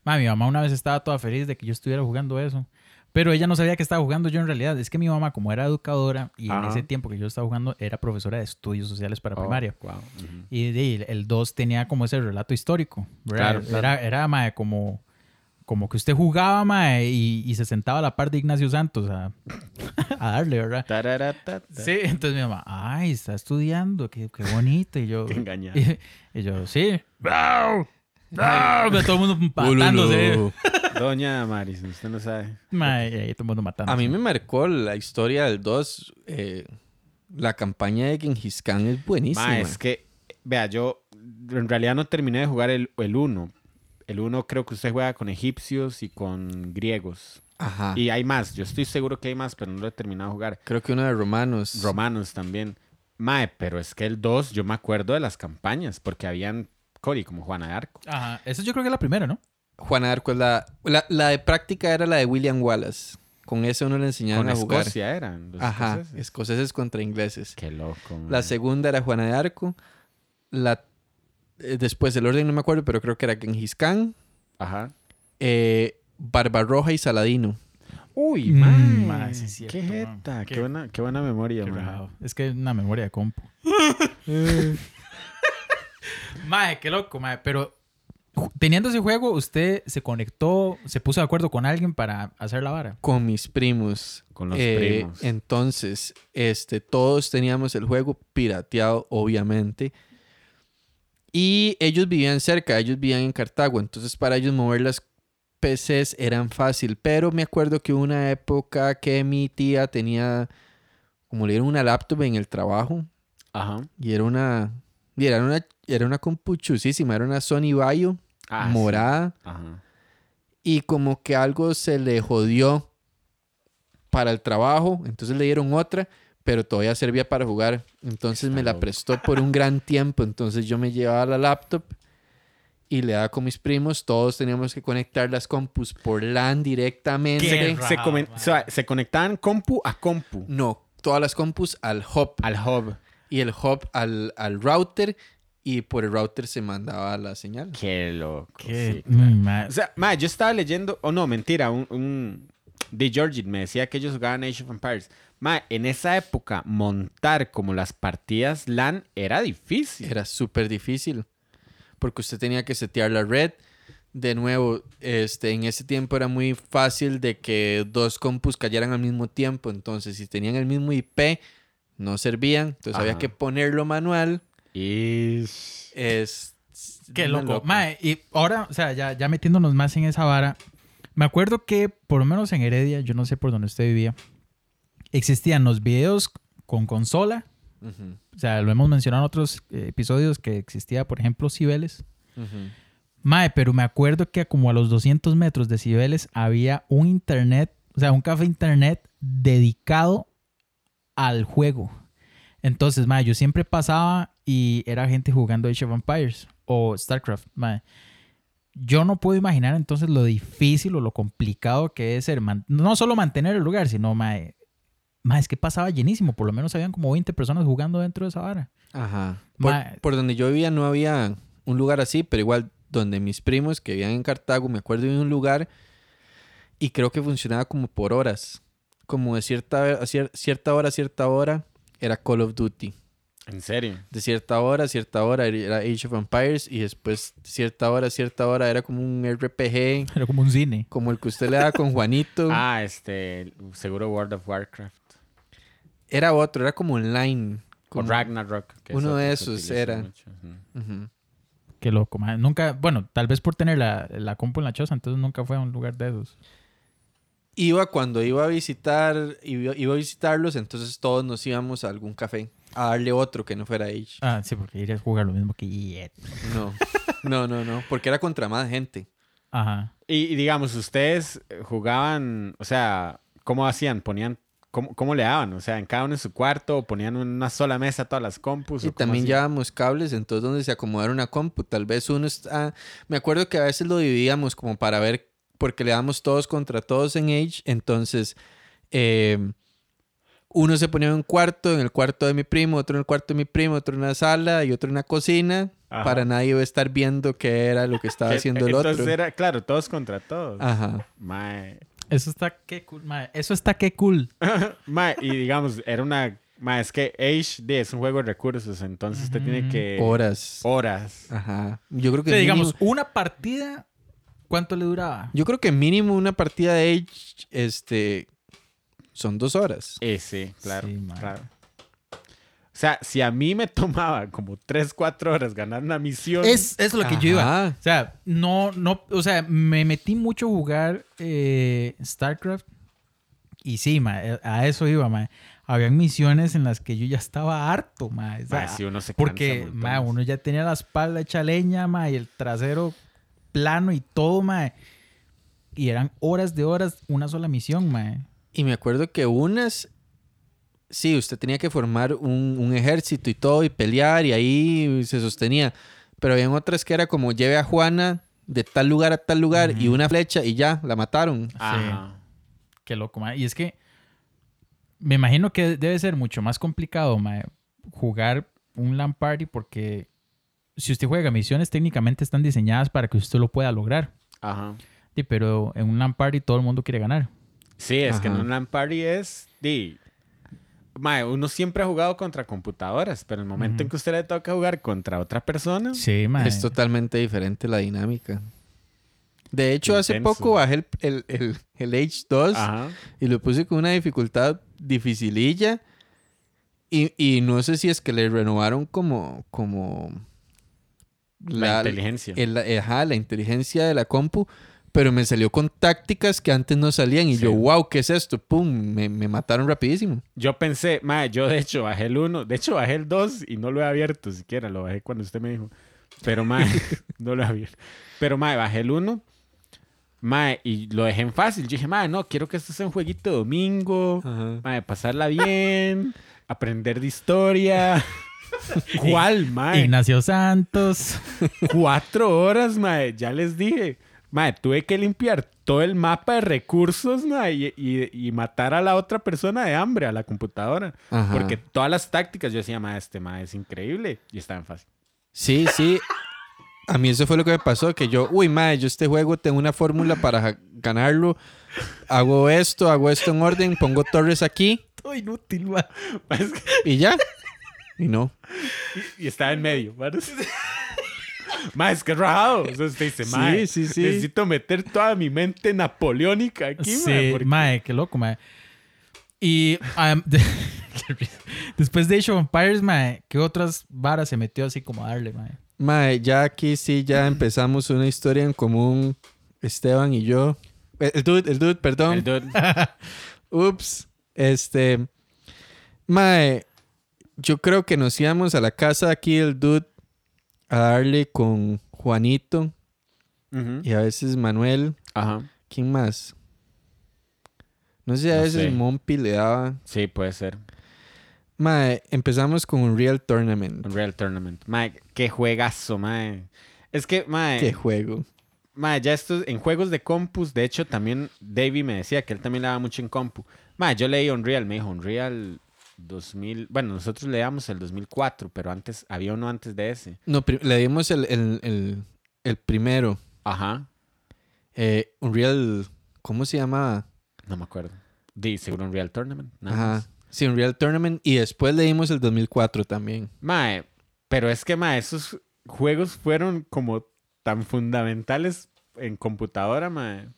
[0.04, 2.66] Ma, mi mamá una vez estaba toda feliz de que yo estuviera jugando eso.
[3.12, 4.78] Pero ella no sabía que estaba jugando yo en realidad.
[4.78, 6.68] Es que mi mamá, como era educadora y en Ajá.
[6.70, 9.74] ese tiempo que yo estaba jugando, era profesora de estudios sociales para Oh, primaria.
[9.82, 9.92] wow.
[9.92, 10.26] Ujú.
[10.48, 13.06] Y de- el 2 tenía como ese relato histórico.
[13.28, 13.78] Claro, claro.
[13.78, 15.02] Era, era mae, como,
[15.66, 19.10] como que usted jugaba mae, y, y se sentaba a la par de Ignacio Santos
[19.10, 19.30] a,
[20.18, 20.86] a darle, ¿verdad?
[21.84, 24.98] Sí, entonces mi mamá, ay, está estudiando, qué, qué bonito.
[24.98, 25.78] Y yo, Qué engañado.
[25.78, 25.98] y,
[26.38, 26.98] y yo, sí.
[27.18, 27.86] ¡Bravo!
[28.32, 29.02] ¡Bravo!
[29.02, 30.52] Todo el mundo matándose.
[30.98, 32.58] Doña Maris, usted no sabe.
[32.70, 33.92] Mae, y ahí todo el mundo matándose.
[33.94, 36.14] A mí me marcó la historia del 2.
[36.26, 36.64] eh,
[37.34, 39.46] la campaña de Genghis Khan es buenísima.
[39.46, 40.06] Ma, es que,
[40.44, 41.02] vea, yo
[41.50, 43.50] en realidad no terminé de jugar el 1.
[44.06, 47.42] El 1 creo que usted juega con egipcios y con griegos.
[47.58, 47.94] Ajá.
[47.96, 50.34] Y hay más, yo estoy seguro que hay más, pero no lo he terminado de
[50.34, 50.60] jugar.
[50.64, 51.82] Creo que uno de romanos.
[51.82, 52.76] Romanos también.
[53.18, 56.68] Mae, pero es que el 2 yo me acuerdo de las campañas, porque habían
[57.02, 58.00] Cody, como Juana de Arco.
[58.06, 58.40] Ajá.
[58.46, 59.38] Esa yo creo que es la primera, ¿no?
[59.76, 61.04] Juan Arco es la, la...
[61.10, 63.18] La de práctica era la de William Wallace.
[63.44, 64.80] Con eso uno le enseñaban Con a jugar.
[64.82, 65.50] Escocia eran.
[65.52, 66.18] los Ajá, escoceses.
[66.20, 67.54] escoceses contra ingleses.
[67.56, 67.98] Qué loco.
[68.28, 68.42] La man.
[68.44, 69.74] segunda era Juana de Arco.
[70.50, 70.84] La,
[71.58, 74.14] eh, después el orden no me acuerdo, pero creo que era Genghis Khan,
[74.58, 74.90] Ajá.
[75.40, 77.56] eh, Barbarroja y Saladino.
[78.14, 79.06] Uy, Mm, man.
[79.08, 79.90] man, sí es cierto, qué man.
[80.16, 80.44] jeta.
[80.44, 81.80] Qué, Qué- buena, qué buena memoria, Qué man.
[81.84, 82.10] rajado.
[82.20, 83.40] Es que es una memoria de compu.
[86.46, 87.38] mae, qué loco, mae.
[87.38, 87.76] Pero
[88.58, 92.70] teniendo ese juego, usted se conectó, se puso de acuerdo con alguien para hacer la
[92.70, 92.96] vara.
[93.00, 94.24] Con mis primos.
[94.32, 95.22] Con los Eh, primos.
[95.22, 99.92] Entonces, este, todos teníamos el juego pirateado, obviamente.
[101.32, 103.80] Y ellos vivían cerca, ellos vivían en Cartago.
[103.80, 105.02] Entonces, para ellos mover las
[105.60, 106.96] PCs eran fácil.
[106.96, 110.48] Pero me acuerdo que una época que mi tía tenía,
[111.28, 113.04] como le dieron una laptop en el trabajo.
[113.52, 113.86] Ajá.
[113.98, 114.72] Y era una,
[115.16, 115.64] y era una,
[115.94, 118.16] era una compu chusísima, era una Sony Vaio
[118.48, 118.72] Ah, sí.
[118.72, 119.34] morada.
[119.44, 119.82] Ajá.
[120.62, 122.88] Y como que algo se le jodió
[124.10, 126.08] para el trabajo, entonces le dieron otra,
[126.44, 127.84] pero todavía servía para jugar.
[128.02, 130.22] Entonces Está me la prestó por un gran tiempo.
[130.22, 131.82] Entonces yo me llevaba la laptop
[132.88, 134.04] y le daba con mis primos.
[134.04, 137.48] Todos teníamos que conectar las compus por LAN directamente.
[137.48, 138.36] Qué Se, Rajado, comen- man.
[138.36, 140.44] o sea, se conectaban compu a compu.
[140.46, 142.96] No, todas las compus al hub Al hub.
[143.30, 145.16] y el hub al, al router
[145.64, 147.70] y por el router se mandaba la señal.
[147.78, 148.52] Qué loco.
[148.56, 149.68] Qué- sí, claro.
[149.68, 152.48] O sea, ma, yo estaba leyendo, o no, mentira, un, un
[152.90, 155.10] de Georgie me decía que ellos jugaban Age of Empires.
[155.40, 160.06] Ma, en esa época montar como las partidas LAN era difícil.
[160.10, 161.24] Era súper difícil
[161.98, 163.52] porque usted tenía que setear la red.
[164.12, 168.98] De nuevo, este, en ese tiempo era muy fácil de que dos compus cayeran al
[168.98, 169.70] mismo tiempo.
[169.70, 171.40] Entonces, si tenían el mismo IP,
[171.96, 172.68] no servían.
[172.76, 174.42] Entonces, había que ponerlo manual.
[174.72, 175.44] Y...
[175.94, 176.56] Es
[177.14, 177.54] Qué loco.
[177.54, 177.66] loca.
[177.66, 180.56] Mae, y ahora, o sea, ya, ya metiéndonos más en esa vara,
[181.14, 184.14] me acuerdo que, por lo menos en Heredia, yo no sé por dónde usted vivía,
[185.10, 186.30] existían los videos
[186.66, 187.46] con consola.
[187.82, 192.04] O sea, lo hemos mencionado en otros eh, episodios que existía, por ejemplo, Cibeles.
[192.36, 192.70] ujú.
[193.24, 197.72] Mae, pero me acuerdo que como a los 200 metros de Cibeles había un internet,
[197.94, 200.28] o sea, un café internet dedicado
[201.14, 201.90] al juego.
[202.62, 207.46] Entonces, mae, yo siempre pasaba y era gente jugando Age of Empires o StarCraft.
[208.74, 213.14] Yo no puedo imaginar entonces lo difícil o lo complicado que es ser, no solo
[213.16, 214.54] mantener el lugar, sino, mae,
[215.22, 216.32] mae, es que pasaba llenísimo.
[216.32, 218.70] Por lo menos habían como 20 personas jugando dentro de esa vara.
[218.92, 219.42] Ajá.
[220.00, 221.34] Por, donde yo vivía no había
[221.66, 225.18] un lugar así, pero igual donde mis primos que vivían en Cartago, me acuerdo de
[225.20, 225.68] un lugar
[226.78, 228.62] y creo que funcionaba como por horas.
[229.06, 231.66] Como de cierta, a cier- cierta hora a cierta hora
[232.00, 232.94] era Call of Duty.
[233.48, 233.98] En serio.
[234.10, 238.06] De cierta hora a cierta hora era Age of Empires y después de cierta hora
[238.06, 240.86] a cierta hora era como un RPG, Era como un cine.
[240.88, 242.48] como el que usted le da con Juanito.
[242.52, 244.94] Ah, este, seguro World of Warcraft.
[246.08, 247.56] Era otro, era como online.
[247.56, 248.72] O como- Ragnarok.
[248.84, 250.04] que uno de esos era.
[250.74, 251.08] Ujú.
[251.80, 252.18] Qué loco.
[252.38, 255.56] Nunca, bueno, tal vez por tener la, la compu en la choza, entonces nunca fue
[255.56, 256.38] a un lugar de esos.
[257.54, 262.14] Iba cuando iba a visitar, iba, iba a visitarlos, entonces todos nos íbamos a algún
[262.14, 264.18] café a darle otro que no fuera Age.
[264.20, 266.12] Ah, sí, porque irías a jugar lo mismo que Yet.
[266.54, 266.72] No,
[267.22, 269.08] no, no, no, porque era contra más gente.
[269.50, 269.94] Ajá.
[270.06, 274.00] Y, y digamos, ustedes jugaban, o sea, ¿cómo hacían?
[274.00, 274.38] ¿Ponían,
[274.70, 275.52] cómo, cómo le daban?
[275.52, 278.22] O sea, en cada uno en su cuarto, o ponían en una sola mesa todas
[278.22, 278.84] las compus.
[278.84, 281.64] Y también llevábamos cables, entonces donde se acomodara una compu.
[281.64, 282.74] Tal vez uno está...
[283.08, 286.80] Me acuerdo que a veces lo dividíamos como para ver, porque le damos todos contra
[286.80, 287.62] todos en Age.
[287.64, 288.36] Entonces,
[288.90, 289.52] eh,
[290.54, 293.06] uno se ponía en un cuarto, en el cuarto de mi primo, otro en el
[293.06, 295.70] cuarto de mi primo, otro en la sala y otro en la cocina.
[295.90, 296.04] Ajá.
[296.04, 299.10] Para nadie iba a estar viendo qué era lo que estaba haciendo el entonces otro.
[299.10, 299.12] Ah.
[299.12, 300.58] era, claro, todos contra todos.
[300.60, 301.06] Ajá.
[301.18, 301.80] Mae.
[302.08, 303.30] Eso está qué cool, mae.
[303.34, 304.28] Eso está qué cool.
[304.86, 306.38] Mae, y digamos, era una...
[306.58, 309.70] Mae, es que Age D es un juego de recursos, entonces usted tiene Ujú.
[309.70, 309.98] que...
[310.00, 310.60] Horas.
[310.62, 311.32] Horas.
[311.32, 311.80] Ajá.
[311.90, 313.86] Yo creo O que sea, mínimo, digamos, una partida,
[314.48, 315.30] ¿cuánto le duraba?
[315.32, 318.28] yo creo que mínimo una partida de Age, este,
[319.12, 319.96] son dos horas.
[320.00, 321.42] Eh, sí, claro, Sí, claro.
[322.74, 326.44] O sea, si a mí me tomaba como 3, 4 horas ganar una misión...
[326.44, 327.42] Es, es lo que yo iba.
[327.42, 327.76] Ajá.
[327.78, 332.66] O sea, no, no, o sea, me metí mucho a jugar eh, StarCraft.
[333.62, 335.28] Y sí, mae, a eso iba, mae.
[335.64, 338.42] Habían misiones en las que yo ya estaba harto, mae.
[338.42, 341.44] O sea, Mae, sí, uno se cansa porque, mae, uno ya tenía la espalda hecha
[341.44, 342.92] leña, mae, y el trasero
[343.52, 344.72] plano y todo, mae.
[345.76, 348.18] Y eran horas de horas, una sola misión, mae.
[348.52, 349.88] Y me acuerdo que unas,
[350.90, 355.20] sí, usted tenía que formar un, un ejército y todo y pelear y ahí se
[355.20, 355.72] sostenía.
[356.20, 359.80] Pero habían otras que era como lleve a Juana de tal lugar a tal lugar
[359.80, 361.48] y una flecha y ya, la mataron.
[361.58, 362.16] Ajá.
[362.84, 363.22] Qué loco.
[363.34, 363.78] Y es que
[364.98, 367.18] me imagino que debe ser mucho más complicado,
[367.92, 370.08] jugar un LAN party porque
[370.76, 374.12] si usted juega misiones técnicamente están diseñadas para que usted lo pueda lograr.
[374.40, 374.74] Ajá.
[375.14, 377.28] Sí, pero en un LAN party todo el mundo quiere ganar.
[377.82, 379.48] Sí, es que en un LAN party es.
[379.60, 379.98] Di,
[380.98, 383.82] mae, uno siempre ha jugado contra computadoras, pero el momento Ujú.
[383.82, 385.94] en que usted le toca jugar contra otra persona.
[385.94, 386.46] Sí, mae.
[386.48, 388.40] Es totalmente diferente la dinámica.
[389.50, 390.38] De hecho, hace Intenso.
[390.38, 392.88] poco bajé el, el, el, el H2 Ajá.
[393.20, 395.80] y lo puse con una dificultad dificililla.
[396.88, 400.10] Y, y no sé si es que le renovaron como, como
[401.46, 402.34] La, inteligencia.
[402.36, 404.46] el- ajá, la inteligencia de la compu,
[404.92, 407.26] pero me salió con tácticas que antes no salían.
[407.28, 407.42] Y Sí.
[407.44, 408.38] yo, wow, ¿qué es esto?
[408.38, 410.22] Pum, me, me mataron rapidísimo.
[410.34, 413.56] Yo pensé, mae, yo de hecho bajé el 1, de hecho bajé el 2 y
[413.56, 415.70] no lo he abierto siquiera, lo bajé cuando usted me dijo.
[416.24, 416.66] Pero mae,
[417.18, 417.76] no lo he abierto.
[418.20, 419.22] Pero mae, bajé el 1,
[420.20, 421.64] mae, y lo dejé en fácil.
[421.64, 424.20] Yo dije, mae, no, quiero que esto sea un jueguito de domingo,
[424.62, 426.14] mae, pasarla bien,
[426.48, 428.04] aprender de historia.
[429.00, 429.80] ¿Cuál, mae?
[429.80, 431.18] Ignacio Santos.
[431.72, 433.98] Cuatro horas, mae, ya les dije.
[434.32, 438.80] Mae, tuve que limpiar todo el mapa de recursos, mae, y, y- y matar a
[438.80, 440.94] la otra persona de hambre, a la computadora.
[441.10, 441.32] Ajá.
[441.32, 444.18] Porque todas las tácticas yo decía, mae, este mae es increíble.
[444.32, 444.88] Y estaba en fácil.
[445.32, 446.00] Sí, sí.
[446.88, 449.36] A mí eso fue lo que me pasó, que yo, uy, madre, yo este juego
[449.36, 451.36] tengo una fórmula para ganarlo.
[452.08, 455.66] Hago esto, hago esto en orden, pongo torres aquí Todo inútil,
[456.30, 457.16] que- y ya.
[457.98, 458.32] Y no.
[459.18, 459.94] y, y estaba en medio.
[459.94, 460.10] mae.
[461.74, 462.60] Mae, es que rajado.
[462.66, 464.02] Entonces usted dice, Sí, mae, sí, sí.
[464.02, 468.38] necesito meter toda mi mente napoleónica aquí, mae, Sí, porque- mae, qué loco, mae.
[469.40, 470.40] Y um, de-
[471.76, 475.32] después de Age of Empires, mae, ¿qué otras varas se metió así como a darle,
[475.32, 475.52] mae?
[475.78, 479.16] Mae, ya aquí sí, ya empezamos una historia en común,
[479.60, 480.56] Esteban y yo.
[481.00, 482.14] Eh, El dude, el dude, perdón.
[482.18, 482.88] El dude-
[483.50, 484.08] Ups.
[484.34, 485.06] Este.
[486.06, 486.64] Mae,
[487.36, 489.86] yo creo que nos íbamos a la casa aquí el dude
[490.72, 492.72] a darle con Juanito
[493.82, 494.94] y a veces Manuel.
[495.12, 495.42] Ajá.
[495.68, 496.34] ¿Quién más?
[498.06, 498.70] No sé a No veces sé.
[498.70, 499.74] Mompi le daba.
[499.84, 500.56] Sí, puede ser.
[501.58, 503.84] Mae, empezamos con un Real Tournament.
[503.86, 504.62] Unreal Tournament.
[504.66, 506.44] Mae, qué juegazo, mae.
[506.90, 508.24] Es que, mae, Qué juego.
[508.74, 512.40] mae, ya estos, en juegos de compus, de hecho, también Davey me decía que él
[512.40, 513.44] también le daba mucho en compu.
[513.76, 515.60] Mae, yo leí Unreal, me dijo Unreal
[515.96, 520.18] 2000, bueno, nosotros leíamos el 2004, pero antes, había uno antes de ese.
[520.26, 522.04] No, le dimos el, el, el,
[522.44, 523.18] el primero.
[523.44, 523.88] Ajá,
[524.74, 525.86] Eh, Unreal.
[526.22, 527.06] ¿Cómo se llamaba?
[527.46, 527.90] no me acuerdo.
[528.34, 529.52] Di, seguro Unreal Tournament.
[529.60, 529.86] nada Ajá.
[529.94, 530.10] más.
[530.30, 531.20] Sí, Unreal Tournament.
[531.24, 533.28] Y después le dimos el 2004 también.
[533.40, 533.84] Mae,
[534.28, 537.06] pero es que, mae, esos juegos fueron como
[537.42, 540.28] tan fundamentales en computadora, mae.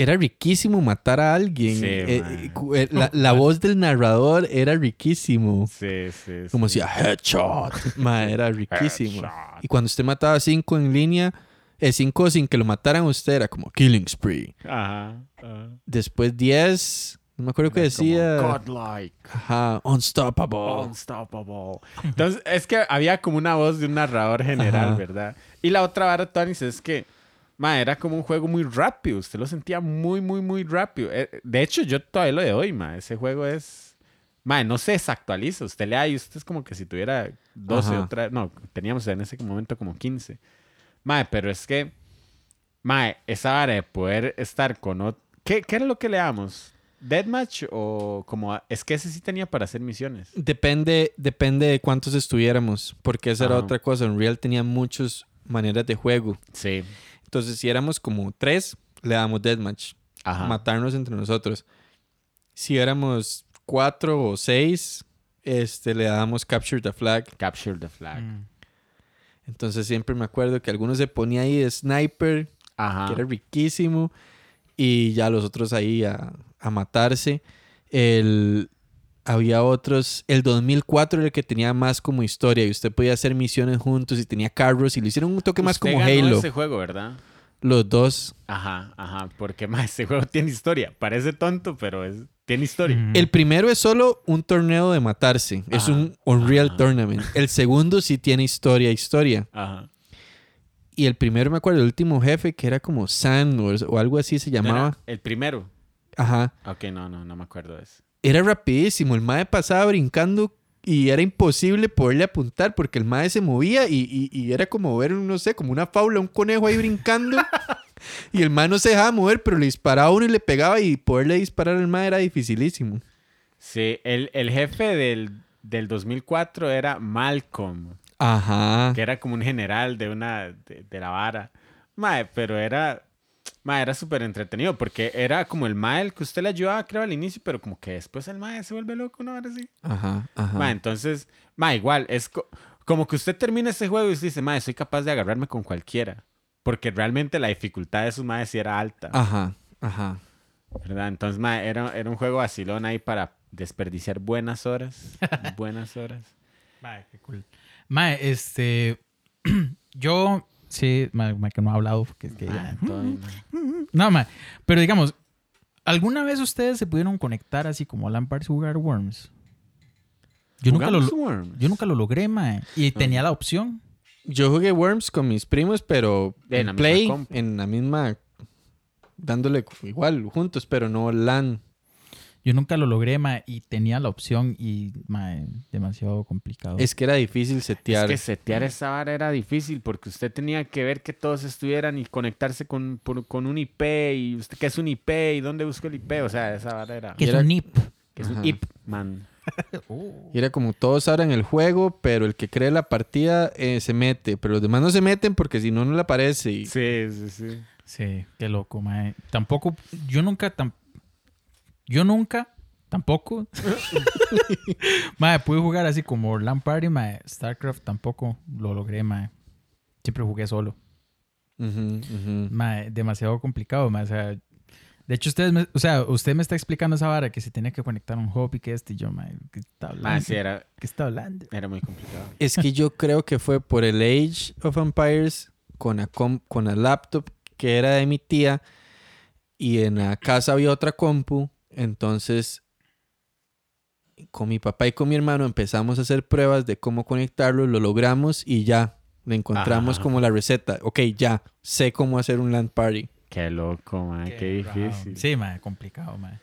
[0.00, 1.74] Era riquísimo matar a alguien.
[1.76, 5.66] Sí, Eh, eh, eh, la, la voz del narrador era riquísimo.
[5.66, 6.78] Sí, sí, Como sí.
[6.78, 7.72] decía headshot.
[7.98, 9.22] Era riquísimo.
[9.22, 9.64] Headshot.
[9.64, 11.34] Y cuando usted mataba cinco en línea,
[11.80, 14.54] eh, cinco sin que lo mataran a usted, era como killing spree.
[14.64, 15.16] Ajá.
[15.36, 15.70] ajá.
[15.84, 18.40] Después 10, no me acuerdo qué decía.
[18.40, 19.14] Godlike.
[19.32, 20.86] Ajá, unstoppable.
[20.88, 21.80] Unstoppable.
[22.04, 24.94] Entonces, es que había como una voz de un narrador general, Ajá.
[24.94, 25.36] ¿verdad?
[25.60, 27.04] Y la otra vara, Tony, es que,
[27.58, 29.18] ma, era como un juego muy rápido.
[29.18, 31.10] Usted lo sentía muy, muy, muy rápido.
[31.12, 32.96] Eh, De hecho, yo todavía lo de hoy, ma.
[32.96, 33.96] Ese juego es...
[34.44, 35.66] Ma, no se desactualiza.
[35.66, 38.00] Usted le da y usted es como que si tuviera 12 Ajá.
[38.04, 38.30] otra...
[38.30, 40.38] No, teníamos en ese momento como 15.
[41.04, 41.92] Ma, pero es que...
[42.82, 45.14] Ma, esa vara de poder estar con...
[45.44, 46.72] ¿Qué, ¿Qué era lo que le damos?
[47.00, 48.58] ¿Deathmatch o como...
[48.68, 50.30] Es que ese sí tenía para hacer misiones.
[50.34, 54.06] Depende, depende de cuántos estuviéramos, porque esa era otra cosa.
[54.06, 56.38] Unreal tenía muchas maneras de juego.
[56.52, 56.84] Sí.
[57.28, 59.92] Entonces, si éramos como tres, le damos deathmatch.
[60.24, 60.46] Ajá.
[60.46, 61.66] matarnos entre nosotros.
[62.54, 65.04] Si éramos cuatro o seis,
[65.42, 67.24] este, le dábamos capture the flag.
[67.36, 68.22] Capture the flag.
[68.22, 68.46] Mm.
[69.46, 72.48] Entonces siempre me acuerdo que algunos se ponía ahí de sniper,
[72.78, 73.06] Ajá.
[73.08, 74.10] que era riquísimo,
[74.74, 77.42] y ya los otros ahí a, a matarse.
[77.90, 78.70] El,
[79.28, 83.34] había otros, el 2004 era el que tenía más como historia y usted podía hacer
[83.34, 86.38] misiones juntos y tenía carros y lo hicieron un toque más Usted como ganó Halo.
[86.38, 87.12] ese juego, ¿verdad?
[87.60, 88.34] Los dos.
[88.46, 89.28] Ajá, ajá.
[89.36, 90.94] Porque más ese juego tiene historia.
[90.98, 92.96] Parece tonto, pero es, tiene historia.
[93.14, 95.64] El primero es solo un torneo de matarse.
[95.68, 96.76] Es un Unreal ajá.
[96.76, 97.22] Tournament.
[97.34, 99.48] El segundo sí tiene historia, historia.
[99.52, 99.90] Ajá.
[100.94, 104.18] Y el primero, me acuerdo, el último jefe, que era como San o, o algo
[104.18, 104.98] así se ¿No era llamaba.
[105.06, 105.68] El primero.
[106.16, 106.54] Ajá.
[106.64, 108.02] Ok, no, no, no me acuerdo de eso.
[108.22, 109.14] Era rapidísimo.
[109.14, 110.54] El mae pasaba brincando
[110.84, 114.96] y era imposible poderle apuntar porque el mae se movía y, y- y era como
[114.96, 117.36] ver, no sé, como una faula, un conejo ahí brincando.
[118.32, 120.96] y el mae no se dejaba mover, pero le disparaba uno y le pegaba y
[120.96, 123.00] poderle disparar al mae era dificilísimo.
[123.58, 128.92] Sí, el, el jefe del, del 2004 era Malcolm, Ajá.
[128.94, 131.50] que era como un general de una de, de la vara.
[131.96, 133.02] Mae, pero era
[133.62, 137.02] mae, era súper entretenido porque era como el mae el que usted le ayudaba, creo,
[137.02, 139.32] al inicio, pero como que después el mae se vuelve loco, ¿no?
[139.34, 139.68] Ahora sí.
[139.82, 140.58] Ajá, ajá.
[140.58, 142.48] Mae, entonces, mae, igual, es co-
[142.84, 145.62] como que usted termina ese juego y usted dice, mae, soy capaz de agarrarme con
[145.62, 146.24] cualquiera.
[146.62, 149.10] Porque realmente la dificultad de sus maes sí era alta.
[149.12, 150.18] Ajá, ajá.
[150.84, 151.08] ¿Verdad?
[151.08, 155.16] Entonces, mae, era, era un juego vacilón ahí para desperdiciar buenas horas.
[155.56, 156.22] buenas horas.
[156.82, 157.44] Mae, qué cool.
[157.88, 159.00] Mae, este.
[159.92, 160.46] yo.
[160.68, 161.10] Sí,
[161.54, 162.04] que no ha hablado.
[162.04, 162.76] Porque es que ya-.
[163.92, 164.26] No, mae.
[164.66, 165.14] Pero digamos,
[165.84, 169.30] ¿alguna vez ustedes se pudieron conectar así como Lampard a jugar Worms?
[170.60, 171.00] Yo nunca, lo,
[171.56, 172.62] yo nunca lo logré, mae.
[172.74, 173.80] Y tenía la opción.
[174.24, 178.16] Yo jugué Worms con mis primos, pero En Play, en la misma.
[179.16, 181.60] dándole igual, juntos, pero no LAN.
[182.44, 183.42] Yo nunca lo logré, mae.
[183.46, 186.76] Y tenía la opción y, mae, demasiado complicado.
[186.78, 188.08] Es que era difícil Es setear.
[188.08, 192.04] que setear esa vara era difícil porque usted tenía que ver que todos estuvieran y
[192.06, 193.82] conectarse con, por- con un IP
[194.14, 196.12] y usted qué es un IP y dónde busco el IP.
[196.24, 197.14] O sea, esa vara era...
[197.16, 197.76] que es era- un NIP.
[198.14, 198.44] que es un.
[198.44, 199.26] IP, man.
[200.34, 203.94] Y era como todos abren el juego, pero el que cree la partida eh, se
[203.94, 204.36] mete.
[204.36, 206.50] Pero los demás no se meten porque si no, no le aparece.
[206.52, 206.66] Y...
[206.66, 207.60] Sí, sí, sí.
[207.84, 209.14] Sí, qué loco, mae.
[209.30, 209.74] Tampoco,
[210.06, 210.72] yo nunca, tam-
[211.88, 212.48] yo nunca,
[212.88, 213.46] tampoco,
[215.18, 217.20] mae, pude jugar así como LAN Party, mae.
[217.26, 219.30] StarCraft tampoco lo logré, mae.
[220.04, 220.76] Siempre jugué solo.
[221.58, 222.48] Ujú, ujú.
[222.50, 224.04] Mae, demasiado complicado, mae.
[224.04, 224.26] O sea,
[225.06, 227.72] de hecho, ustedes, me- o sea, usted me está explicando esa vara que se tiene
[227.72, 230.08] que conectar a un hub y que este y yo, mae, ¿qué está hablando?
[230.08, 231.46] Man, sí, era, ¿Qué está hablando?
[231.50, 232.24] era muy complicado.
[232.38, 236.64] Es que yo creo que fue por el Age of Empires con la, com- con
[236.64, 238.62] la laptop que era de mi tía
[239.56, 241.50] y en la casa había otra compu.
[241.78, 242.64] Entonces,
[244.32, 247.78] con mi papá y con mi hermano empezamos a hacer pruebas de cómo conectarlo, lo
[247.78, 250.02] logramos y ya le encontramos Ajá.
[250.02, 250.80] como la receta.
[250.82, 253.08] Ok, ya sé cómo hacer un LAN party.
[253.28, 254.24] Qué loco, man.
[254.24, 255.16] Qué, difícil.
[255.16, 256.40] Sí, mae, complicado, mae.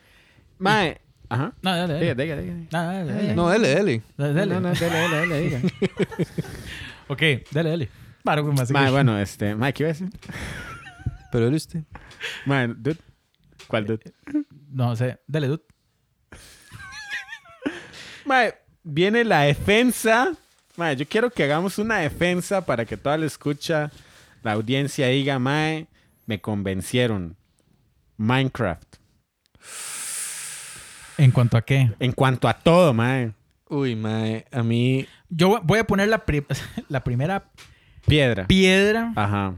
[0.57, 1.53] Mae, ajá.
[1.61, 1.99] No, dale, dale.
[1.99, 2.53] Diga, diga, diga.
[2.71, 3.35] No, dale, dale.
[3.35, 4.01] No, dele, dele.
[4.17, 4.53] Dale, dale.
[4.53, 5.61] No, no, dale, dale, dale, diga.
[7.07, 7.21] Ok,
[7.51, 7.89] dale, dale.
[8.23, 8.71] Paro con más.
[8.71, 10.09] Mae, bueno, este, mae, ¿qué iba a decir?
[11.31, 11.83] Pero él usted.
[12.45, 12.97] Mae, dude.
[13.67, 14.13] ¿Cuál dude?
[14.75, 15.63] No sé, dale, dude.
[18.25, 18.53] Mae,
[18.83, 20.33] viene la defensa.
[20.75, 23.89] Mae, yo quiero que hagamos una defensa para que toda la escucha,
[24.43, 25.87] la audiencia diga, mae,
[26.25, 27.37] me convencieron.
[28.17, 28.95] Minecraft.
[31.17, 31.91] ¿En cuanto a qué?
[31.99, 33.31] En cuanto a todo, mae.
[33.69, 36.45] Uy, mae, a mí Yo voy a poner la, pri-
[36.89, 37.49] la primera
[38.05, 38.45] Piedra.
[38.45, 39.13] piedra.
[39.15, 39.55] Ajá.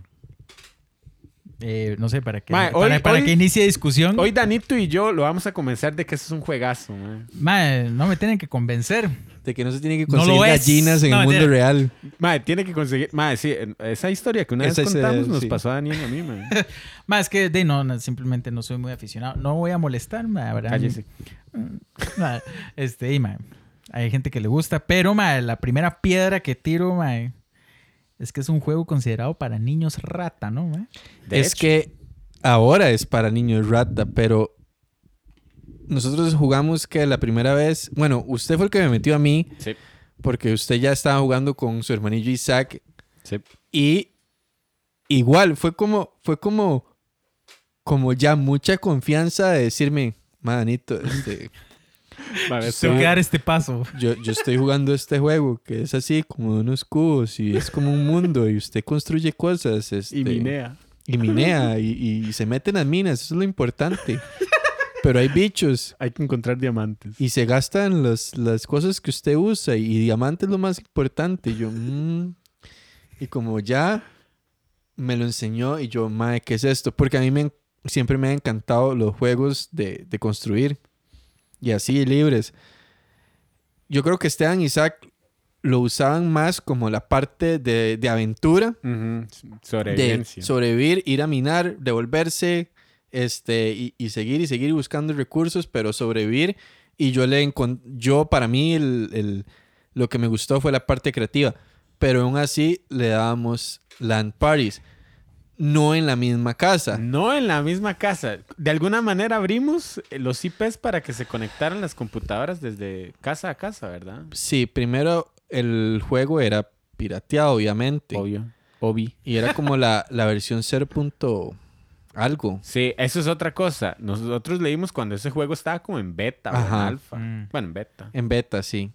[1.59, 4.19] Eh, no sé, para que, para, hoy- para hoy- que inicie discusión.
[4.19, 6.93] Hoy Danito y yo lo vamos a convencer de que eso es un juegazo.
[7.39, 9.09] Mae, no me tienen que convencer.
[9.47, 11.89] de que no se tiene que conseguir gallinas en No, el mundo real.
[12.19, 13.09] Mae, tiene que conseguir.
[13.37, 15.45] Sí, en- esa historia que una vez Esa es, eh, contamos nos sí.
[15.47, 16.21] pasó a Daniel y a mí,
[17.21, 19.37] es que de no, no, simplemente no soy muy aficionado.
[19.37, 20.71] No voy a molestar, ¿verdad?
[20.71, 21.05] Cállese.
[22.17, 22.41] Mae,
[22.75, 23.37] este, y, mae,
[23.91, 27.31] hay gente que le gusta, pero la primera piedra que tiro, mae,
[28.19, 30.71] es que es un juego considerado para niños rata, ¿no?
[31.29, 31.61] es hecho.
[31.61, 31.95] que
[32.41, 34.55] ahora es para niños rata, pero
[35.87, 39.47] nosotros jugamos que la primera vez, bueno, usted fue el que me metió a mí
[39.59, 39.75] Sí,
[40.21, 42.81] porque usted ya estaba jugando con su hermanillo Isaac
[43.23, 43.39] sí.
[43.71, 44.09] y
[45.07, 46.85] igual fue como fue como
[47.83, 51.49] como ya mucha confianza de decirme, manito, este,
[52.49, 53.83] Mae, Tengo que dar este paso.
[53.99, 57.69] yo, yo estoy jugando este juego que es así como de unos cubos y es
[57.71, 60.75] como un mundo y usted construye cosas este, Y minea.
[61.05, 64.19] y minea y, y se mete en las minas, eso es lo importante.
[65.03, 67.19] Pero hay bichos Hay que encontrar diamantes.
[67.19, 71.51] y se gastan las, las cosas que usted usa y diamante es lo más importante.
[71.51, 72.35] Y yo, mm.
[73.19, 74.03] y como ya
[74.95, 76.91] me lo enseñó y yo, mae, ¿qué es esto?
[76.91, 77.51] Porque a mí me,
[77.85, 80.77] siempre me han encantado los juegos de, de construir
[81.61, 82.53] y así libres.
[83.89, 85.09] Yo creo que Esteban y Isaac
[85.61, 90.43] lo usaban más como la parte de, de aventura Ujú, de Sobrevivencia.
[90.43, 92.71] sobrevivir, ir a minar, devolverse,
[93.11, 96.57] este, y, y seguir y seguir buscando recursos, pero sobrevivir.
[96.97, 97.53] Y yo le
[97.95, 99.45] yo para mí el, el-
[99.93, 101.55] lo que me gustó fue la parte creativa,
[101.97, 104.81] pero aún así le dábamos land parties.
[105.57, 106.97] No en la misma casa.
[106.97, 108.37] No en la misma casa.
[108.57, 113.55] De alguna manera abrimos los IPs para que se conectaran las computadoras desde casa a
[113.55, 114.23] casa, ¿verdad?
[114.31, 118.17] Sí, primero el juego era pirateado, obviamente.
[118.17, 118.45] Obvio.
[118.79, 119.15] Obi.
[119.23, 120.85] Y era como la, la versión 0.
[120.85, 121.55] punto
[122.13, 122.59] algo.
[122.63, 123.95] Sí, eso es otra cosa.
[123.99, 127.17] Nosotros leímos cuando ese juego estaba como en beta o en alfa.
[127.17, 127.49] Mm.
[127.51, 128.09] Bueno, en beta.
[128.13, 128.91] En beta, sí.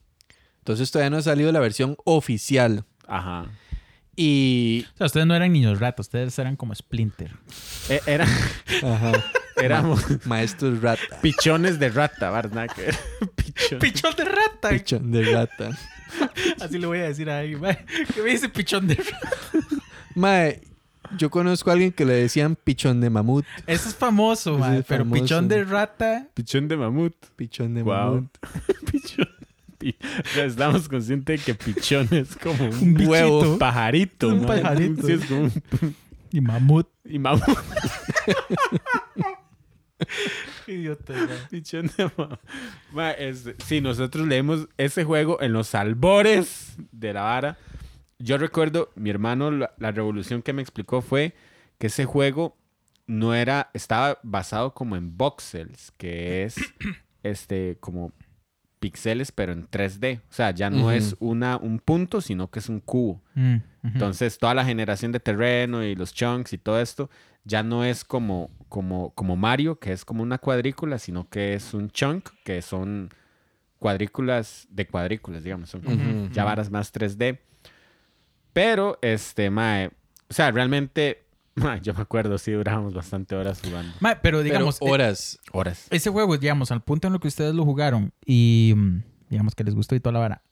[0.58, 2.84] Entonces todavía no ha salido la versión oficial.
[3.06, 3.46] Ajá.
[4.16, 4.86] Y.
[4.94, 7.30] O sea, ustedes no eran niños ratos, ustedes eran como Splinter.
[7.88, 9.12] E- era, Ajá.
[9.56, 11.02] éramos Maestros rata.
[11.22, 12.98] pichones de rata, era
[13.34, 13.78] pichón.
[13.78, 14.68] ¡Pichón de rata!
[14.70, 15.70] Pichón de rata.
[16.60, 17.60] Así le voy a decir a alguien.
[17.60, 17.84] mae,
[18.14, 19.30] ¿Qué me dice pichón de rata?
[20.14, 20.60] Mae,
[21.16, 23.46] yo conozco a alguien que le decían pichón de mamut.
[23.66, 25.22] Eso es famoso, mae, es pero famoso.
[25.22, 26.28] pichón de rata.
[26.34, 27.14] Pichón de mamut.
[27.36, 27.94] Pichón de Wow.
[27.94, 28.38] mamut.
[28.92, 29.28] Pichón.
[30.36, 33.40] Estamos conscientes de que pichón es como un, Un huevo.
[33.40, 33.58] bichito.
[33.58, 34.28] pajarito.
[34.28, 34.46] Un ¿no?
[34.46, 35.06] pajarito.
[35.06, 35.52] Sí, es como un
[36.30, 36.88] Y mamut.
[37.04, 37.44] y mamut.
[40.66, 41.14] Idiota.
[41.50, 42.38] Pichón de mamut.
[42.92, 47.58] Ma, este, sí, nosotros leemos ese juego en los albores de la vara.
[48.18, 51.34] Yo recuerdo, mi hermano, la, la revolución que me explicó fue
[51.78, 52.56] que ese juego
[53.06, 56.54] no era, estaba basado como en voxels, que es
[57.24, 58.12] este como
[58.82, 60.18] píxeles pero en 3D.
[60.18, 63.22] O sea, ya no es una, un punto, sino que es un cubo.
[63.36, 63.56] Mm.
[63.84, 67.08] Entonces, toda la generación de terreno y los chunks y todo esto
[67.44, 71.74] ya no es como, como, como Mario, que es como una cuadrícula, sino que es
[71.74, 73.10] un chunk, que son
[73.78, 75.70] cuadrículas de cuadrículas, digamos.
[75.70, 77.38] Son como ya varas más 3D.
[78.52, 79.88] Pero, este, mae,
[80.28, 81.21] o sea, realmente,
[81.82, 83.92] yo me acuerdo, sí, durábamos bastante horas jugando.
[84.00, 85.38] Mae, pero digamos, Pero horas.
[85.52, 85.86] Horas.
[85.90, 89.64] ese juego, digamos, al punto en lo que ustedes lo jugaron y mm, digamos que
[89.64, 90.42] les gustó y toda la vara.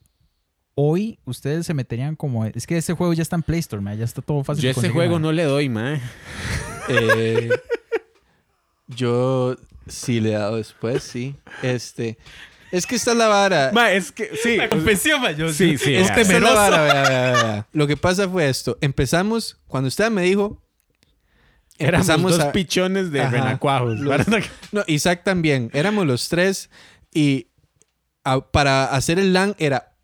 [0.74, 2.44] Hoy ustedes se meterían como.
[2.47, 4.62] Es que ese juego ya está en Play Store, mae, ya está todo fácil.
[4.64, 5.20] Yo ese juego mae.
[5.22, 6.01] no le doy, mae.
[6.93, 7.51] Eh,
[8.89, 9.55] yo
[9.86, 11.36] sí le he dado después, sí.
[11.62, 12.18] Este.
[12.72, 13.70] Es que esta es la vara.
[13.72, 14.56] Mae, es que, sí.
[14.56, 16.55] La confesión, mae, yo Sí, sí, Es es la temeroso.
[16.55, 17.68] vara, vea, vea, vea.
[17.72, 18.77] Lo que pasa fue esto.
[18.81, 20.60] Empezamos, cuando usted me dijo,
[21.81, 22.52] Éramos empezamos dos a...
[22.52, 23.31] pichones de Ajá.
[23.31, 23.98] renacuajos.
[24.01, 24.27] Los-.
[24.73, 25.70] No, Isaac también.
[25.73, 26.70] Éramos los tres
[27.12, 27.48] y
[28.24, 29.94] a- para hacer el LAN era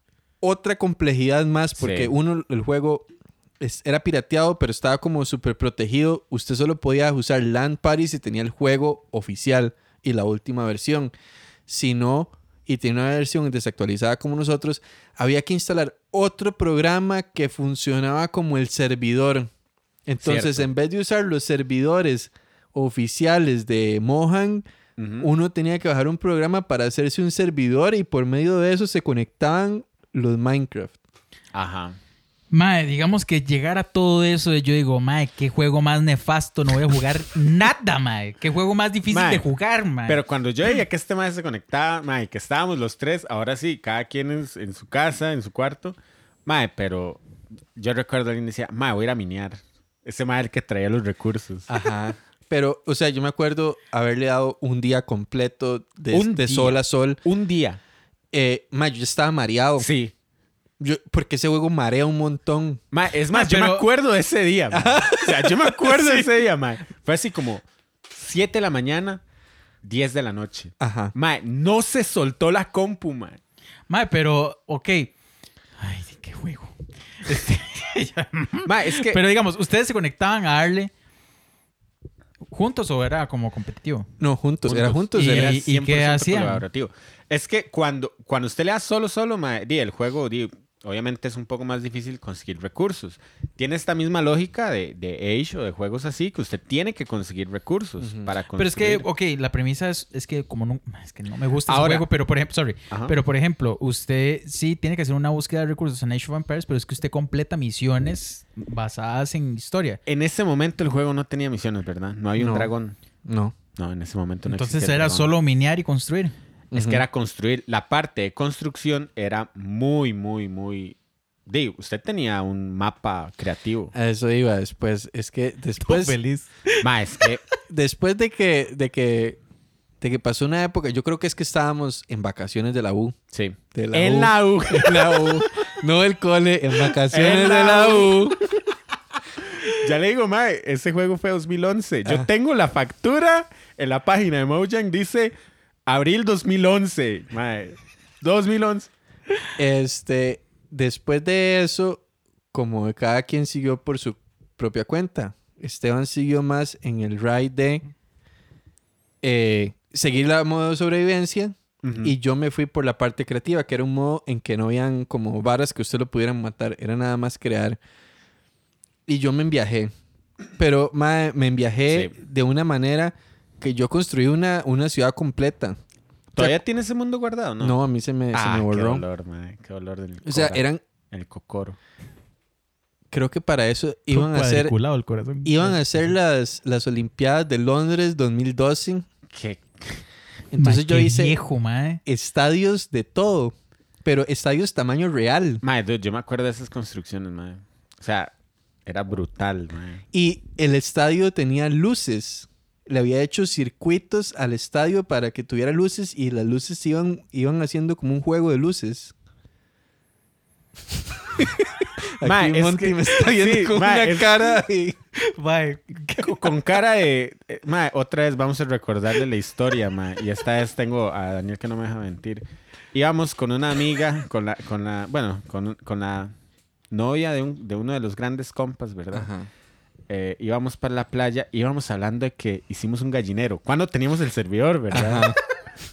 [0.41, 2.09] otra complejidad más porque Sí.
[2.11, 3.07] uno, el juego
[3.61, 6.27] es- era pirateado, pero estaba como súper protegido.
[6.31, 11.13] Usted solo podía usar LAN Party si tenía el juego oficial y la última versión.
[11.65, 12.31] Si no,
[12.65, 14.83] y tenía una versión desactualizada como nosotros,
[15.15, 19.49] había que instalar otro programa que funcionaba como el servidor.
[20.07, 20.63] Entonces, Cierto.
[20.63, 22.31] en vez de usar los servidores
[22.73, 24.65] oficiales de Mohan,
[24.97, 28.87] uno tenía que bajar un programa para hacerse un servidor y por medio de eso
[28.87, 30.95] se conectaban los Minecraft.
[31.53, 31.93] Ajá.
[32.49, 36.75] Mae, digamos que llegar a todo eso, yo digo, mae, qué juego más nefasto, no
[36.75, 38.35] voy a jugar nada, mae.
[38.35, 40.07] Qué juego más difícil Mae, de jugar, mae.
[40.07, 43.57] Pero cuando yo veía que este mae se conectaba, mae, que estábamos los tres, ahora
[43.57, 45.95] sí, cada quien en, en su casa, en su cuarto,
[46.45, 47.21] mae, pero
[47.75, 49.59] yo recuerdo alguien decía, mae, voy a ir a minear.
[50.07, 51.65] Ese el que traía los recursos.
[51.69, 52.15] Ajá.
[52.49, 56.55] Pero, o sea, yo me acuerdo haberle dado un día completo de, Un de día.
[56.55, 57.19] sol a sol.
[57.25, 57.81] Un día.
[58.31, 59.81] Eh, ma, yo estaba mareado.
[59.81, 60.15] Sí.
[60.79, 62.81] Yo- porque ese juego marea un montón.
[62.91, 64.69] Mae, es más, Mae, yo me acuerdo de ese día.
[64.69, 66.79] O sea, yo me acuerdo de ese día, mae.
[67.03, 67.61] Fue así como
[68.15, 69.23] 7 de la mañana,
[69.83, 70.71] 10 de la noche.
[70.79, 71.11] Ajá.
[71.15, 73.41] Mae, no se soltó la compu, mae.
[73.89, 74.89] Mae, pero, ok.
[74.89, 76.66] Ay, qué juego.
[77.29, 77.61] Este,
[78.67, 79.13] Mae, es que...
[79.13, 80.93] pero digamos, ¿ustedes se conectaban a darle
[82.51, 84.07] juntos o era como competitivo?
[84.19, 84.73] No, juntos.
[84.75, 85.23] Era juntos.
[85.25, 86.41] Y- era- era y 100% qué hacían?
[86.43, 86.91] colaborativo.
[87.29, 90.49] Es que cuando, cuando usted le da solo, solo, di, el juego, di,
[90.87, 93.21] obviamente es un poco más difícil conseguir recursos.
[93.57, 97.05] Tiene esta misma lógica de, de Age o de juegos así, que usted tiene que
[97.05, 98.73] conseguir recursos para construir.
[98.75, 101.47] Pero es que, ok, la premisa es, es que como no, es que no me
[101.47, 103.07] gusta ese Ahora- juego, pero por ejemplo, sorry, Ajá.
[103.07, 106.37] pero por ejemplo, usted sí tiene que hacer una búsqueda de recursos en Age of
[106.37, 110.01] Empires, pero es que usted completa misiones basadas en historia.
[110.07, 112.15] En ese momento el juego no tenía misiones, ¿verdad?
[112.15, 112.55] No había un No.
[112.57, 112.97] dragón.
[113.25, 113.55] No.
[113.79, 116.31] No, en ese momento no Entonces era solo minear y construir.
[116.71, 116.91] Es Ujú.
[116.91, 117.65] que era construir.
[117.67, 120.97] La parte de construcción era muy, muy, muy...
[121.45, 123.91] Digo, usted tenía un mapa creativo.
[123.95, 125.09] A eso iba después.
[125.13, 126.07] Es que después...
[126.07, 126.49] feliz.
[126.83, 127.39] Ma, es que...
[127.69, 129.39] después de que, de que,
[130.01, 132.93] de que pasó una época, yo creo que es que estábamos en vacaciones de la
[132.93, 133.15] U.
[133.31, 133.55] Sí.
[133.75, 134.21] De la en U.
[134.21, 134.63] la U.
[134.89, 135.41] En la U.
[135.83, 138.29] No el cole, en vacaciones En de la la U.
[139.89, 142.03] Ya le digo, mae, ese juego fue 2011.
[142.05, 142.27] Yo Ah.
[142.27, 145.33] tengo la factura en la página de Mojang, dice
[145.87, 147.25] abril 2011.
[147.31, 147.75] Mae,
[148.21, 148.91] 2011.
[149.59, 150.41] Este,
[150.71, 152.03] después de eso,
[152.53, 154.17] como cada quien siguió por su
[154.57, 155.35] propia cuenta.
[155.59, 157.83] Esteban siguió más en el ride de
[159.23, 161.55] eh, seguir la modo de sobrevivencia.
[162.05, 164.65] Y yo me fui por la parte creativa, que era un modo en que no
[164.65, 166.75] habían como varas que usted lo pudieran matar.
[166.81, 167.79] Era nada más crear.
[169.07, 169.91] Y yo me enviajé.
[170.59, 172.23] Pero mae, me enviajé Sí.
[172.29, 173.15] de una manera
[173.61, 175.77] que yo construí una, una ciudad completa.
[176.35, 177.55] ¿Todavía tiene ese mundo guardado?
[177.55, 178.93] No, No, a mí se me, se ah, me qué borró.
[178.93, 179.59] dolor, mae.
[179.63, 181.77] Qué dolor del O sea, eran, El cocoro.
[183.09, 185.41] creo que para eso iban a hacer, el corazón.
[185.45, 189.03] iban a hacer las, las Olimpiadas de Londres 2012.
[189.41, 189.59] Qué...
[190.51, 192.03] Entonces yo qué hice viejo, mae.
[192.05, 193.55] estadios de todo,
[194.03, 195.59] pero estadios tamaño real.
[195.63, 197.55] Mae, dude, yo me acuerdo de esas construcciones, mae.
[197.99, 198.33] O sea,
[198.85, 200.07] era brutal, mae.
[200.13, 202.49] Y el estadio tenía luces.
[202.87, 207.61] Le había hecho circuitos al estadio para que tuviera luces y las luces iban, iban
[207.63, 209.15] haciendo como un juego de luces.
[212.21, 214.95] Aquí es Monty que- me está viendo sí, con mae, una es- cara y...
[215.39, 215.79] Mae,
[216.41, 217.37] Con- cara de...
[217.49, 217.61] eh,
[217.93, 219.91] otra vez vamos a recordarle la historia.
[220.23, 222.43] Y esta vez tengo a Daniel que no me deja mentir.
[222.95, 224.55] Íbamos con una amiga, con la...
[224.69, 226.31] Con la bueno, con, con la
[226.91, 229.23] novia de, un- de uno de los grandes compas, ¿verdad?
[229.23, 229.47] Ajá.
[230.09, 233.59] Eh, íbamos para la playa, íbamos hablando de que hicimos un gallinero.
[233.59, 235.35] Cuando teníamos el servidor, ¿verdad?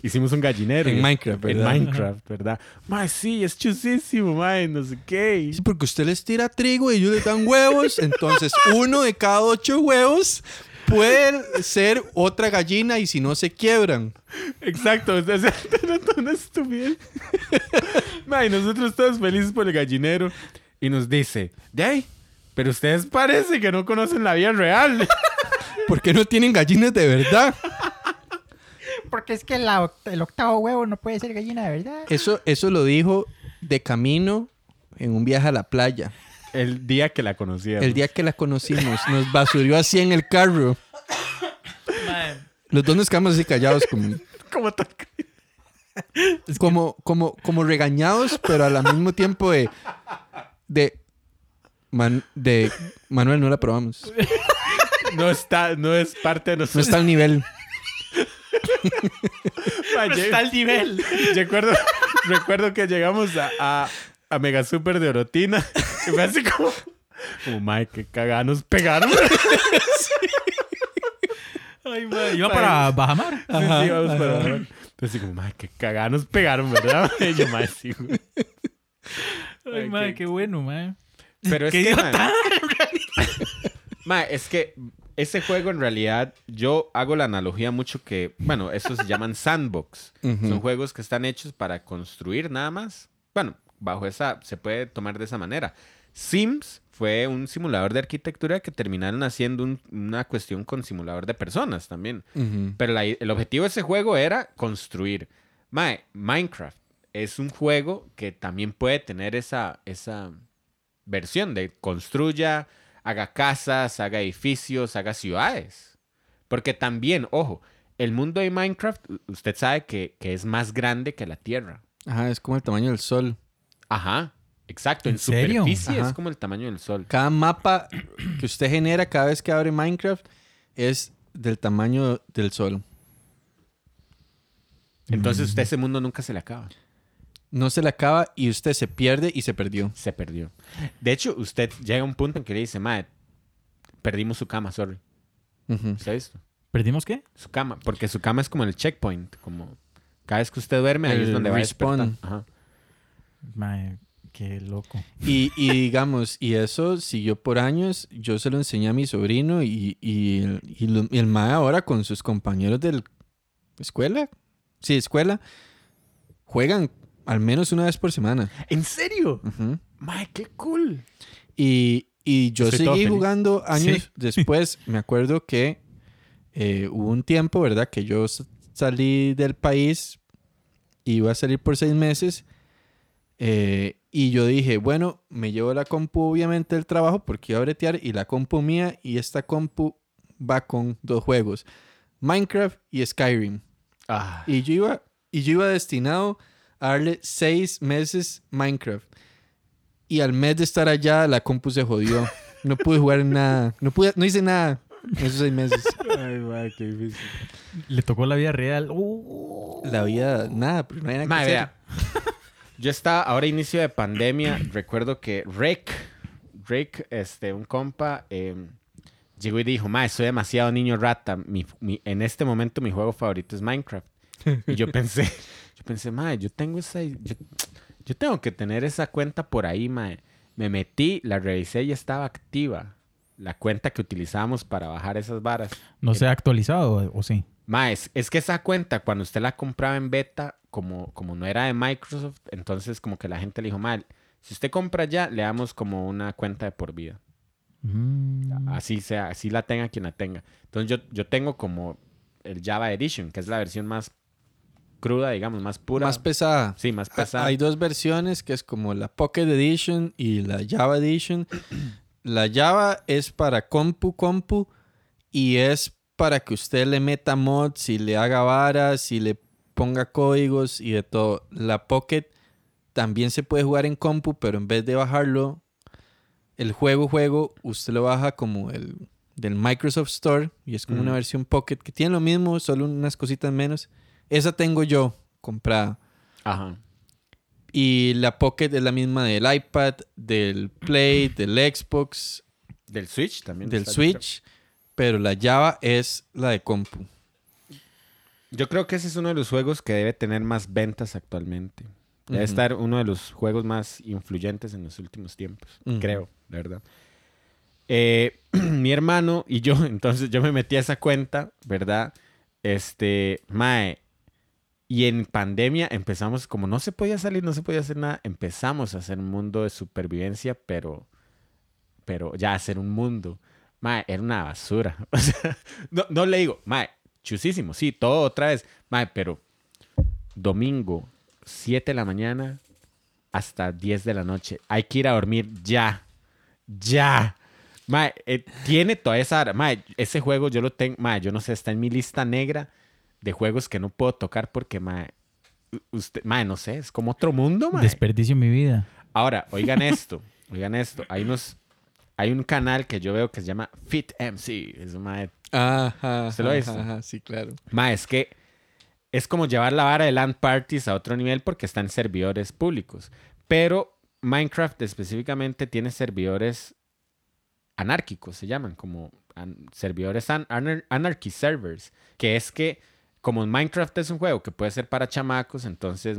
[0.01, 0.89] Hicimos un gallinero.
[0.89, 1.71] En Minecraft, En ¿verdad?
[1.73, 2.59] Minecraft, ¿verdad?
[2.87, 5.49] Mae, sí, es chusísimo, mae, no sé qué.
[5.53, 7.99] Sí, porque usted les tira trigo y ellos les dan huevos.
[7.99, 10.43] Entonces, uno de cada ocho huevos
[10.87, 14.13] puede ser otra gallina y si no se quiebran.
[14.61, 15.51] Exacto, era
[15.99, 16.95] tan estúpido.
[18.25, 20.31] Mae, nosotros todos felices por el gallinero.
[20.79, 22.05] Y nos dice, de ahí,
[22.53, 25.07] pero ustedes parece que no conocen la vida real.
[25.87, 27.55] ¿Por qué no tienen gallinas de verdad?
[29.09, 32.03] Porque es que la el octavo huevo no puede ser gallina de verdad.
[32.09, 33.25] Eso, eso lo dijo
[33.61, 34.47] de camino
[34.97, 36.11] en un viaje a la playa.
[36.53, 37.83] El día que la conocíamos.
[37.83, 40.77] El día que la conocimos, nos basurió así en el carro.
[42.69, 44.15] Los dos nos quedamos así callados, como,
[44.51, 44.87] Como tan-
[46.57, 49.69] como, como, como regañados, pero al mismo tiempo de,
[50.67, 50.97] de,
[51.93, 52.71] Man- de
[53.09, 54.11] Manuel, no la probamos.
[55.15, 56.85] No está, no es parte de No nosotros.
[56.87, 57.43] está al nivel.
[59.95, 61.03] Mae, yo- al nivel.
[61.35, 61.71] Recuerdo,
[62.25, 63.89] recuerdo que llegamos a, a,
[64.29, 65.63] a Mega Super de Orotina.
[66.07, 66.73] Y fue así como.
[67.45, 69.09] Como, mae, qué cagada nos pegaron.
[71.85, 72.35] Ay, mae.
[72.35, 73.33] Iba para Bajamar.
[73.35, 74.47] Sí, sí, vamos para abajo.
[74.91, 77.11] Entonces, como, mae, qué cagada nos pegaron, ¿verdad?
[77.19, 78.19] Y yo, mae, sí, güey.
[79.65, 80.95] Ay, Ay, mae, qué- qué bueno, mae.
[81.43, 81.95] Pero es Qué que,
[84.05, 84.75] mae, es que
[85.15, 90.13] ese juego en realidad, yo hago la analogía mucho que, bueno, esos se llaman sandbox.
[90.21, 93.09] Son juegos que están hechos para construir nada más.
[93.33, 95.73] Bueno, bajo esa, se puede tomar de esa manera.
[96.13, 101.33] Sims fue un simulador de arquitectura que terminaron haciendo un- una cuestión con simulador de
[101.33, 102.23] personas también.
[102.77, 105.27] Pero la- el objetivo de ese juego era construir.
[105.71, 106.77] Mae, Minecraft
[107.13, 110.31] es un juego que también puede tener esa, esa
[111.05, 112.67] versión de construya,
[113.03, 115.97] haga casas, haga edificios, haga ciudades.
[116.47, 117.61] Porque también, ojo,
[117.97, 121.83] el mundo de Minecraft, usted sabe que, que es más grande que la Tierra.
[122.05, 123.37] Ajá, es como el tamaño del sol.
[123.89, 124.33] Ajá,
[124.67, 125.09] exacto.
[125.09, 125.61] ¿En En, serio?
[125.63, 126.09] superficie Ajá.
[126.09, 127.05] es como el tamaño del Sol.
[127.07, 127.87] Cada mapa
[128.39, 130.25] que usted genera cada vez que abre Minecraft
[130.75, 132.81] es del tamaño del sol.
[135.09, 136.69] Entonces, usted ese mundo nunca se le acaba.
[137.53, 139.91] No se le acaba y usted se pierde y se perdió.
[139.93, 140.51] Se perdió.
[141.01, 143.05] De hecho, usted llega a un punto en que le dice, madre,
[144.01, 144.97] perdimos su cama, sorry.
[145.67, 145.91] Ujú.
[145.91, 146.39] ¿Usted ha visto?
[146.71, 147.23] ¿Perdimos qué?
[147.35, 147.77] Su cama.
[147.83, 149.35] Porque su cama es como el checkpoint.
[149.37, 149.69] Como
[150.25, 152.07] cada vez que usted duerme, ahí es donde va a despertar.
[152.09, 152.17] respawn.
[152.23, 152.45] Ajá.
[153.53, 153.97] Mae,
[154.31, 155.03] qué loco.
[155.21, 158.07] Y, y digamos, y eso siguió por años.
[158.09, 161.83] Yo se lo enseñé a mi sobrino y, y, el- y lo- el mae ahora
[161.85, 163.03] con sus compañeros de la
[163.77, 164.27] escuela,
[164.81, 165.39] sí, escuela,
[166.45, 166.89] juegan
[167.25, 168.51] al menos una vez por semana.
[168.69, 169.41] ¿En serio?
[169.99, 171.03] Madre, qué cool.
[171.55, 174.09] Y, y yo Estoy seguí jugando años Sí.
[174.15, 174.79] después.
[174.87, 175.81] Me acuerdo que
[176.53, 177.89] eh, hubo un tiempo, ¿verdad?
[177.89, 178.25] Que yo
[178.73, 180.19] salí del país,
[181.03, 182.45] iba a salir por seis meses.
[183.39, 187.63] eh, y yo dije, bueno, me llevo la compu obviamente del trabajo porque iba a
[187.63, 189.95] bretear y la compu mía y esta compu
[190.39, 191.65] va con dos juegos,
[192.19, 193.61] Minecraft y Skyrim.
[194.07, 196.37] Ah, Y yo iba, y yo iba destinado
[196.79, 199.05] a darle seis meses Minecraft.
[200.07, 202.27] Y al mes de estar allá, la compu se jodió.
[202.63, 203.73] No pude jugar nada.
[203.81, 204.79] No, pude, no hice nada
[205.17, 205.83] en esos seis meses.
[206.17, 207.19] Ay, madre, qué difícil.
[207.87, 208.87] Le tocó la vida real.
[208.91, 209.81] Uh.
[209.85, 211.73] La vida, nada, pero no hay nada que Madre, hacer.
[211.93, 212.23] vea.
[212.77, 215.91] Yo estaba, ahora inicio de pandemia, recuerdo que Rick,
[216.67, 218.55] Rick, este, un compa, eh,
[219.39, 221.35] llegó y dijo, ma, soy demasiado niño rata.
[221.37, 224.05] Mi, mi- en este momento mi juego favorito es Minecraft.
[224.67, 225.29] Y yo pensé,
[225.83, 227.35] pensé, ma, yo tengo esa, yo,
[228.05, 230.11] yo tengo que tener esa cuenta por ahí, ma.
[230.55, 232.95] Me metí, la revisé y estaba activa.
[233.37, 235.71] La cuenta que utilizábamos para bajar esas varas.
[235.99, 237.43] No se ha actualizado, o- sí.
[237.65, 241.45] Ma, es, es que esa cuenta, cuando usted la compraba en beta, como, como no
[241.45, 244.05] era de Microsoft, entonces como que la gente le dijo, mal,
[244.41, 247.19] si usted compra ya, le damos como una cuenta de por vida.
[247.81, 248.67] Mm.
[248.69, 250.43] Así sea, así la tenga quien la tenga.
[250.65, 251.97] Entonces yo, yo tengo como
[252.43, 254.11] el Java Edition, que es la versión más
[255.03, 256.07] cruda, digamos, más pura.
[256.07, 256.75] Más pesada.
[256.77, 257.45] sí, más Ah, pesada.
[257.45, 261.45] Hay dos versiones que es como la Pocket Edition y la Java Edition.
[262.23, 264.69] La Java es para compu compu
[265.29, 269.37] y es para que usted le meta mods y le haga varas y le
[269.73, 271.45] ponga códigos y de todo.
[271.51, 272.27] La Pocket
[272.93, 275.61] también se puede jugar en compu, pero en vez de bajarlo
[276.55, 281.11] el juego juego, usted lo baja como el del Microsoft Store y es como una
[281.11, 283.89] versión Pocket que tiene lo mismo, solo unas cositas menos.
[284.29, 285.99] Esa tengo yo comprada.
[286.43, 286.77] Ajá.
[287.71, 292.43] Y la Pocket es la misma del iPad, del Play, del Xbox,
[292.87, 293.69] Del Switch también.
[293.69, 294.43] del Switch,
[294.93, 297.07] pero la Java es la de compu.
[298.51, 301.85] Yo creo que ese es uno de los juegos que debe tener más ventas actualmente.
[302.27, 305.81] Debe estar uno de los juegos más influyentes en los últimos tiempos.
[305.99, 306.81] Creo, verdad.
[307.87, 312.13] Eh, mi hermano y yo, entonces yo me metí a esa cuenta, ¿verdad?
[312.61, 313.97] Este, Mae.
[314.93, 318.93] Y en pandemia empezamos, como no se podía salir, no se podía hacer nada, empezamos
[318.93, 321.07] a hacer un mundo de supervivencia, pero,
[322.05, 323.39] pero ya hacer un mundo.
[323.79, 324.95] Mae, era una basura.
[325.89, 326.91] No, no le digo, Mae,
[327.23, 328.67] chusísimo, sí, todo otra vez.
[328.91, 329.41] Mae, pero
[330.35, 331.09] domingo,
[331.43, 332.59] 7 de la mañana
[333.31, 334.59] hasta 10 de la noche.
[334.67, 336.05] Hay que ir a dormir ya.
[336.67, 337.35] Ya.
[337.87, 339.53] Mae, eh, tiene toda esa...
[339.53, 340.97] Mae, ese juego yo lo tengo...
[340.99, 342.69] Mae, yo no sé, está en mi lista negra
[343.23, 345.09] de juegos que no puedo tocar porque, mae...
[345.91, 347.81] Usted, mae, no sé, es como otro mundo, mae.
[347.81, 348.85] Desperdicio mi vida.
[349.13, 350.21] Ahora, oigan esto,
[350.51, 351.03] oigan esto.
[351.09, 351.57] Hay unos...
[352.15, 354.75] Hay un canal que yo veo que se llama Fit MC.
[354.79, 356.27] Es un mae Ajá.
[356.27, 356.79] ¿Usted lo ha ajá, visto?
[356.79, 357.53] ajá, sí, claro.
[357.71, 358.29] Ma, es que
[359.11, 363.11] es como llevar la vara de LAN parties a otro nivel porque están servidores públicos.
[363.47, 366.75] Pero Minecraft específicamente tiene servidores
[367.77, 372.79] anárquicos, se llaman, como an- servidores an- anar- anarchy servers, que es que
[373.23, 376.17] como Minecraft es un juego que puede ser para chamacos, entonces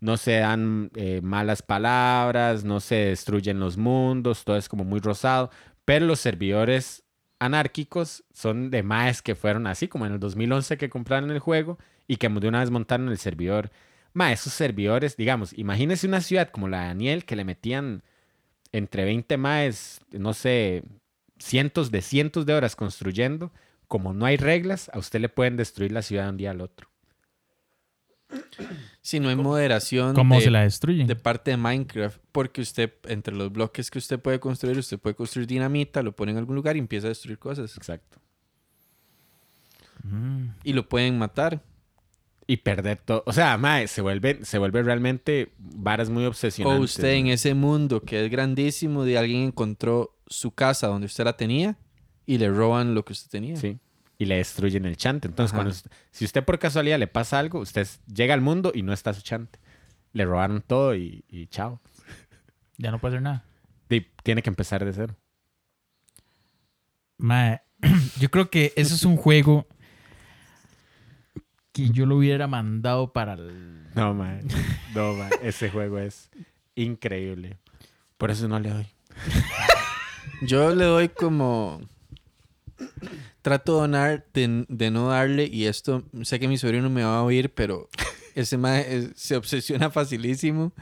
[0.00, 5.00] no se dan eh, malas palabras, no se destruyen los mundos, todo es como muy
[5.00, 5.48] rosado,
[5.86, 7.02] pero los servidores
[7.38, 11.78] anárquicos son de maes que fueron así, como en el 2011 que compraron el juego
[12.06, 13.70] y que de una vez montaron el servidor.
[14.12, 18.02] Ma, esos servidores, digamos, imagínese una ciudad como la de Daniel que le metían
[18.70, 20.84] entre 20 maes, no sé,
[21.38, 23.50] cientos de cientos de horas construyendo.
[23.94, 26.60] Como no hay reglas, a usted le pueden destruir la ciudad de un día al
[26.60, 26.88] otro.
[29.02, 31.06] Si no hay moderación ¿Cómo de, se la destruyen?
[31.06, 35.14] de parte de Minecraft, porque usted, entre los bloques que usted puede construir, usted puede
[35.14, 37.76] construir dinamita, lo pone en algún lugar y empieza a destruir cosas.
[37.76, 38.18] Exacto.
[40.02, 40.46] Mm.
[40.64, 41.62] Y lo pueden matar.
[42.48, 43.22] Y perder todo.
[43.26, 46.96] O sea, mae, se vuelve, se vuelve realmente varas muy O obsesionantes.
[46.96, 51.36] usted en ese mundo que es grandísimo, de alguien encontró su casa donde usted la
[51.36, 51.76] tenía
[52.26, 53.54] y le roban lo que usted tenía.
[53.54, 53.78] Sí.
[54.24, 55.28] Y le destruyen el chante.
[55.28, 58.80] Entonces, cuando usted- si usted por casualidad le pasa algo, usted llega al mundo y
[58.82, 59.58] no está su chante.
[60.14, 61.82] Le robaron todo y, y chao.
[62.78, 63.44] Ya no puede hacer nada.
[63.90, 65.14] Y tiene que empezar de cero.
[67.18, 67.60] Mae,
[68.18, 69.66] yo creo que eso es un juego
[71.72, 73.92] que yo lo hubiera mandado para el...
[73.94, 74.40] No, mae.
[74.94, 75.30] No, mae.
[75.42, 76.30] Ese juego es
[76.76, 77.58] increíble.
[78.16, 78.86] Por eso no le doy.
[80.42, 81.80] Yo le doy como...
[83.44, 87.18] Trato de, donar, de, de no darle, y esto, sé que mi sobrino me va
[87.18, 87.90] a oír, pero
[88.34, 90.72] ese mae se obsesiona facilísimo.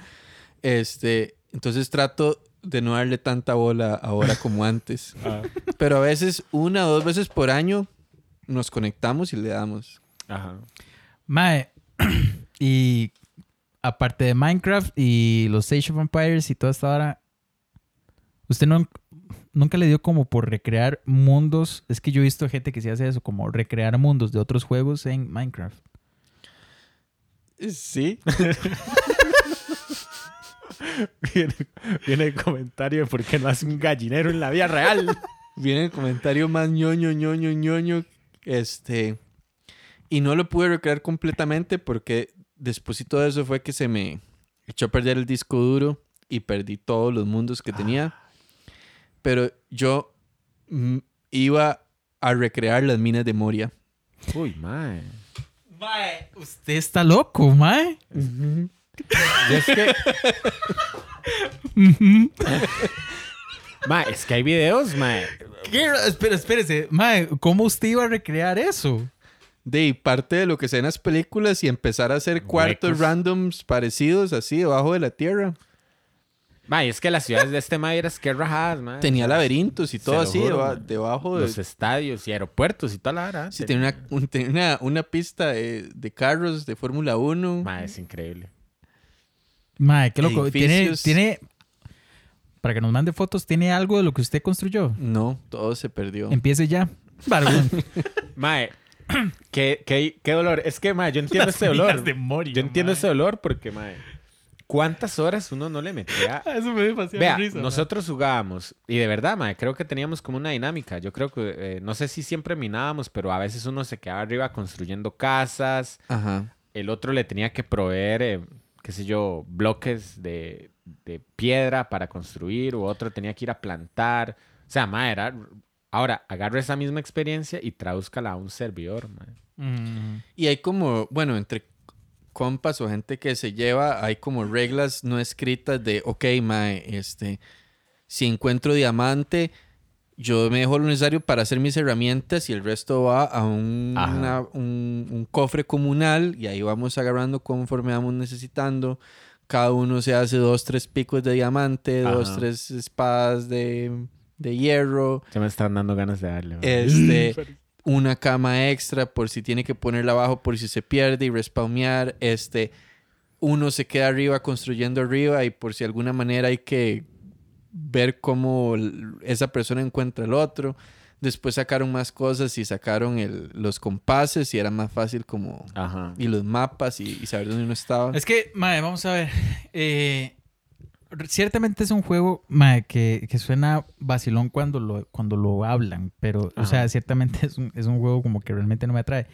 [0.63, 5.17] Este, entonces trato de no darle tanta bola ahora como antes.
[5.77, 7.89] Pero a veces, una o dos veces por año,
[8.47, 10.01] nos conectamos y le damos.
[10.29, 10.61] Ajá.
[11.27, 11.73] Mae,
[12.61, 13.11] y
[13.83, 17.23] aparte de Minecraft y los Age of Empires y toda esta hora,
[18.49, 18.89] ¿usted no,
[19.53, 21.85] nunca le dio como por recrear mundos?
[21.89, 24.65] Es que yo he visto gente que se hace eso, como recrear mundos de otros
[24.65, 25.79] juegos en Minecraft.
[27.71, 28.19] Sí.
[31.35, 31.55] Viene,
[32.07, 35.17] viene el comentario de por qué no hace un gallinero en la vida real.
[35.57, 38.05] Viene el comentario más ñoño, ñoño, ñoño.
[38.45, 39.19] Este.
[40.09, 44.21] Y no lo pude recrear completamente porque después y todo eso fue que se me
[44.67, 48.15] echó a perder el disco duro y perdí todos los mundos que tenía.
[49.23, 50.13] Pero yo
[50.69, 50.99] mm,
[51.31, 51.85] iba
[52.21, 53.73] a recrear las minas de Moria.
[54.35, 55.03] Uy, mae.
[55.79, 57.99] Mae, usted está loco, mae.
[58.11, 59.95] Yo es que.
[63.89, 65.27] mae, es que hay videos, mae.
[66.07, 66.87] Espera, espérese.
[66.91, 69.09] Mae, ¿cómo usted iba a recrear eso?
[69.65, 73.01] De parte de lo que se en las películas y empezar a hacer cuartos Huecos.
[73.01, 75.55] randoms parecidos así debajo de la tierra.
[76.69, 79.01] Mae, es que las ciudades de este mae eran que rajadas, mae.
[79.01, 80.87] Tenía laberintos y todo así juro, deba- man.
[80.87, 81.43] debajo de...
[81.47, 83.53] Los estadios y aeropuertos y toda la vara.
[83.53, 87.63] Sí, tenía una, un- tenía una, una pista de, de carros de Fórmula 1.
[87.65, 88.49] Mae, es increíble.
[89.79, 90.51] Mae, qué loco.
[90.51, 91.41] Tiene, tiene.
[92.61, 94.95] Para que nos mande fotos, ¿tiene algo de lo que usted construyó?
[94.99, 96.31] No, todo se perdió.
[96.31, 96.89] Empiece ya.
[98.37, 98.71] Mae,
[99.51, 100.63] qué, qué, qué dolor.
[100.65, 102.05] Es que, mae, yo entiendo ese dolor.
[102.53, 103.97] yo entiendo ese dolor porque, mae,
[104.73, 106.43] ¿cuántas horas uno no le metía?
[106.47, 110.39] Eso me dio Vea, risa, nosotros jugábamos y de verdad, mae, creo que teníamos como
[110.39, 110.97] una dinámica.
[110.97, 114.23] Yo creo que, eh, no sé si siempre minábamos, pero a veces uno se quedaba
[114.23, 116.01] arriba construyendo casas.
[116.09, 116.57] Ajá.
[116.73, 118.41] El otro le tenía que proveer, eh,
[118.83, 120.71] qué sé yo, bloques de,
[121.05, 124.39] de piedra para construir, o otro tenía que ir a plantar.
[124.67, 125.37] O sea, mae, era...
[125.91, 129.43] Ahora, agarro esa misma experiencia y tradúzcala a un servidor, mae.
[129.57, 130.23] Mm.
[130.35, 131.67] Y hay como, bueno, entre
[132.33, 137.39] compas o gente que se lleva, hay como reglas no escritas de, ok, mae, este,
[138.07, 139.51] si encuentro diamante,
[140.17, 143.95] yo me dejo lo necesario para hacer mis herramientas y el resto va a un,
[144.17, 148.99] una- un, un cofre comunal y ahí vamos agarrando conforme vamos necesitando.
[149.47, 154.07] Cada uno se hace dos, tres picos de diamante, dos, tres espadas de,
[154.39, 155.23] de hierro.
[155.33, 156.57] Ya me están dando ganas de darle.
[156.63, 157.35] Este,
[157.85, 162.17] una cama extra por si tiene que ponerla abajo por si se pierde y respawnear.
[162.21, 162.71] Este,
[163.41, 167.05] uno se queda arriba construyendo arriba y por si de alguna manera hay que
[167.73, 168.77] ver cómo
[169.23, 170.77] esa persona encuentra el otro.
[171.21, 175.65] Después sacaron más cosas y sacaron el- los compases y era más fácil como...
[175.75, 176.15] Ajá.
[176.19, 178.11] Y los mapas y, y saber dónde uno estaba.
[178.17, 179.29] Es que, mae, vamos a ver.
[179.73, 180.37] Eh,
[181.29, 186.51] ciertamente es un juego, mae, que, que suena vacilón cuando lo, cuando lo hablan, pero,
[186.57, 189.27] o sea, ciertamente es un, es un juego como que realmente no me atrae.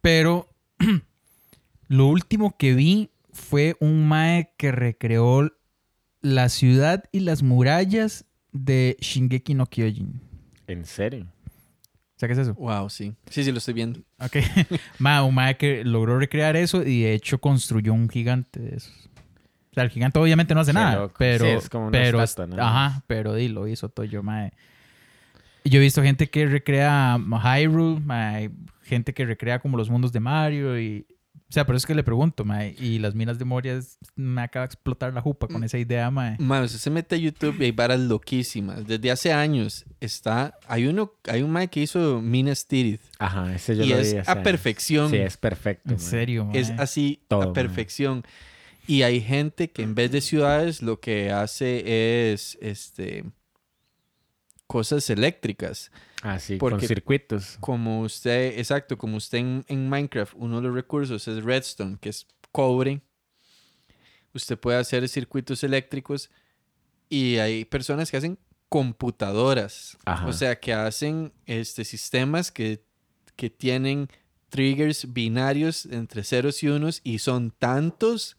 [0.00, 0.48] Pero
[1.88, 5.52] lo último que vi fue un mae que recreó
[6.20, 10.20] la ciudad y las murallas de Shingeki no Kyojin.
[10.66, 11.26] ¿En serio?
[12.16, 12.54] ¿Sabes qué es eso?
[12.54, 13.14] Wow, sí.
[13.28, 14.00] Sí, sí, lo estoy viendo.
[14.18, 14.36] Ok.
[14.98, 19.05] Ma, un mae que logró recrear eso y de hecho construyó un gigante de esos.
[19.76, 21.14] Sea, el gigante obviamente no hace Qué nada, loco.
[21.18, 21.44] pero...
[21.44, 22.62] Sí, es como una pero, estatua, ¿no?
[22.62, 24.52] Ajá, pero di, lo hizo todo yo, mae.
[25.64, 28.50] Yo he visto gente que recrea Hyrule, mae,
[28.84, 31.06] gente que recrea como los mundos de Mario y...
[31.48, 32.74] O sea, por eso es que le pregunto, mae.
[32.80, 35.52] Y las minas de Moria es- me acaba de explotar la jupa Mm.
[35.52, 36.36] con esa idea, mae.
[36.40, 38.84] Man, usted se mete a YouTube y hay varas loquísimas.
[38.86, 40.54] Desde hace años está...
[40.66, 41.12] Hay uno...
[41.28, 43.02] Hay un mae que hizo Minas Tirith.
[43.18, 44.44] Ajá, ese yo y lo es vi hace a años.
[44.44, 45.10] perfección.
[45.10, 45.90] Sí, es perfecto.
[45.90, 46.04] En mae.
[46.04, 46.58] serio, mae.
[46.60, 47.52] Es así Todo, a man.
[47.54, 48.24] perfección.
[48.86, 53.24] Y hay gente que en vez de ciudades lo que hace es este
[54.66, 55.90] cosas eléctricas.
[56.22, 57.56] Ah, sí, Porque- con circuitos.
[57.60, 62.08] Como usted, exacto, como usted en, en Minecraft, uno de los recursos es redstone, que
[62.08, 63.00] es cobre.
[64.34, 66.30] Usted puede hacer circuitos eléctricos
[67.08, 68.38] y hay personas que hacen
[68.68, 69.96] computadoras.
[70.04, 70.26] Ajá.
[70.26, 72.84] O sea, que hacen este, sistemas que,
[73.36, 74.08] que tienen
[74.48, 78.36] triggers binarios entre ceros y unos y son tantos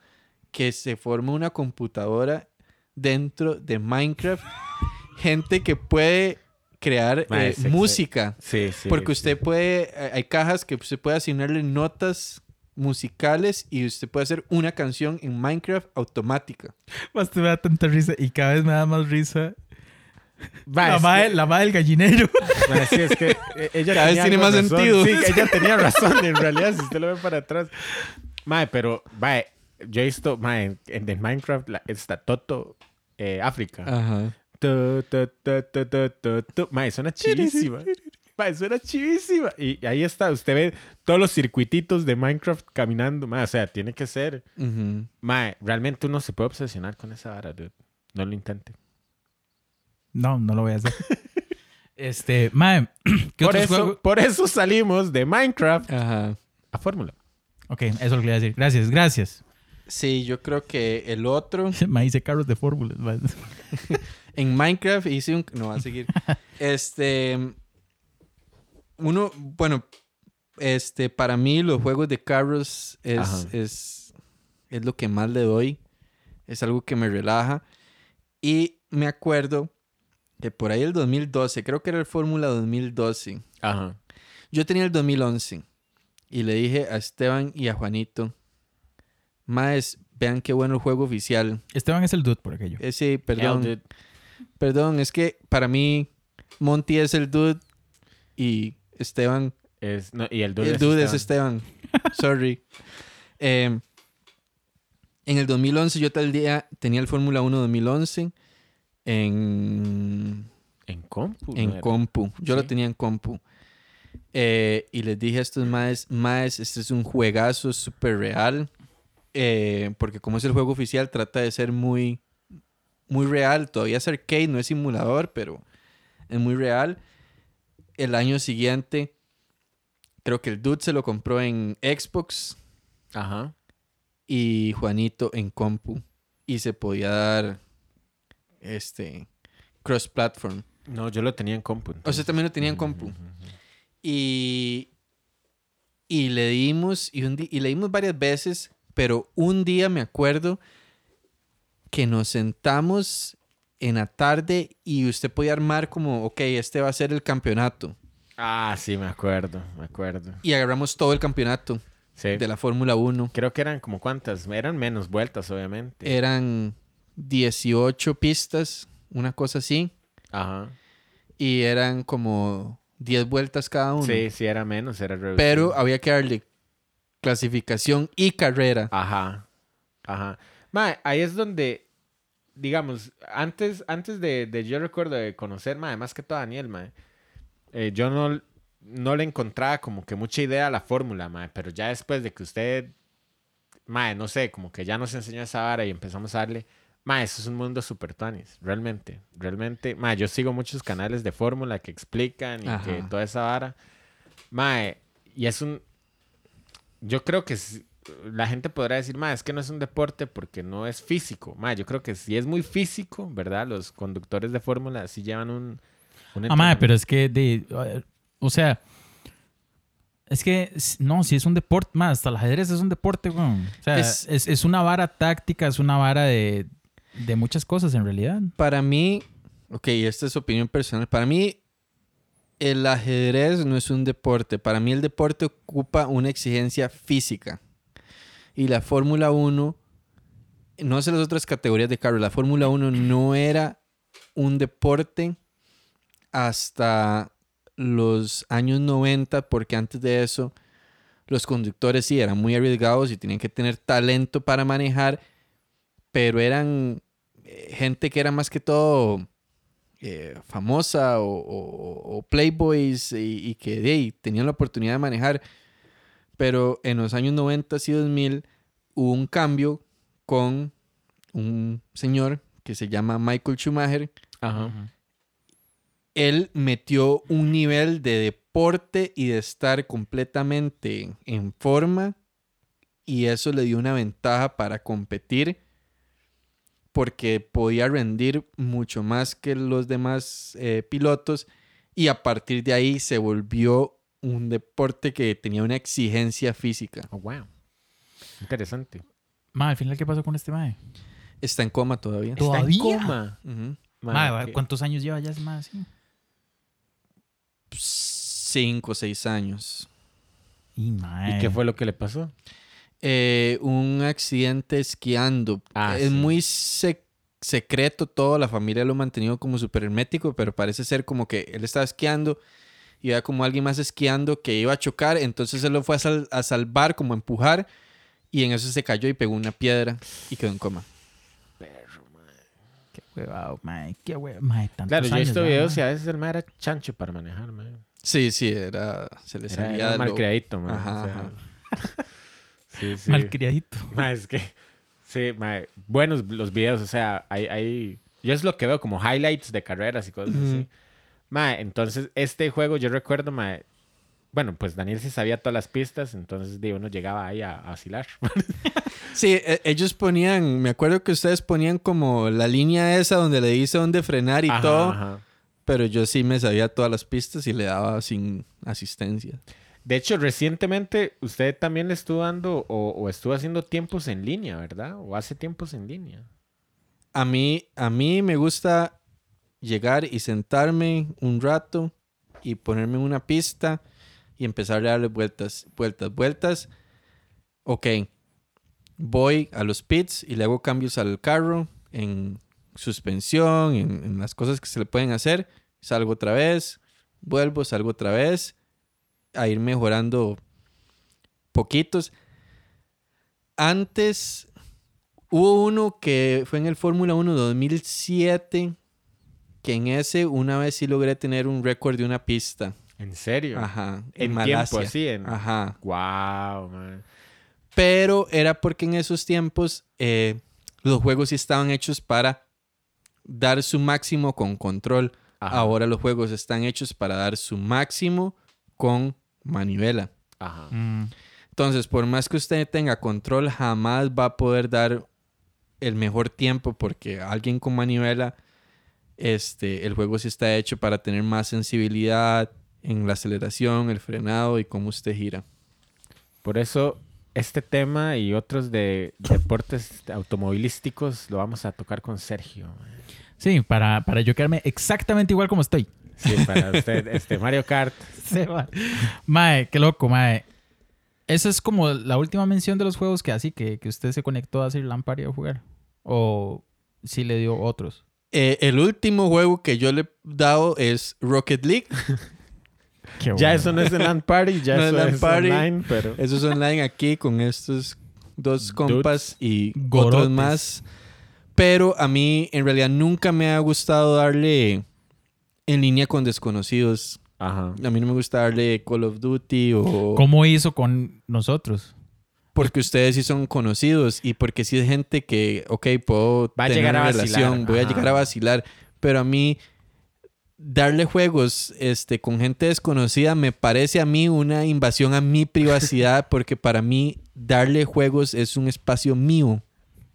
[0.51, 2.47] que se forma una computadora
[2.95, 4.43] dentro de Minecraft.
[5.17, 6.39] Gente que puede
[6.79, 8.35] crear eh, sí, música.
[8.39, 8.87] Sí, sí.
[8.89, 9.11] Porque sí.
[9.13, 12.41] usted puede, eh, hay cajas que usted puede asignarle notas
[12.75, 16.75] musicales y usted puede hacer una canción en Minecraft automática.
[17.13, 19.53] Más te me da tanta risa y cada vez me da más risa.
[20.71, 22.29] La, que- la mae del gallinero.
[22.69, 24.69] mae, sí, es que eh, ella Cada vez tiene más razón.
[24.69, 25.03] sentido.
[25.03, 27.69] Sí, ella tenía razón en realidad, si usted lo ve para atrás.
[28.45, 29.03] Mae, pero,
[29.87, 32.77] yo he visto, mae, en, en Minecraft la- está Toto
[33.17, 33.83] eh, África.
[33.85, 34.33] Ajá.
[34.59, 35.27] Tu, tu,
[36.53, 37.83] tu, suena chivísima.
[38.37, 39.49] Mae, suena chivísima.
[39.57, 40.73] Y ahí está, usted ve
[41.03, 43.27] todos los circuititos de Minecraft caminando.
[43.27, 44.43] Mae, o sea, tiene que ser.
[45.21, 47.71] Mae, realmente uno se puede obsesionar con esa vara, dude.
[48.13, 48.73] No lo intente.
[50.13, 50.93] No, no lo voy a hacer.
[51.95, 52.87] este, mae,
[53.35, 56.37] ¿qué Por eso, por eso salimos de Minecraft Ajá.
[56.71, 57.13] a Fórmula.
[57.69, 58.53] Ok, eso es lo que le iba a decir.
[58.55, 59.43] Gracias, gracias.
[59.87, 62.97] Sí, yo creo que el otro Me hice carros de fórmulas.
[64.35, 66.07] en Minecraft hice un no va a seguir.
[66.59, 67.55] este
[68.97, 69.85] uno, bueno,
[70.57, 74.13] este para mí los juegos de carros es es
[74.69, 75.79] es lo que más le doy.
[76.47, 77.63] Es algo que me relaja
[78.41, 79.69] y me acuerdo
[80.41, 83.41] que por ahí el 2012, creo que era el Fórmula 2012.
[83.61, 83.97] Ajá.
[84.51, 85.63] Yo tenía el 2011
[86.29, 88.33] y le dije a Esteban y a Juanito,
[89.47, 91.61] Maes, vean qué bueno el juego oficial.
[91.73, 92.77] Esteban es el dude por aquello.
[92.79, 93.81] Ese, perdón, Hell, dude.
[94.59, 96.09] perdón, es que para mí
[96.59, 97.59] Monty es el dude
[98.35, 101.61] y Esteban, Es, no, y el dude, el es dude es Esteban.
[101.91, 102.13] Esteban.
[102.13, 102.61] Sorry.
[103.39, 103.79] Eh,
[105.27, 108.31] en el 2011 yo tal día tenía el Fórmula 1 2011
[109.05, 110.49] en
[110.87, 111.53] En compu.
[111.53, 111.81] ¿no en era?
[111.81, 112.31] compu.
[112.39, 112.67] Yo lo Sí.
[112.67, 113.39] tenía en compu.
[114.33, 118.69] Eh, y les dije a estos maes, maes, este es un juegazo súper real.
[119.39, 122.19] Eh, porque como es el juego oficial, trata de ser muy,
[123.07, 123.69] muy real.
[123.69, 125.61] Todavía es arcade, no es simulador, pero
[126.27, 126.97] es muy real.
[127.97, 129.13] El año siguiente,
[130.23, 132.57] creo que el dude se lo compró en Xbox
[133.13, 133.53] Ajá.
[134.25, 136.01] y Juanito en compu.
[136.47, 137.59] Y se podía dar
[138.59, 139.27] este
[139.83, 140.63] cross-platform.
[140.87, 141.93] No, yo lo tenía en compu.
[142.03, 143.13] O sea, también lo tenía en compu.
[144.01, 144.89] Y,
[146.07, 150.59] y le dimos, y, un y le dimos varias veces, pero un día me acuerdo
[151.91, 153.37] que nos sentamos
[153.79, 157.95] en la tarde y usted podía armar como, ok, este va a ser el campeonato.
[158.37, 160.33] Ah, sí, me acuerdo, me acuerdo.
[160.41, 161.79] Y agarramos todo el campeonato
[162.15, 162.37] Sí.
[162.37, 163.29] de la Fórmula 1.
[163.33, 166.17] Creo que eran como cuántas, eran menos vueltas, obviamente.
[166.17, 166.73] Eran
[167.17, 169.91] 18 pistas, una cosa así,
[170.31, 170.71] Ajá.
[171.37, 174.05] y eran como 10 vueltas cada uno.
[174.07, 175.37] Sí, sí, era menos, era reducido.
[175.37, 176.41] Pero había que darle
[177.21, 178.89] clasificación y carrera.
[178.91, 179.47] Ajá.
[180.03, 180.39] Ajá.
[180.71, 181.87] Mae, ahí es donde,
[182.55, 186.67] digamos, antes, antes de, de yo recuerdo de conocer, mae, más que todo a Daniel,
[186.67, 186.91] mae,
[187.73, 188.41] eh, yo no,
[188.81, 192.33] no le encontraba como que mucha idea a la fórmula, mae, pero ya después de
[192.33, 192.91] que usted,
[193.85, 196.65] mae, no sé, como que ya nos enseñó esa vara y empezamos a darle,
[197.03, 201.31] mae, eso es un mundo super tuanis, realmente, realmente, mae, yo sigo muchos canales de
[201.31, 202.83] fórmula que explican y Ajá.
[202.83, 203.75] que toda esa vara,
[204.51, 204.97] mae,
[205.35, 205.81] y es un,
[207.01, 207.57] yo creo que
[208.31, 211.55] la gente podrá decir, ma, es que no es un deporte porque no es físico.
[211.57, 213.67] Ma, yo creo que si es muy físico, ¿verdad?
[213.67, 215.55] Los conductores de fórmula sí llevan un...
[215.63, 215.79] un
[216.45, 216.79] Ah, entrenamiento.
[216.79, 217.65] pero es que, de,
[218.39, 218.79] o sea,
[220.27, 223.65] es que, no, si es un deporte, más, hasta el ajedrez es un deporte, weón.
[223.79, 226.65] O sea, Es- es, es una vara táctica, es una vara de,
[227.25, 228.41] de muchas cosas en realidad.
[228.57, 229.23] Para mí,
[229.69, 231.07] ok, esta es opinión personal.
[231.07, 231.61] Para mí,
[232.59, 234.59] el ajedrez no es un deporte.
[234.59, 237.61] Para mí, el deporte ocupa una exigencia física.
[238.55, 239.75] Y la Fórmula 1,
[240.79, 243.79] no sé las otras categorías de carro, la Fórmula 1 no era
[244.33, 245.35] un deporte
[246.31, 247.31] hasta
[247.75, 250.53] los años 90, porque antes de eso,
[251.27, 255.19] los conductores sí eran muy arriesgados y tenían que tener talento para manejar,
[256.11, 257.01] pero eran
[257.43, 259.27] eh, gente que era más que todo
[260.01, 265.41] eh, famosa o, o- o playboys y, y que tenían la oportunidad de manejar.
[266.37, 268.43] Pero en los años 90 y 2000
[268.93, 269.81] hubo un cambio
[270.25, 270.71] con
[271.33, 274.11] un señor que se llama Michael Schumacher.
[274.41, 274.93] Ajá.
[276.13, 282.15] Él metió un nivel de deporte y de estar completamente en forma
[283.05, 285.59] y eso le dio una ventaja para competir
[286.97, 291.45] porque podía rendir mucho más que los demás eh, pilotos
[291.93, 297.01] y a partir de ahí se volvió un deporte que tenía una exigencia física.
[297.11, 297.45] Oh, wow.
[298.41, 299.03] Interesante.
[299.53, 300.75] Ma, al final, ¿qué pasó con este mae?
[301.39, 302.33] Está en coma todavía.
[302.33, 302.75] ¿Todavía?
[302.75, 303.39] Está en coma.
[304.01, 305.85] Ma, Ma, ¿cuántos años lleva ya ese mae así?
[307.73, 309.87] Cinco o seis años.
[310.75, 311.37] Y, mae.
[311.37, 312.31] ¿Y qué fue lo que le pasó?
[313.01, 315.61] Eh, un accidente esquiando.
[315.73, 316.15] Ah, es sí.
[316.15, 317.03] muy sec-
[317.41, 321.41] secreto todo, la familia lo ha mantenido como súper hermético, pero parece ser como que
[321.53, 322.39] él estaba esquiando
[323.01, 325.99] y había como alguien más esquiando que iba a chocar, entonces él lo fue a,
[325.99, 327.67] sal- a salvar, como a empujar,
[328.31, 329.97] y en eso se cayó y pegó una piedra
[330.31, 330.83] y quedó en coma.
[332.93, 333.95] Qué huevado, mae.
[334.03, 334.69] Qué huevado, mae.
[334.69, 337.51] Tantos Claro, yo he visto videos y a veces el mae era chancho para manejar,
[337.51, 337.73] mae.
[338.01, 340.75] Sí, sí, era, se le Era, salía era de lo- malcriadito, mae.
[340.75, 341.13] Ajá, o sea.
[341.13, 341.31] ajá.
[342.79, 343.11] sí, sí.
[343.11, 343.77] Malcriadito.
[343.95, 344.41] Ma, es que,
[345.05, 348.99] sí, ma, buenos los videos, o sea, hay, hay, yo es lo que veo como
[348.99, 350.67] highlights de carreras y cosas así.
[351.29, 353.59] Ma, entonces, este juego yo recuerdo, ma,
[354.31, 357.69] bueno, pues Daniel sí sabía todas las pistas, entonces de uno llegaba ahí a, a
[357.71, 358.07] vacilar.
[359.13, 363.49] Sí, e- ellos ponían, me acuerdo que ustedes ponían como la línea esa donde le
[363.49, 365.19] dice dónde frenar y Ajá, todo, ajá.
[365.65, 369.39] pero yo sí me sabía todas las pistas y le daba sin asistencia.
[369.87, 374.97] De hecho, recientemente usted también estuvo dando o, estuvo haciendo tiempos en línea, ¿verdad?
[374.97, 376.27] O hace tiempos en línea.
[377.13, 378.99] A mí, a mí me gusta
[379.61, 381.93] llegar y sentarme un rato
[382.43, 383.81] y ponerme en una pista
[384.37, 386.69] y empezar a darle vueltas, vueltas, vueltas.
[387.63, 387.87] Ok,
[388.97, 392.41] voy a los pits y le hago cambios al carro en
[392.75, 395.47] suspensión, en, en las cosas que se le pueden hacer.
[395.79, 396.81] Salgo otra vez,
[397.21, 398.56] vuelvo, salgo otra vez,
[399.37, 400.37] a ir mejorando
[401.51, 402.11] poquitos.
[403.55, 404.47] Antes
[405.29, 408.73] hubo uno que fue en el Fórmula 1 2007,
[409.61, 412.73] que en ese una vez sí logré tener un récord de una pista.
[412.99, 413.59] ¿En serio?
[413.59, 414.65] Ajá, en, En Malasia.
[414.65, 415.07] tiempo, así.
[415.07, 415.27] En...
[415.27, 415.77] Ajá.
[415.81, 417.03] Wow, man.
[417.75, 420.39] Pero era porque en esos tiempos eh,
[420.81, 422.47] los juegos sí estaban hechos para
[423.23, 425.11] dar su máximo con control.
[425.39, 425.57] Ajá.
[425.57, 428.35] Ahora los juegos están hechos para dar su máximo
[428.77, 429.15] con
[429.47, 430.11] manivela.
[430.39, 430.67] Ajá.
[430.71, 431.09] Mm.
[431.49, 435.07] Entonces, por más que usted tenga control, jamás va a poder dar
[435.79, 438.35] el mejor tiempo porque alguien con manivela,
[439.17, 442.51] este, el juego sí está hecho para tener más sensibilidad
[442.83, 445.43] en la aceleración, el frenado y cómo usted gira.
[446.43, 446.99] Por eso,
[447.33, 452.67] este tema y otros de deportes automovilísticos lo vamos a tocar con Sergio.
[453.37, 455.87] Sí, para, para yo quedarme exactamente igual como estoy.
[456.17, 457.93] Sí, para usted, este Mario Kart.
[459.25, 460.43] Mae, qué loco, mae.
[461.27, 464.23] Esa es como la última mención de los juegos que así que, que usted se
[464.23, 465.61] conectó a Sir Lampard a jugar.
[466.03, 466.63] O
[467.03, 468.05] si le dio otros.
[468.31, 471.87] Eh, el último juego que yo le he dado es Rocket League.
[473.19, 475.49] Qué Ya eso no es de LAN Party, ya No es eso LAN es party.
[475.49, 476.15] online, pero...
[476.17, 477.97] Eso es online aquí con estos
[478.35, 478.73] dos Dudes.
[478.73, 480.15] compas y Gorotes.
[480.15, 480.83] otros más.
[481.55, 484.83] Pero a mí en realidad nunca me ha gustado darle
[485.67, 487.19] en línea con desconocidos.
[487.37, 487.75] Ajá.
[487.83, 490.15] A mí no me gusta darle Call of Duty o...
[490.15, 491.95] ¿Cómo hizo con nosotros?
[492.53, 496.67] Porque ustedes sí son conocidos y porque sí es gente que, ok, puedo Va a
[496.67, 497.89] tener llegar a una vacilar, relación, voy a ajá.
[497.89, 498.63] llegar a vacilar.
[498.99, 499.59] Pero a mí,
[500.57, 506.27] darle juegos este, con gente desconocida me parece a mí una invasión a mi privacidad
[506.31, 509.61] porque para mí darle juegos es un espacio mío.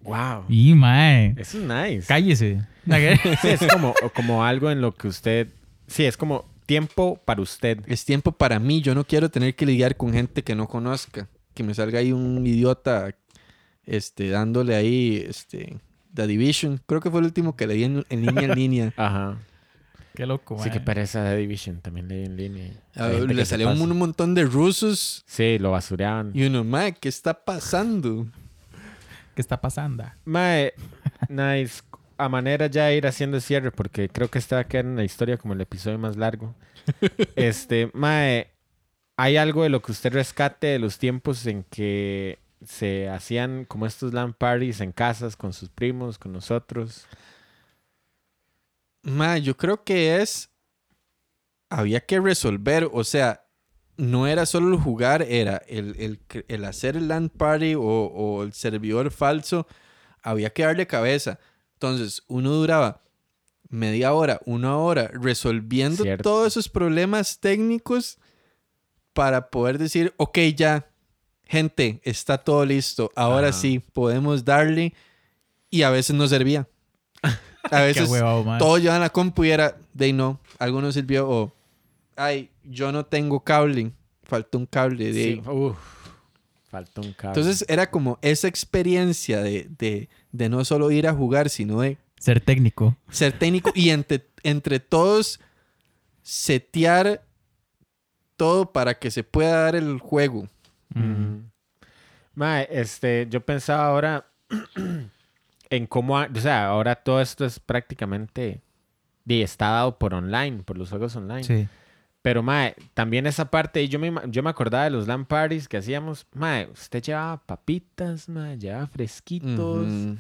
[0.01, 0.45] Wow.
[0.49, 1.37] Y mae.
[1.39, 2.07] Eso es nice.
[2.09, 2.67] Cállese.
[3.43, 5.49] Sí, es como, como algo en lo que usted...
[5.87, 7.81] Sí, es como tiempo para usted.
[7.87, 8.81] Es tiempo para mí.
[8.81, 11.29] Yo no quiero tener que lidiar con gente que no conozca.
[11.55, 13.15] Que me salga ahí un idiota
[13.85, 15.77] este, dándole ahí este,
[16.15, 16.81] The Division.
[16.87, 18.93] Creo que fue el último que leí en, en línea en línea.
[18.97, 19.39] Ajá.
[20.15, 20.73] Qué loco, Sí, mae.
[20.73, 21.81] que pereza de Division.
[21.81, 22.71] También leí en línea.
[23.27, 25.25] Le salió un, un montón de rusos.
[25.27, 26.33] Sí, lo basureaban.
[26.35, 28.27] Y uno, mae, ¿qué está pasando?
[29.35, 30.05] ¿Qué está pasando?
[30.25, 30.75] Mae,
[31.29, 31.83] nice.
[32.23, 34.95] A manera ya de ir haciendo cierre, porque creo que esta va a quedar en
[34.95, 36.55] la historia como el episodio más largo.
[37.35, 38.53] este, Mae,
[39.17, 43.87] ¿hay algo de lo que usted rescate de los tiempos en que se hacían como
[43.87, 47.09] estos LAN parties en casas con sus primos, con nosotros?
[49.03, 50.49] Mae, yo creo que es.
[51.71, 52.89] Había que resolver.
[52.93, 53.47] O sea,
[53.97, 58.45] no era solo el jugar, era el, el, el hacer el LAN party o, o
[58.45, 59.67] el servidor falso.
[60.23, 61.41] Había que darle cabeza.
[61.83, 63.01] Entonces, uno duraba
[63.69, 66.23] media hora, una hora resolviendo Cierto.
[66.23, 68.19] todos esos problemas técnicos
[69.13, 70.87] para poder decir, ok, ya,
[71.45, 73.11] gente, está todo listo.
[73.17, 74.95] Ahora sí, podemos darle.
[75.71, 76.69] Y a veces no servía.
[77.71, 78.59] A veces huevado, mae.
[78.59, 81.29] todos llevan la compu y era, de no, algo no sirvió.
[81.29, 81.53] O,
[82.15, 83.93] ay, yo no tengo cable.
[84.23, 85.13] Falta un cable.
[85.13, 85.77] De Sí, uf,
[86.73, 87.39] falta un cable.
[87.39, 91.99] Entonces era como esa experiencia de, de, de no solo ir a jugar, sino de
[92.19, 92.97] Ser técnico.
[93.11, 95.39] ser técnico y entre, entre todos
[96.23, 97.23] setear
[98.37, 100.49] todo para que se pueda dar el juego.
[102.35, 104.27] Mae, este, yo pensaba ahora
[105.71, 108.61] en cómo, o sea, ahora todo esto es prácticamente
[109.27, 111.45] y está dado por online, por los juegos online.
[111.45, 111.69] Sí.
[112.23, 115.77] Pero mae, también esa parte, yo me, yo me acordaba de los LAN parties que
[115.77, 119.87] hacíamos, mae, usted llevaba papitas, mae, llevaba fresquitos.
[119.89, 120.17] Ujú.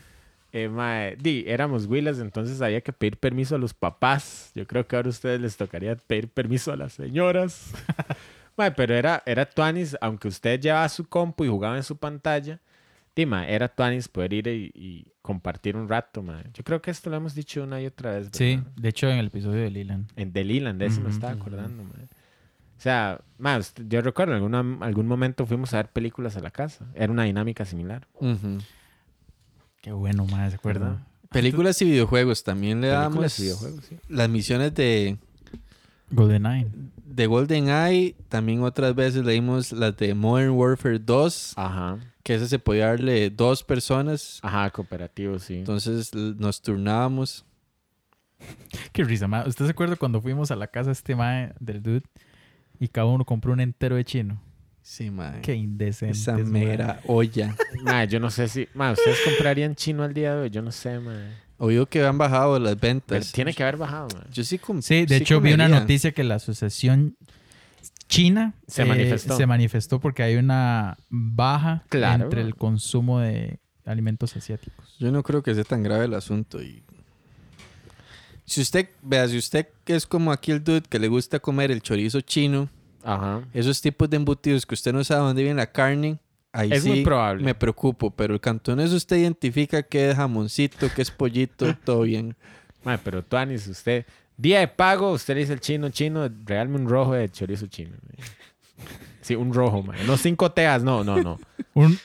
[0.53, 4.51] Eh, mae, di, éramos huilas, entonces había que pedir permiso a los papás.
[4.55, 7.70] Yo creo que ahora a ustedes les tocaría pedir permiso a las señoras.
[8.57, 12.59] mae, pero era, era tuanis, aunque usted llevaba su compu y jugaba en su pantalla,
[13.14, 16.44] di, mae, era tuanis poder ir y, y compartir un rato, mae.
[16.55, 19.18] Yo creo que esto lo hemos dicho una y otra vez, Sí, de hecho en
[19.18, 20.10] el episodio de Leland.
[20.16, 22.05] En The Leland, de eso me estaba acordando, mae.
[22.05, 23.20] O sea,
[23.60, 26.86] usted- yo recuerdo en alguna- algún momento fuimos a ver películas a la casa.
[26.94, 28.09] Era una dinámica similar.
[29.80, 30.86] Qué bueno, mae, ¿se acuerda?
[30.89, 31.06] ¿Verdad?
[31.30, 33.97] Películas y videojuegos también le damos Películas y videojuegos, sí.
[34.09, 35.16] las misiones de,
[36.10, 36.66] GoldenEye.
[37.06, 38.16] de GoldenEye.
[38.28, 41.98] También otras veces leímos las de Modern Warfare 2, Ajá.
[42.23, 44.39] Que ese se podía darle dos personas.
[44.43, 45.57] Ajá, cooperativo, sí.
[45.59, 47.44] Entonces nos turnábamos.
[48.93, 49.44] Qué risa, ma.
[49.47, 52.03] ¿Usted se acuerda cuando fuimos a la casa este mae del dude
[52.81, 54.40] y cada uno compró un entero de chino?
[54.82, 55.40] Sí, mae.
[55.43, 56.19] Qué indecente.
[56.19, 57.55] Esa mera olla.
[57.85, 58.66] Mae, yo no sé si.
[58.74, 60.51] Mae, ¿ustedes comprarían chino al día de hoy?
[60.51, 61.31] Yo no sé, mae.
[61.59, 63.31] Oído que han bajado las Pero ventas.
[63.31, 64.24] tiene que haber bajado, mae.
[64.32, 67.16] Yo sí com- Sí, de hecho vi una noticia que la asociación
[68.12, 69.36] china Se eh, manifestó.
[69.36, 72.24] se manifestó porque hay una baja Claro.
[72.24, 74.97] entre el consumo de alimentos asiáticos.
[74.98, 76.62] Yo no creo que sea tan grave el asunto.
[76.62, 76.82] Y...
[78.44, 81.70] Si usted, vea, si usted que es como aquí el dude que le gusta comer
[81.70, 82.68] el chorizo chino,
[83.02, 83.43] Ajá.
[83.55, 86.18] esos tipos de embutidos que usted no sabe dónde viene la carne,
[86.52, 87.43] ahí Es sí muy probable.
[87.44, 88.10] me preocupo.
[88.10, 92.36] Pero el cantonés usted identifica que es jamoncito, que es pollito, todo bien.
[92.84, 94.05] Mae, pero tú, Anis, usted.
[94.43, 97.97] Día de pago, usted le dice al chino, chino, regálame un rojo de chorizo chino.
[99.20, 100.02] Sí, un rojo, mae.
[100.02, 101.39] No cinco teas, no, no, no.
[101.74, 101.97] Un,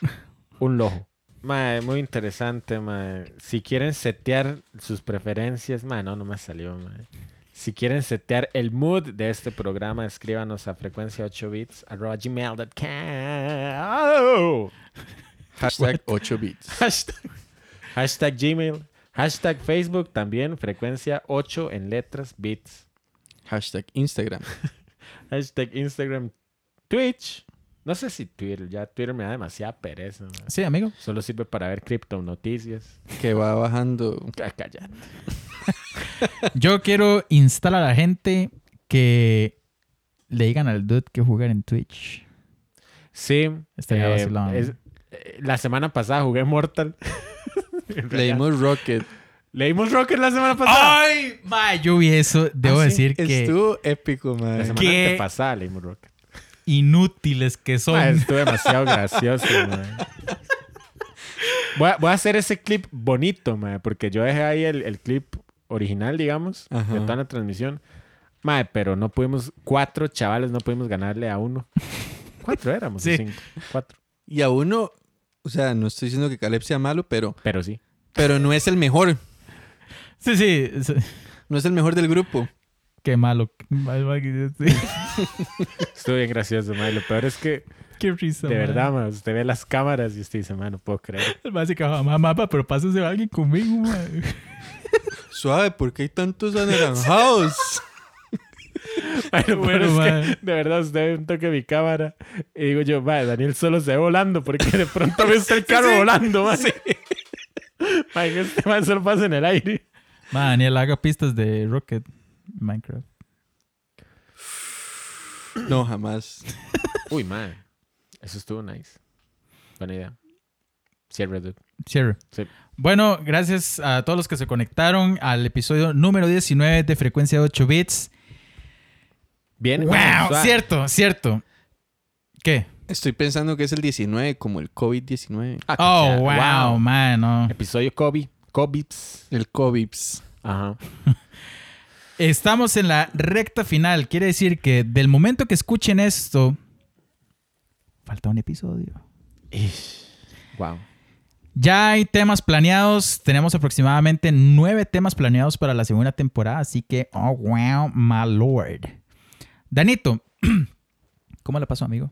[0.59, 1.07] Un lojo.
[1.41, 3.33] Mae, muy interesante, mae.
[3.39, 7.07] Si quieren setear sus preferencias, mae, no, no me salió, mae.
[7.53, 12.67] Si quieren setear el mood de este programa, escríbanos a frecuencia 8 bits arroba gmail.com.
[15.57, 16.69] Hashtag 8 bits.
[16.79, 17.15] Hashtag,
[17.95, 18.83] hashtag Gmail.
[19.17, 22.87] Hashtag Facebook también, frecuencia 8 en letras, bits.
[23.45, 24.41] Hashtag Instagram.
[25.31, 26.29] Hashtag Instagram,
[26.87, 27.43] Twitch.
[27.83, 30.25] No sé si Twitter, ya Twitter me da demasiada pereza.
[30.47, 30.91] sí, amigo.
[30.99, 32.99] Solo sirve para ver cripto noticias.
[33.21, 34.23] Que va bajando.
[34.43, 34.79] Ah, Cállate.
[36.53, 38.51] Yo quiero instar a la gente
[38.87, 39.59] que
[40.27, 42.25] le digan al dude que jugar en Twitch.
[43.13, 43.49] Sí.
[43.75, 44.73] Estaría eh, es-
[45.11, 46.95] eh, la semana pasada jugué Mortal.
[48.11, 49.03] Leímos Rocket.
[49.53, 51.01] Leímos Rocket la semana pasada.
[51.01, 51.39] ¡Ay!
[51.43, 52.49] Mae, yo vi eso.
[52.53, 52.89] Debo ¿Ah, sí?
[52.89, 54.61] decir que Estuvo épico, La man.
[54.61, 55.05] semana ¿Qué?
[55.05, 56.11] antepasada leímos Rocket.
[56.65, 57.95] inútiles que son.
[57.95, 59.97] Ma, estuvo demasiado gracioso, ma.
[61.77, 64.99] Voy a, voy a hacer ese clip bonito, ma, porque yo dejé ahí el, el
[64.99, 65.35] clip
[65.67, 66.91] original, digamos, Ajá.
[66.93, 67.81] de toda la transmisión.
[68.41, 71.67] Ma, pero no pudimos, cuatro chavales no pudimos ganarle a uno.
[72.41, 73.17] Cuatro éramos, Sí.
[73.17, 73.33] cinco.
[73.73, 73.99] Cuatro.
[74.25, 74.91] Y a uno,
[75.47, 77.79] o sea, no estoy diciendo que Caleb sea malo, pero, Pero sí.
[78.13, 79.17] pero no es el mejor.
[80.19, 80.69] Sí, sí.
[80.83, 80.93] sí.
[81.47, 82.49] No es el mejor del grupo.
[83.01, 83.49] Qué malo.
[85.95, 86.89] Estuvo bien gracioso, ma.
[86.89, 87.63] y Lo peor es que,
[87.97, 88.49] Qué risa.
[88.49, 91.39] de verdad, ma, usted ve las cámaras y usted dice, ma, no puedo creer.
[91.43, 94.21] El se cagaba, mamá, mapa, pero pásese a alguien conmigo, mae.
[95.31, 97.53] Suave, ¿por qué hay tantos anaranjados?
[99.57, 102.15] Bueno, es que, de verdad, usted toque mi cámara
[102.55, 105.65] y digo yo, ma, Daniel solo se ve volando porque de pronto ve usted el
[105.67, 106.55] carro volando, ma.
[108.15, 109.87] Ma, que este man solo pasa en el aire.
[110.31, 112.03] Ma, Daniel, haga pistas de Rocket
[112.59, 113.05] Minecraft.
[115.69, 116.43] No, jamás.
[117.11, 117.55] Uy, man.
[118.21, 118.99] Eso estuvo nice.
[119.77, 120.17] Buena idea.
[121.09, 121.55] Cierre, dude.
[121.87, 122.17] Cierre.
[122.31, 122.47] Sí.
[122.75, 127.67] Bueno, gracias a todos los que se conectaron al episodio número 19 de Frecuencia 8
[127.67, 128.11] Bits.
[129.59, 129.85] Bien.
[129.85, 130.41] ¡Wow!
[130.41, 131.41] Cierto, cierto.
[132.43, 132.65] ¿Qué?
[132.87, 135.59] Estoy pensando que es el 19, como el COVID-19.
[135.67, 137.45] Ah, Oh, ya, wow, man, no.
[137.49, 138.29] Episodio Kobe.
[138.51, 139.27] Kobips.
[139.29, 140.23] El COVIDs.
[140.41, 140.77] Ajá.
[142.17, 144.07] Estamos en la recta final.
[144.07, 146.55] Quiere decir que del momento que escuchen esto,
[148.05, 148.93] falta un episodio.
[150.57, 150.79] Wow.
[151.53, 153.21] Ya hay temas planeados.
[153.23, 156.59] Tenemos aproximadamente nueve temas planeados para la segunda temporada.
[156.59, 158.96] Así que, oh, wow, my lord.
[159.69, 160.21] Danito,
[161.43, 162.11] ¿cómo le pasó, amigo?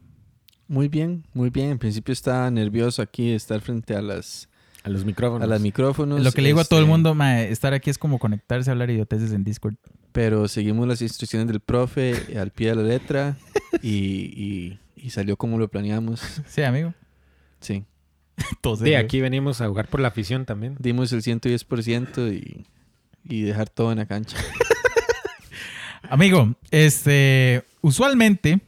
[0.67, 1.69] Muy bien, muy bien.
[1.71, 4.49] En principio estaba nervioso aquí de estar frente a las
[4.83, 5.43] A los micrófonos.
[5.43, 6.23] a los micrófonos.
[6.23, 8.73] Lo que le digo a todo el este, mundo, estar aquí es como conectarse a
[8.73, 9.75] hablar idioteces en Discord.
[10.11, 13.37] Pero seguimos las instrucciones del profe al pie de la letra
[13.81, 16.21] y, y- y salió como lo planeamos.
[16.47, 16.93] Sí, amigo.
[17.59, 17.83] Sí.
[18.61, 20.75] Todo Sí, aquí venimos a jugar por la afición también.
[20.79, 22.65] Dimos el 110% y,
[23.23, 24.37] y dejar todo en la cancha.
[26.09, 28.59] Amigo, este, usualmente,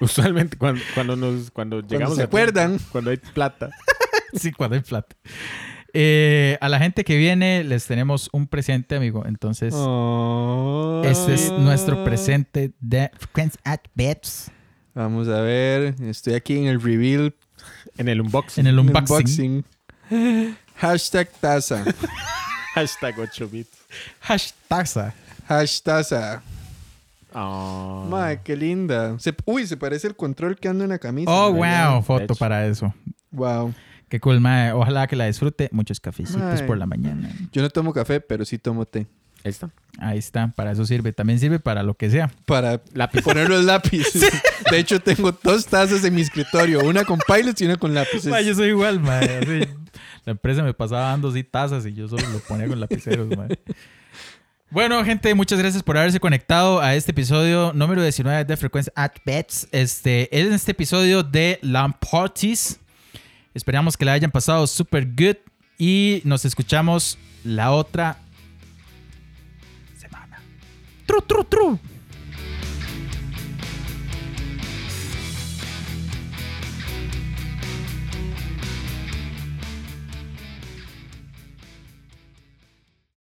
[0.00, 2.78] Usualmente cuando, cuando nos cuando llegamos se a- acuerdan.
[2.90, 3.70] cuando hay plata.
[4.34, 5.14] sí, cuando hay plata.
[5.92, 9.24] Eh, a la gente que viene les tenemos un presente, amigo.
[9.26, 11.02] Entonces, Oh.
[11.04, 14.50] ese es nuestro presente de Frequency at Bets.
[14.94, 15.94] Vamos a ver.
[16.00, 17.34] Estoy aquí en el reveal.
[17.98, 18.62] En el unboxing.
[18.62, 19.64] En el unboxing.
[20.08, 20.56] unboxing.
[20.76, 21.84] Hashtag taza.
[22.74, 23.76] Hashtag 8 bits.
[24.20, 25.12] Hashtag.
[25.50, 26.40] Hashtag.
[27.34, 28.06] Oh.
[28.08, 29.18] Mae, qué linda.
[29.18, 31.28] Se- uy, se parece el control que ando en la camisa.
[31.28, 31.92] Oh, ¿verdad?
[31.94, 32.94] wow, foto para eso.
[33.32, 33.74] Wow.
[34.08, 34.72] Qué cool, mae.
[34.72, 35.68] Ojalá que la disfrute.
[35.72, 37.30] Muchos cafecitos por la mañana.
[37.52, 39.08] Yo no tomo café, pero sí tomo té.
[39.42, 39.70] Ahí está.
[39.98, 41.12] Ahí está, para eso sirve.
[41.12, 42.30] También sirve para lo que sea.
[42.46, 43.22] Para Lápiz.
[43.22, 44.30] poner los lápices.
[44.70, 46.80] De hecho, tengo dos tazas en mi escritorio.
[46.84, 48.46] Una con pilots y una con lápices.
[48.46, 49.68] Yo soy igual, así.
[50.24, 53.58] La empresa me pasaba dando así tazas y yo solo lo ponía con lapiceros, mae.
[54.72, 59.10] Bueno, gente, muchas gracias por haberse conectado a este episodio número 19 de Frecuencia at
[59.24, 59.66] Bets.
[59.72, 62.78] Este, en este episodio de Lamp Parties.
[63.52, 65.34] Esperamos que la hayan pasado super good
[65.76, 68.18] y nos escuchamos la otra
[69.98, 70.40] semana.
[71.04, 71.78] Tru, tru, tru.